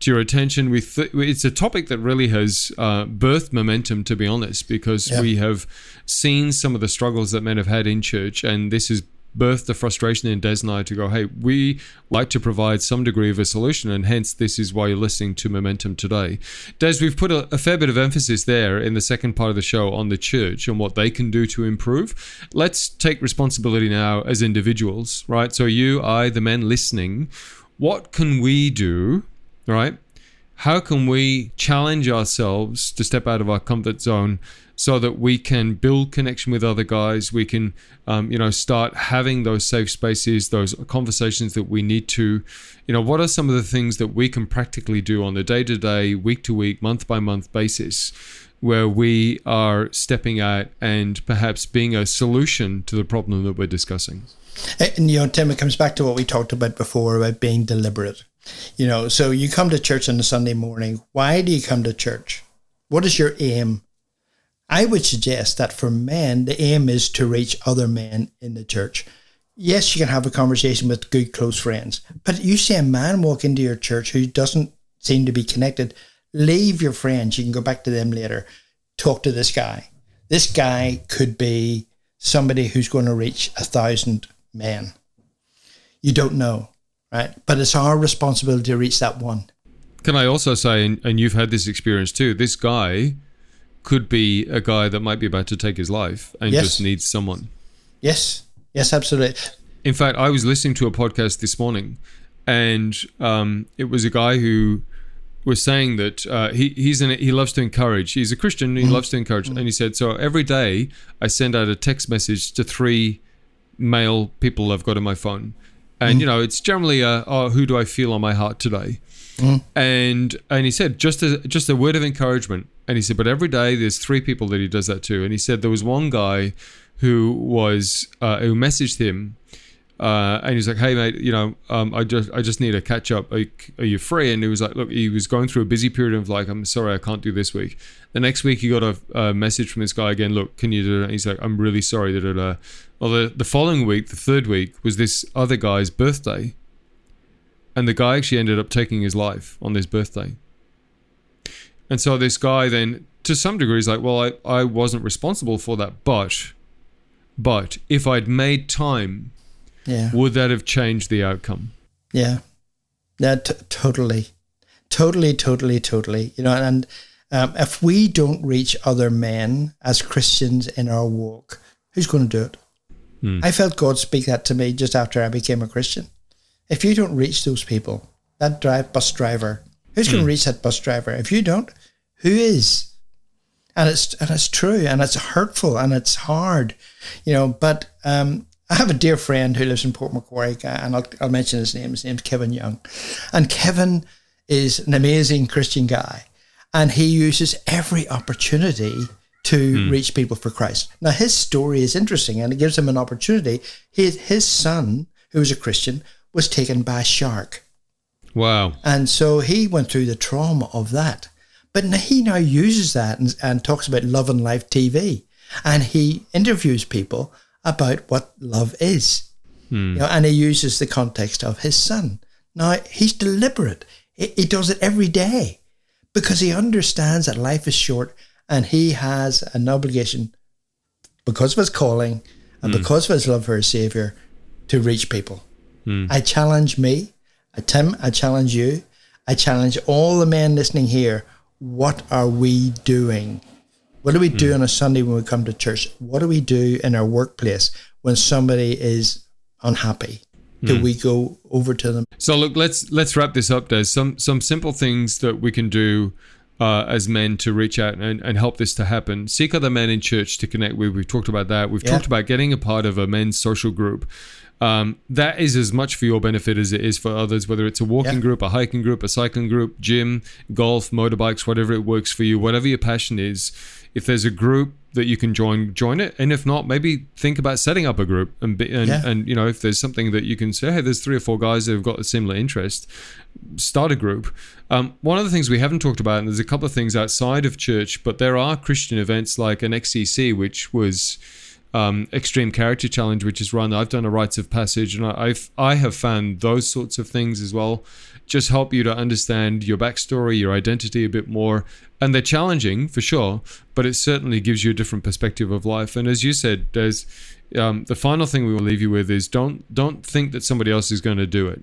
to 0.01 0.11
your 0.11 0.19
attention. 0.19 0.71
We 0.71 0.81
th- 0.81 1.11
it's 1.13 1.45
a 1.45 1.51
topic 1.51 1.89
that 1.89 1.99
really 1.99 2.29
has 2.29 2.73
uh, 2.79 3.05
birthed 3.05 3.53
momentum, 3.53 4.03
to 4.05 4.17
be 4.17 4.27
honest, 4.27 4.67
because 4.67 5.11
yeah. 5.11 5.21
we 5.21 5.37
have 5.37 5.67
seen 6.07 6.51
some 6.51 6.75
of 6.75 6.81
the 6.81 6.89
struggles 6.89 7.33
that 7.33 7.43
men 7.43 7.59
have 7.59 7.67
had 7.67 7.87
in 7.87 8.01
church, 8.01 8.45
and 8.45 8.73
this 8.73 8.91
is 8.91 9.03
birthed 9.37 9.67
the 9.67 9.75
frustration 9.75 10.29
in 10.29 10.41
Des 10.41 10.57
and 10.62 10.71
I 10.71 10.83
to 10.83 10.95
go, 10.95 11.09
hey, 11.09 11.27
we 11.27 11.81
like 12.11 12.31
to 12.31 12.41
provide 12.41 12.83
some 12.83 13.05
degree 13.05 13.31
of 13.31 13.38
a 13.38 13.45
solution, 13.45 13.91
and 13.91 14.07
hence 14.07 14.33
this 14.33 14.59
is 14.59 14.75
why 14.75 14.88
you're 14.88 14.97
listening 14.97 15.35
to 15.37 15.49
Momentum 15.49 15.97
today. 15.97 16.38
Des, 16.79 16.95
we've 17.01 17.17
put 17.17 17.31
a, 17.31 17.49
a, 17.55 17.59
fair 17.59 17.79
bit 17.79 17.88
of 17.88 17.99
emphasis 17.99 18.45
there 18.45 18.79
in 18.79 18.95
the 18.95 19.01
second 19.01 19.35
part 19.35 19.51
of 19.51 19.57
the 19.57 19.62
show 19.62 19.93
on 19.93 20.09
the 20.09 20.19
church 20.19 20.69
and 20.69 20.79
what 20.79 20.95
they 20.95 21.11
can 21.11 21.31
do 21.31 21.47
to 21.47 21.64
improve. 21.64 22.49
Let's 22.53 22.88
take 22.88 23.23
responsibility 23.23 23.88
now 23.88 24.23
as 24.23 24.43
individuals, 24.43 25.25
right? 25.29 25.55
So 25.55 25.67
you, 25.67 26.03
I, 26.03 26.31
the 26.31 26.41
men 26.41 26.69
listening, 26.69 27.29
what 27.77 28.12
can 28.12 28.41
we 28.41 28.71
do, 28.71 29.25
right? 29.67 29.99
How 30.62 30.81
can 30.81 31.07
we 31.07 31.53
challenge 31.57 32.09
ourselves 32.09 32.91
to 32.93 33.05
step 33.05 33.29
out 33.29 33.41
of 33.41 33.49
our 33.49 33.61
comfort 33.61 34.01
zone 34.01 34.41
so 34.79 35.01
that 35.01 35.19
we 35.19 35.37
can 35.38 35.75
build 35.75 36.12
connection 36.12 36.53
with 36.53 36.62
other 36.62 36.85
guys. 36.85 37.33
We 37.33 37.45
can, 37.45 37.75
um, 38.07 38.31
you 38.31 38.38
know, 38.38 38.51
start 38.51 38.95
having 38.95 39.43
those 39.43 39.67
safe 39.67 39.91
spaces, 39.91 40.51
those 40.51 40.73
conversations 40.87 41.55
that 41.55 41.64
we 41.64 41.83
need 41.83 42.07
to. 42.11 42.45
You 42.87 42.95
know, 42.95 43.01
what 43.01 43.21
are 43.21 43.27
some 43.27 43.49
of 43.49 43.57
the 43.57 43.64
things 43.64 43.97
that 43.97 44.14
we 44.14 44.29
can 44.29 44.47
practically 44.47 45.01
do 45.01 45.25
on 45.25 45.37
a 45.37 45.43
day 45.43 45.64
to 45.64 45.77
day, 45.77 46.14
week 46.14 46.45
to 46.45 46.55
week, 46.55 46.81
month 46.81 47.09
by 47.09 47.19
month 47.19 47.53
basis? 47.53 48.12
Where 48.61 48.88
we 48.88 49.41
are 49.45 49.93
stepping 49.93 50.38
out 50.38 50.69
and 50.81 51.25
perhaps 51.27 51.67
being 51.67 51.97
a 51.97 52.07
solution 52.07 52.85
to 52.85 52.95
the 52.95 53.05
problem 53.05 53.43
that 53.45 53.59
we're 53.59 53.67
discussing. 53.67 54.27
And, 54.79 55.11
you 55.11 55.19
know, 55.19 55.27
Tim, 55.27 55.51
it 55.51 55.59
comes 55.59 55.75
back 55.75 55.97
to 55.97 56.05
what 56.05 56.14
we 56.14 56.25
talked 56.25 56.53
about 56.53 56.77
before 56.77 57.17
about 57.17 57.41
being 57.41 57.64
deliberate. 57.64 58.25
You 58.77 58.87
know, 58.87 59.09
so 59.09 59.33
you 59.33 59.49
come 59.49 59.71
to 59.71 59.79
church 59.79 60.09
on 60.09 60.21
a 60.21 60.23
Sunday 60.23 60.55
morning. 60.55 61.03
Why 61.11 61.43
do 61.43 61.51
you 61.51 61.61
come 61.61 61.83
to 61.83 61.93
church? 61.93 62.45
What 62.88 63.05
is 63.05 63.19
your 63.19 63.35
aim? 63.41 63.83
I 64.69 64.85
would 64.85 65.05
suggest 65.05 65.59
that 65.59 65.73
for 65.73 65.91
men, 65.91 66.45
the 66.45 66.61
aim 66.61 66.89
is 66.89 67.09
to 67.11 67.27
reach 67.27 67.57
other 67.65 67.89
men 67.89 68.31
in 68.41 68.55
the 68.55 68.65
church. 68.65 69.07
Yes, 69.57 69.97
you 69.97 70.01
can 70.01 70.13
have 70.13 70.27
a 70.27 70.31
conversation 70.31 70.89
with 70.89 71.11
good 71.11 71.33
close 71.33 71.59
friends, 71.59 72.03
but 72.25 72.45
you 72.45 72.57
see 72.57 72.75
a 72.75 72.83
man 72.83 73.23
walk 73.23 73.45
into 73.45 73.63
your 73.63 73.77
church 73.77 74.13
who 74.13 74.27
doesn't 74.27 74.73
seem 74.99 75.27
to 75.27 75.33
be 75.33 75.43
connected, 75.43 75.95
leave 76.33 76.83
your 76.83 76.93
friends. 76.93 77.39
You 77.39 77.45
can 77.45 77.53
go 77.53 77.61
back 77.61 77.85
to 77.85 77.91
them 77.91 78.11
later. 78.11 78.47
Talk 78.97 79.23
to 79.23 79.33
this 79.33 79.51
guy. 79.51 79.89
This 80.29 80.53
guy 80.53 81.03
could 81.09 81.39
be 81.39 81.89
somebody 82.19 82.69
who's 82.69 82.89
going 82.89 83.07
to 83.07 83.15
reach 83.15 83.51
a 83.57 83.65
thousand 83.65 84.27
men. 84.53 84.93
You 86.03 86.13
don't 86.13 86.35
know, 86.35 86.69
right? 87.13 87.35
But 87.47 87.59
it's 87.59 87.75
our 87.75 87.97
responsibility 87.97 88.65
to 88.65 88.77
reach 88.77 88.99
that 88.99 89.19
one. 89.19 89.51
can 90.03 90.15
I 90.15 90.27
also 90.27 90.55
say, 90.55 90.85
and, 90.85 91.19
you've 91.19 91.33
had 91.33 91.51
this 91.51 91.67
experience 91.67 92.13
too, 92.13 92.35
this 92.35 92.55
guy 92.55 93.15
could 93.88 94.07
be 94.07 94.44
a 94.51 94.61
guy 94.61 94.87
that 94.90 95.01
might 95.01 95.18
be 95.18 95.24
about 95.24 95.46
to 95.46 95.57
take 95.57 95.79
his 95.79 95.88
life 95.88 96.37
and 96.42 96.53
Yes. 96.53 96.64
just 96.64 96.81
needs 96.83 97.05
someone. 97.09 97.48
Yes. 98.03 98.42
Yes, 98.74 98.92
absolutely. 98.92 99.40
In 99.83 99.94
fact, 99.94 100.18
I 100.18 100.29
was 100.29 100.44
listening 100.44 100.74
to 100.74 100.87
a 100.87 100.90
podcast 100.90 101.40
this 101.40 101.59
morning, 101.59 101.96
and 102.46 102.94
um, 103.18 103.64
it 103.79 103.85
was 103.85 104.05
a 104.05 104.11
guy 104.11 104.37
who 104.37 104.83
was 105.46 105.62
saying 105.62 105.96
that 105.96 106.27
uh, 106.27 106.51
he 106.53 106.68
he's 106.85 107.01
an, 107.01 107.11
he 107.18 107.33
loves 107.33 107.53
to 107.55 107.62
encourage. 107.62 108.12
He's 108.12 108.31
a 108.31 108.37
Christian. 108.37 108.77
He 108.77 108.85
loves 108.85 109.09
to 109.11 109.16
encourage, 109.16 109.48
and 109.48 109.59
he 109.61 109.70
said 109.70 109.96
so. 109.96 110.16
Every 110.16 110.44
day, 110.44 110.90
I 111.22 111.29
send 111.29 111.57
out 111.57 111.68
a 111.68 111.74
text 111.77 112.11
message 112.11 112.53
to 112.53 112.64
three 112.64 113.22
male 113.79 114.27
people 114.40 114.70
I've 114.70 114.85
got 114.85 114.98
on 114.98 115.03
my 115.03 115.14
phone, 115.14 115.55
and 116.01 116.21
you 116.21 116.27
know 116.27 116.41
it's 116.41 116.61
generally 116.61 117.01
a, 117.01 117.25
oh, 117.27 117.51
who 117.51 117.67
do 117.67 117.77
I 117.79 117.85
feel 117.85 118.13
on 118.13 118.21
my 118.21 118.35
heart 118.35 118.59
today, 118.59 119.01
and 119.75 120.37
and 120.51 120.65
he 120.65 120.71
said 120.71 120.99
just 120.99 121.23
a 121.23 121.39
just 121.47 121.69
a 121.69 121.77
word 121.77 121.97
of 121.97 122.03
encouragement, 122.03 122.69
and 122.87 122.97
he 122.97 123.03
said 123.03 123.17
but 123.17 123.27
every 123.27 123.49
day 123.49 123.75
there's 123.75 123.99
three 123.99 124.21
people 124.21 124.47
that 124.49 124.61
he 124.61 124.69
does 124.69 124.87
that 124.87 125.03
to, 125.05 125.23
and 125.25 125.33
he 125.33 125.39
said 125.39 125.63
there 125.63 125.71
was 125.71 125.85
one 125.85 126.11
guy 126.11 126.53
who 126.99 127.33
was 127.33 128.09
uh, 128.21 128.39
who 128.41 128.55
messaged 128.55 128.99
him 128.99 129.37
uh, 130.01 130.41
and 130.45 130.55
he's 130.55 130.69
like, 130.69 130.77
"Hey, 130.77 130.95
mate, 130.95 131.17
you 131.17 131.33
know, 131.33 131.55
um, 131.71 131.93
I 131.95 132.05
just 132.05 132.31
I 132.33 132.41
just 132.43 132.61
need 132.61 132.75
a 132.77 132.81
catch 132.81 133.11
up. 133.11 133.33
Are, 133.33 133.39
you- 133.39 133.51
are 133.79 133.85
you 133.85 133.99
free?" 133.99 134.33
And 134.33 134.43
he 134.43 134.49
was 134.49 134.61
like, 134.61 134.77
"Look, 134.77 134.91
he 134.93 135.09
was 135.09 135.27
going 135.27 135.49
through 135.49 135.63
a 135.63 135.65
busy 135.65 135.91
period 135.91 136.15
of 136.17 136.29
like, 136.29 136.47
I'm 136.49 136.65
sorry, 136.65 136.95
I 136.95 136.99
can't 136.99 137.21
do 137.21 137.33
this 137.33 137.53
week." 137.53 137.77
The 138.13 138.21
next 138.21 138.43
week, 138.45 138.61
he 138.61 138.69
got 138.69 138.83
a, 138.85 138.97
a 139.15 139.35
message 139.35 139.71
from 139.73 139.81
this 139.83 139.93
guy 139.93 140.13
again. 140.13 140.35
Look, 140.35 140.57
can 140.57 140.71
you 140.73 140.83
do 140.85 141.01
it? 141.01 141.03
And 141.05 141.11
he's 141.13 141.27
like, 141.27 141.39
"I'm 141.43 141.57
really 141.61 141.83
sorry." 141.83 142.13
Da, 142.13 142.21
da, 142.21 142.33
da. 142.33 142.55
Well, 143.01 143.11
the 143.11 143.33
the 143.35 143.45
following 143.45 143.87
week, 143.87 144.09
the 144.09 144.17
third 144.17 144.47
week, 144.47 144.75
was 144.83 144.97
this 144.97 145.25
other 145.35 145.57
guy's 145.57 145.91
birthday, 145.91 146.55
and 147.77 147.87
the 147.87 147.95
guy 147.95 148.17
actually 148.17 148.39
ended 148.39 148.59
up 148.59 148.71
taking 148.71 149.03
his 149.03 149.15
life 149.15 149.57
on 149.63 149.73
this 149.73 149.87
birthday. 149.87 150.35
And 151.91 152.01
so 152.01 152.19
this 152.19 152.37
guy 152.37 152.69
then, 152.69 153.07
to 153.23 153.35
some 153.35 153.57
degree, 153.59 153.79
is 153.79 153.89
like, 153.89 154.01
"Well, 154.03 154.21
I 154.21 154.33
I 154.45 154.65
wasn't 154.65 155.05
responsible 155.05 155.59
for 155.59 155.77
that, 155.77 156.05
but." 156.05 156.53
But 157.41 157.79
if 157.89 158.05
I'd 158.05 158.27
made 158.27 158.69
time 158.69 159.31
Yeah. 159.87 160.11
would 160.13 160.35
that 160.35 160.51
have 160.51 160.65
changed 160.65 161.09
the 161.09 161.23
outcome? 161.23 161.71
Yeah. 162.13 162.39
Yeah, 163.21 163.37
t- 163.37 163.55
totally. 163.69 164.27
Totally, 164.91 165.35
totally, 165.35 165.79
totally. 165.79 166.33
You 166.35 166.43
know, 166.43 166.53
and 166.55 166.85
um, 167.31 167.53
if 167.57 167.81
we 167.81 168.09
don't 168.09 168.45
reach 168.45 168.77
other 168.85 169.09
men 169.09 169.75
as 169.83 170.03
Christians 170.03 170.67
in 170.67 170.89
our 170.89 171.07
walk, 171.07 171.61
who's 171.93 172.09
going 172.09 172.29
to 172.29 172.37
do 172.39 172.43
it? 172.47 172.57
I 173.43 173.51
felt 173.51 173.77
God 173.77 173.99
speak 173.99 174.27
that 174.27 174.45
to 174.47 174.55
me 174.55 174.73
just 174.73 174.95
after 174.95 175.23
I 175.23 175.29
became 175.29 175.63
a 175.63 175.69
Christian. 175.69 176.07
If 176.69 176.85
you 176.85 176.95
don't 176.95 177.17
reach 177.17 177.45
those 177.45 177.65
people, 177.65 178.09
that 178.39 178.61
drive 178.61 178.93
bus 178.93 179.11
driver, 179.11 179.65
who's 179.95 180.09
going 180.09 180.23
to 180.23 180.27
reach 180.27 180.45
that 180.45 180.63
bus 180.63 180.79
driver? 180.79 181.11
If 181.11 181.33
you 181.33 181.43
don't, 181.43 181.71
who 182.23 182.31
is? 182.31 182.89
and 183.79 183.89
it's 183.89 184.13
and 184.15 184.29
it's 184.29 184.49
true 184.49 184.85
and 184.87 185.01
it's 185.01 185.15
hurtful 185.15 185.79
and 185.79 185.93
it's 185.93 186.17
hard, 186.17 186.75
you 187.25 187.33
know. 187.33 187.49
But 187.49 187.87
um, 188.05 188.47
I 188.69 188.75
have 188.75 188.91
a 188.91 188.95
dear 188.95 189.17
friend 189.17 189.57
who 189.57 189.65
lives 189.65 189.85
in 189.85 189.93
Port 189.93 190.13
Macquarie, 190.13 190.57
and 190.65 190.97
I'll, 190.97 191.07
I'll 191.21 191.29
mention 191.29 191.61
his 191.61 191.77
name. 191.77 191.91
His 191.91 192.05
name's 192.05 192.23
Kevin 192.23 192.53
Young, 192.53 192.81
and 193.33 193.49
Kevin 193.49 194.05
is 194.49 194.81
an 194.81 194.95
amazing 194.95 195.47
Christian 195.47 195.87
guy, 195.87 196.25
and 196.75 196.91
he 196.91 197.05
uses 197.05 197.55
every 197.69 198.09
opportunity 198.09 198.97
to 199.49 199.85
hmm. 199.85 199.91
reach 199.91 200.15
people 200.15 200.37
for 200.37 200.51
Christ. 200.51 200.91
Now 201.01 201.11
his 201.11 201.33
story 201.33 201.83
is 201.83 201.97
interesting, 201.97 202.41
and 202.41 202.53
it 202.53 202.59
gives 202.59 202.77
him 202.77 202.89
an 202.89 202.99
opportunity. 202.99 203.61
His 203.91 204.21
his 204.29 204.47
son, 204.47 205.07
who 205.31 205.39
was 205.39 205.51
a 205.51 205.57
Christian, 205.57 206.03
was 206.35 206.49
taken 206.49 206.83
by 206.83 207.01
a 207.01 207.05
shark. 207.05 207.65
Wow. 208.35 208.75
And 208.85 209.09
so 209.09 209.41
he 209.41 209.67
went 209.67 209.91
through 209.91 210.05
the 210.05 210.15
trauma 210.15 210.69
of 210.75 210.91
that. 210.91 211.29
But 211.73 211.85
he 211.85 212.23
now 212.23 212.37
uses 212.37 212.93
that 212.93 213.19
and, 213.19 213.35
and 213.43 213.65
talks 213.65 213.89
about 213.89 214.05
Love 214.05 214.29
and 214.29 214.43
Life 214.43 214.69
TV. 214.69 215.25
And 215.65 215.83
he 215.83 216.27
interviews 216.35 216.85
people 216.85 217.33
about 217.65 218.11
what 218.11 218.35
love 218.39 218.75
is. 218.81 219.31
Hmm. 219.71 219.95
You 219.95 219.99
know, 220.01 220.07
and 220.07 220.27
he 220.27 220.33
uses 220.33 220.79
the 220.79 220.87
context 220.87 221.43
of 221.43 221.61
his 221.61 221.77
son. 221.77 222.21
Now, 222.55 222.77
he's 222.91 223.13
deliberate. 223.13 223.85
He, 224.13 224.29
he 224.29 224.45
does 224.45 224.69
it 224.69 224.79
every 224.83 225.09
day 225.09 225.61
because 226.13 226.41
he 226.41 226.53
understands 226.53 227.27
that 227.27 227.37
life 227.37 227.67
is 227.67 227.75
short 227.75 228.15
and 228.49 228.67
he 228.67 228.93
has 228.93 229.43
an 229.55 229.69
obligation 229.69 230.35
because 231.25 231.53
of 231.53 231.59
his 231.59 231.71
calling 231.71 232.23
and 232.63 232.73
hmm. 232.73 232.79
because 232.79 233.09
of 233.09 233.15
his 233.15 233.29
love 233.29 233.45
for 233.45 233.57
his 233.57 233.67
Savior 233.67 234.17
to 234.69 234.81
reach 234.81 235.11
people. 235.11 235.45
Hmm. 235.85 236.07
I 236.11 236.21
challenge 236.21 236.79
me, 236.79 237.13
Tim, 237.67 237.97
I 238.03 238.11
challenge 238.11 238.55
you, 238.55 238.83
I 239.27 239.35
challenge 239.35 239.79
all 239.87 240.19
the 240.19 240.27
men 240.27 240.55
listening 240.55 240.87
here. 240.87 241.25
What 241.59 242.03
are 242.11 242.29
we 242.29 242.71
doing? 242.85 243.41
What 244.03 244.13
do 244.13 244.21
we 244.21 244.29
do 244.29 244.49
hmm. 244.49 244.55
on 244.55 244.63
a 244.63 244.69
Sunday 244.69 245.03
when 245.03 245.17
we 245.17 245.23
come 245.23 245.45
to 245.45 245.53
church? 245.53 245.89
What 245.99 246.21
do 246.21 246.29
we 246.29 246.41
do 246.41 246.81
in 246.83 246.95
our 246.95 247.05
workplace 247.05 247.71
when 248.03 248.17
somebody 248.17 248.81
is 248.81 249.25
unhappy? 249.63 250.23
Do 250.61 250.83
we 250.83 250.95
go 250.95 251.39
over 251.51 251.73
to 251.73 251.93
them? 251.93 252.05
So 252.19 252.37
look, 252.37 252.57
let's 252.57 252.91
let's 252.91 253.17
wrap 253.17 253.33
this 253.33 253.49
up. 253.49 253.69
There's 253.69 253.93
some 253.93 254.19
some 254.19 254.41
simple 254.41 254.73
things 254.73 255.19
that 255.19 255.41
we 255.41 255.53
can 255.53 255.69
do 255.69 256.15
uh, 256.61 256.85
as 256.88 257.09
men 257.09 257.37
to 257.38 257.53
reach 257.53 257.79
out 257.79 257.94
and, 257.94 258.21
and 258.21 258.37
help 258.38 258.57
this 258.57 258.75
to 258.75 258.85
happen. 258.85 259.29
Seek 259.29 259.55
other 259.55 259.71
men 259.71 259.90
in 259.90 260.01
church 260.01 260.38
to 260.38 260.47
connect 260.47 260.77
with. 260.77 260.94
We've 260.94 261.07
talked 261.07 261.29
about 261.29 261.49
that. 261.49 261.71
We've 261.71 261.83
Yeah. 261.85 261.90
talked 261.92 262.07
about 262.07 262.27
getting 262.27 262.53
a 262.53 262.57
part 262.57 262.85
of 262.87 262.99
a 262.99 263.07
men's 263.07 263.38
social 263.38 263.71
group. 263.71 264.09
Um, 264.61 264.97
that 265.09 265.38
is 265.38 265.55
as 265.55 265.73
much 265.73 265.94
for 265.94 266.05
your 266.05 266.21
benefit 266.21 266.59
as 266.59 266.73
it 266.73 266.85
is 266.85 266.99
for 266.99 267.14
others, 267.16 267.47
whether 267.49 267.64
it's 267.64 267.81
a 267.81 267.85
walking 267.85 268.14
Yeah. 268.14 268.21
group, 268.21 268.42
a 268.42 268.49
hiking 268.49 268.83
group, 268.83 269.05
a 269.05 269.09
cycling 269.09 269.49
group, 269.49 269.81
gym, 269.81 270.23
golf, 270.53 270.90
motorbikes, 270.90 271.47
whatever 271.47 271.73
it 271.73 271.85
works 271.85 272.11
for 272.11 272.25
you, 272.25 272.40
whatever 272.40 272.66
your 272.66 272.79
passion 272.79 273.21
is. 273.21 273.53
If 273.94 274.05
there's 274.07 274.25
a 274.25 274.31
group 274.31 274.73
that 274.94 275.07
you 275.07 275.16
can 275.16 275.35
join, 275.35 275.74
join 275.74 276.01
it. 276.01 276.14
And 276.18 276.33
if 276.33 276.46
not, 276.46 276.66
maybe 276.66 277.07
think 277.16 277.38
about 277.38 277.59
setting 277.59 277.87
up 277.87 277.98
a 277.98 278.07
group 278.07 278.33
and 278.40 278.57
be, 278.57 278.72
and, 278.72 278.88
Yeah. 278.88 279.07
and 279.07 279.29
you 279.29 279.35
know 279.35 279.46
if 279.46 279.61
there's 279.61 279.79
something 279.79 280.12
that 280.12 280.24
you 280.24 280.35
can 280.35 280.53
say, 280.53 280.72
hey, 280.72 280.81
there's 280.81 281.01
three 281.01 281.16
or 281.16 281.20
four 281.20 281.38
guys 281.38 281.66
that 281.66 281.72
have 281.72 281.83
got 281.83 281.98
a 281.98 282.05
similar 282.05 282.35
interest, 282.35 282.88
start 283.57 283.92
a 283.92 283.96
group. 283.96 284.35
Um, 284.70 284.94
one 285.03 285.18
of 285.18 285.24
the 285.24 285.31
things 285.31 285.51
we 285.51 285.59
haven't 285.59 285.81
talked 285.81 286.01
about, 286.01 286.18
and 286.20 286.29
there's 286.29 286.38
a 286.38 286.44
couple 286.44 286.66
of 286.66 286.72
things 286.72 286.96
outside 286.96 287.44
of 287.44 287.57
church, 287.57 288.03
but 288.03 288.18
there 288.18 288.37
are 288.37 288.57
Christian 288.57 288.98
events 288.98 289.38
like 289.38 289.62
an 289.62 289.72
XCC, 289.72 290.35
which 290.37 290.72
was 290.72 291.18
um, 291.74 292.09
Extreme 292.12 292.53
Character 292.53 292.88
Challenge, 292.88 293.24
which 293.24 293.40
is 293.42 293.53
run. 293.53 293.74
I've 293.74 293.90
done 293.90 294.07
a 294.07 294.11
rites 294.11 294.38
of 294.38 294.48
passage, 294.48 294.94
and 294.96 295.05
I've 295.07 295.51
I 295.59 295.74
have 295.74 295.94
found 295.94 296.40
those 296.40 296.70
sorts 296.70 296.96
of 296.98 297.09
things 297.09 297.40
as 297.42 297.53
well 297.53 297.85
just 298.27 298.51
help 298.51 298.74
you 298.74 298.83
to 298.83 298.94
understand 298.94 299.64
your 299.64 299.79
backstory, 299.79 300.38
your 300.38 300.53
identity 300.53 301.03
a 301.05 301.09
bit 301.09 301.29
more. 301.29 301.64
And 302.01 302.15
they're 302.15 302.23
challenging 302.23 302.87
for 302.87 303.01
sure, 303.01 303.41
but 303.75 303.85
it 303.85 303.95
certainly 303.95 304.41
gives 304.41 304.63
you 304.63 304.71
a 304.71 304.75
different 304.75 305.03
perspective 305.03 305.51
of 305.51 305.67
life. 305.67 305.97
And 305.97 306.07
as 306.07 306.23
you 306.23 306.33
said, 306.33 306.69
there's 306.73 307.07
um, 307.57 307.85
the 307.85 307.97
final 307.97 308.27
thing 308.27 308.47
we 308.47 308.55
will 308.55 308.61
leave 308.61 308.81
you 308.81 308.91
with 308.91 309.11
is 309.11 309.27
don't 309.27 309.73
don't 309.75 310.07
think 310.07 310.33
that 310.33 310.45
somebody 310.45 310.71
else 310.71 310.93
is 310.93 311.01
going 311.01 311.17
to 311.19 311.27
do 311.27 311.49
it 311.49 311.63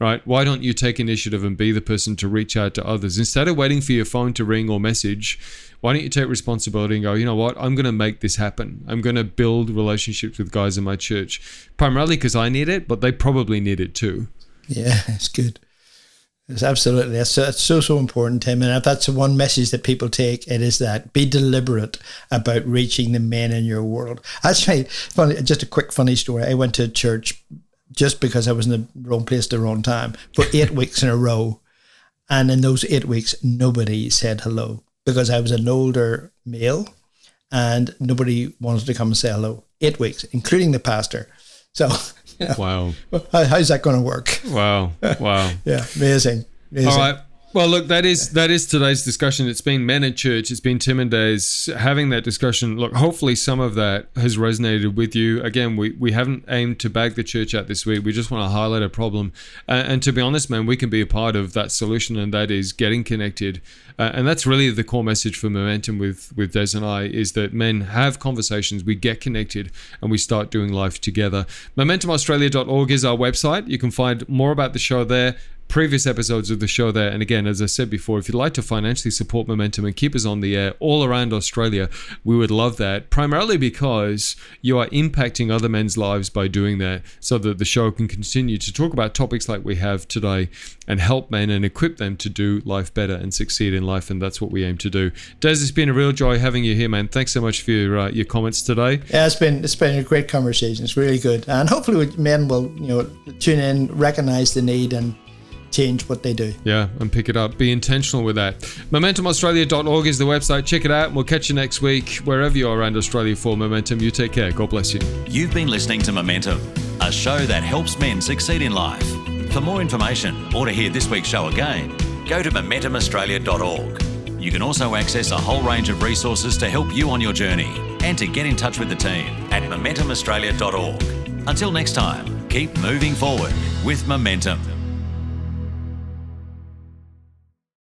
right? 0.00 0.24
Why 0.26 0.44
don't 0.44 0.62
you 0.62 0.72
take 0.72 1.00
initiative 1.00 1.44
and 1.44 1.56
be 1.56 1.72
the 1.72 1.80
person 1.80 2.16
to 2.16 2.28
reach 2.28 2.56
out 2.56 2.74
to 2.74 2.86
others 2.86 3.18
instead 3.18 3.48
of 3.48 3.56
waiting 3.56 3.80
for 3.80 3.92
your 3.92 4.04
phone 4.04 4.32
to 4.34 4.44
ring 4.44 4.70
or 4.70 4.78
message? 4.78 5.38
Why 5.80 5.92
don't 5.92 6.02
you 6.02 6.08
take 6.08 6.28
responsibility 6.28 6.96
and 6.96 7.04
go, 7.04 7.14
you 7.14 7.24
know 7.24 7.34
what? 7.34 7.56
I'm 7.58 7.74
going 7.74 7.84
to 7.84 7.92
make 7.92 8.20
this 8.20 8.36
happen. 8.36 8.84
I'm 8.88 9.00
going 9.00 9.16
to 9.16 9.24
build 9.24 9.70
relationships 9.70 10.38
with 10.38 10.50
guys 10.50 10.78
in 10.78 10.84
my 10.84 10.96
church, 10.96 11.68
primarily 11.76 12.16
because 12.16 12.36
I 12.36 12.48
need 12.48 12.68
it, 12.68 12.88
but 12.88 13.00
they 13.00 13.12
probably 13.12 13.60
need 13.60 13.80
it 13.80 13.94
too. 13.94 14.28
Yeah, 14.66 15.00
it's 15.08 15.28
good. 15.28 15.60
It's 16.48 16.62
absolutely 16.62 17.16
that's 17.16 17.30
so, 17.30 17.42
it's 17.44 17.60
so 17.60 17.80
so 17.80 17.98
important, 17.98 18.42
Tim. 18.42 18.62
And 18.62 18.72
if 18.72 18.82
that's 18.82 19.06
the 19.06 19.12
one 19.12 19.36
message 19.36 19.70
that 19.70 19.84
people 19.84 20.08
take, 20.08 20.48
it 20.48 20.62
is 20.62 20.78
that 20.78 21.12
be 21.12 21.26
deliberate 21.26 21.98
about 22.30 22.64
reaching 22.64 23.12
the 23.12 23.20
men 23.20 23.52
in 23.52 23.64
your 23.64 23.82
world. 23.82 24.22
Actually, 24.42 24.84
funny, 24.84 25.40
just 25.42 25.62
a 25.62 25.66
quick 25.66 25.92
funny 25.92 26.16
story. 26.16 26.44
I 26.44 26.54
went 26.54 26.74
to 26.76 26.88
church 26.88 27.42
just 27.92 28.20
because 28.20 28.48
I 28.48 28.52
was 28.52 28.66
in 28.66 28.72
the 28.72 28.86
wrong 29.08 29.26
place 29.26 29.44
at 29.44 29.50
the 29.50 29.58
wrong 29.58 29.82
time 29.82 30.14
for 30.34 30.46
eight 30.54 30.70
weeks 30.70 31.02
in 31.02 31.10
a 31.10 31.16
row, 31.16 31.60
and 32.30 32.50
in 32.50 32.62
those 32.62 32.84
eight 32.86 33.04
weeks, 33.04 33.34
nobody 33.42 34.08
said 34.08 34.40
hello 34.40 34.82
because 35.04 35.28
I 35.28 35.40
was 35.40 35.50
an 35.50 35.68
older 35.68 36.32
male, 36.46 36.88
and 37.52 37.94
nobody 38.00 38.54
wanted 38.58 38.86
to 38.86 38.94
come 38.94 39.08
and 39.08 39.16
say 39.16 39.30
hello. 39.30 39.64
Eight 39.82 39.98
weeks, 39.98 40.24
including 40.24 40.72
the 40.72 40.80
pastor. 40.80 41.28
So, 41.72 41.88
you 42.38 42.46
know, 42.48 42.54
Wow. 42.58 42.92
how, 43.32 43.44
how's 43.44 43.68
that 43.68 43.82
going 43.82 43.96
to 43.96 44.02
work? 44.02 44.40
Wow. 44.48 44.92
Wow. 45.20 45.50
Yeah, 45.64 45.84
amazing. 45.96 46.44
amazing. 46.72 46.90
All 46.90 46.98
right. 46.98 47.18
Well, 47.54 47.66
look, 47.66 47.86
that 47.86 48.04
is 48.04 48.32
that 48.32 48.50
is 48.50 48.66
today's 48.66 49.04
discussion. 49.04 49.48
It's 49.48 49.62
been 49.62 49.86
men 49.86 50.04
at 50.04 50.18
church. 50.18 50.50
It's 50.50 50.60
been 50.60 50.78
Tim 50.78 51.00
and 51.00 51.10
Des 51.10 51.72
having 51.74 52.10
that 52.10 52.22
discussion. 52.22 52.76
Look, 52.76 52.92
hopefully 52.92 53.34
some 53.34 53.58
of 53.58 53.74
that 53.74 54.08
has 54.16 54.36
resonated 54.36 54.94
with 54.96 55.16
you. 55.16 55.42
Again, 55.42 55.74
we, 55.78 55.92
we 55.92 56.12
haven't 56.12 56.44
aimed 56.48 56.78
to 56.80 56.90
bag 56.90 57.14
the 57.14 57.24
church 57.24 57.54
out 57.54 57.66
this 57.66 57.86
week. 57.86 58.04
We 58.04 58.12
just 58.12 58.30
want 58.30 58.44
to 58.44 58.50
highlight 58.50 58.82
a 58.82 58.90
problem. 58.90 59.32
Uh, 59.66 59.82
and 59.86 60.02
to 60.02 60.12
be 60.12 60.20
honest, 60.20 60.50
man, 60.50 60.66
we 60.66 60.76
can 60.76 60.90
be 60.90 61.00
a 61.00 61.06
part 61.06 61.36
of 61.36 61.54
that 61.54 61.72
solution, 61.72 62.18
and 62.18 62.34
that 62.34 62.50
is 62.50 62.74
getting 62.74 63.02
connected. 63.02 63.62
Uh, 63.98 64.10
and 64.12 64.28
that's 64.28 64.46
really 64.46 64.70
the 64.70 64.84
core 64.84 65.02
message 65.02 65.38
for 65.38 65.48
Momentum 65.48 65.98
with 65.98 66.36
with 66.36 66.52
Des 66.52 66.76
and 66.76 66.84
I 66.84 67.04
is 67.04 67.32
that 67.32 67.54
men 67.54 67.80
have 67.80 68.18
conversations, 68.18 68.84
we 68.84 68.94
get 68.94 69.22
connected, 69.22 69.72
and 70.02 70.10
we 70.10 70.18
start 70.18 70.50
doing 70.50 70.70
life 70.70 71.00
together. 71.00 71.46
MomentumAustralia.org 71.78 72.90
is 72.90 73.06
our 73.06 73.16
website. 73.16 73.68
You 73.68 73.78
can 73.78 73.90
find 73.90 74.28
more 74.28 74.50
about 74.50 74.74
the 74.74 74.78
show 74.78 75.02
there 75.02 75.38
previous 75.68 76.06
episodes 76.06 76.50
of 76.50 76.60
the 76.60 76.66
show 76.66 76.90
there. 76.90 77.10
And 77.10 77.22
again, 77.22 77.46
as 77.46 77.62
I 77.62 77.66
said 77.66 77.90
before, 77.90 78.18
if 78.18 78.28
you'd 78.28 78.34
like 78.34 78.54
to 78.54 78.62
financially 78.62 79.10
support 79.10 79.46
Momentum 79.46 79.84
and 79.84 79.94
keep 79.94 80.14
us 80.14 80.24
on 80.24 80.40
the 80.40 80.56
air 80.56 80.74
all 80.80 81.04
around 81.04 81.32
Australia, 81.32 81.88
we 82.24 82.36
would 82.36 82.50
love 82.50 82.78
that. 82.78 83.10
Primarily 83.10 83.56
because 83.56 84.36
you 84.62 84.78
are 84.78 84.86
impacting 84.88 85.50
other 85.50 85.68
men's 85.68 85.96
lives 85.96 86.30
by 86.30 86.48
doing 86.48 86.78
that, 86.78 87.02
so 87.20 87.38
that 87.38 87.58
the 87.58 87.64
show 87.64 87.90
can 87.90 88.08
continue 88.08 88.58
to 88.58 88.72
talk 88.72 88.92
about 88.92 89.14
topics 89.14 89.48
like 89.48 89.64
we 89.64 89.76
have 89.76 90.08
today 90.08 90.48
and 90.86 91.00
help 91.00 91.30
men 91.30 91.50
and 91.50 91.64
equip 91.64 91.98
them 91.98 92.16
to 92.16 92.28
do 92.28 92.60
life 92.64 92.92
better 92.94 93.14
and 93.14 93.34
succeed 93.34 93.74
in 93.74 93.84
life. 93.84 94.10
And 94.10 94.20
that's 94.20 94.40
what 94.40 94.50
we 94.50 94.64
aim 94.64 94.78
to 94.78 94.90
do. 94.90 95.10
Des, 95.40 95.50
it's 95.50 95.70
been 95.70 95.88
a 95.88 95.92
real 95.92 96.12
joy 96.12 96.38
having 96.38 96.64
you 96.64 96.74
here, 96.74 96.88
man. 96.88 97.08
Thanks 97.08 97.32
so 97.32 97.40
much 97.40 97.62
for 97.62 97.72
your 97.72 97.98
uh, 97.98 98.08
your 98.08 98.24
comments 98.24 98.62
today. 98.62 99.00
Yeah, 99.10 99.26
it's 99.26 99.36
been 99.36 99.62
it's 99.62 99.74
been 99.74 99.98
a 99.98 100.02
great 100.02 100.28
conversation. 100.28 100.84
It's 100.84 100.96
really 100.96 101.18
good, 101.18 101.48
and 101.48 101.68
hopefully 101.68 102.10
men 102.16 102.48
will 102.48 102.70
you 102.80 102.88
know 102.88 103.10
tune 103.38 103.58
in, 103.58 103.86
recognize 103.88 104.54
the 104.54 104.62
need, 104.62 104.92
and 104.92 105.14
change 105.70 106.08
what 106.08 106.22
they 106.22 106.32
do. 106.32 106.54
Yeah, 106.64 106.88
and 107.00 107.10
pick 107.10 107.28
it 107.28 107.36
up. 107.36 107.56
Be 107.58 107.72
intentional 107.72 108.24
with 108.24 108.36
that. 108.36 108.60
MomentumAustralia.org 108.90 110.06
is 110.06 110.18
the 110.18 110.24
website. 110.24 110.66
Check 110.66 110.84
it 110.84 110.90
out. 110.90 111.12
We'll 111.12 111.24
catch 111.24 111.48
you 111.48 111.54
next 111.54 111.82
week 111.82 112.16
wherever 112.24 112.56
you 112.56 112.68
are 112.68 112.78
around 112.78 112.96
Australia 112.96 113.36
for 113.36 113.56
Momentum. 113.56 114.00
You 114.00 114.10
take 114.10 114.32
care. 114.32 114.52
God 114.52 114.70
bless 114.70 114.94
you. 114.94 115.00
You've 115.26 115.54
been 115.54 115.68
listening 115.68 116.00
to 116.02 116.12
Momentum, 116.12 116.60
a 117.00 117.12
show 117.12 117.38
that 117.38 117.62
helps 117.62 117.98
men 117.98 118.20
succeed 118.20 118.62
in 118.62 118.72
life. 118.72 119.06
For 119.52 119.60
more 119.60 119.80
information 119.80 120.54
or 120.54 120.66
to 120.66 120.72
hear 120.72 120.90
this 120.90 121.08
week's 121.08 121.28
show 121.28 121.48
again, 121.48 121.96
go 122.26 122.42
to 122.42 122.50
MomentumAustralia.org. 122.50 124.02
You 124.40 124.52
can 124.52 124.62
also 124.62 124.94
access 124.94 125.32
a 125.32 125.36
whole 125.36 125.62
range 125.62 125.88
of 125.88 126.02
resources 126.02 126.56
to 126.58 126.70
help 126.70 126.94
you 126.94 127.10
on 127.10 127.20
your 127.20 127.32
journey 127.32 127.74
and 128.02 128.16
to 128.18 128.26
get 128.26 128.46
in 128.46 128.54
touch 128.56 128.78
with 128.78 128.88
the 128.88 128.94
team 128.94 129.26
at 129.50 129.62
MomentumAustralia.org. 129.62 131.48
Until 131.48 131.72
next 131.72 131.94
time, 131.94 132.48
keep 132.48 132.76
moving 132.78 133.14
forward 133.14 133.52
with 133.84 134.06
Momentum. 134.06 134.60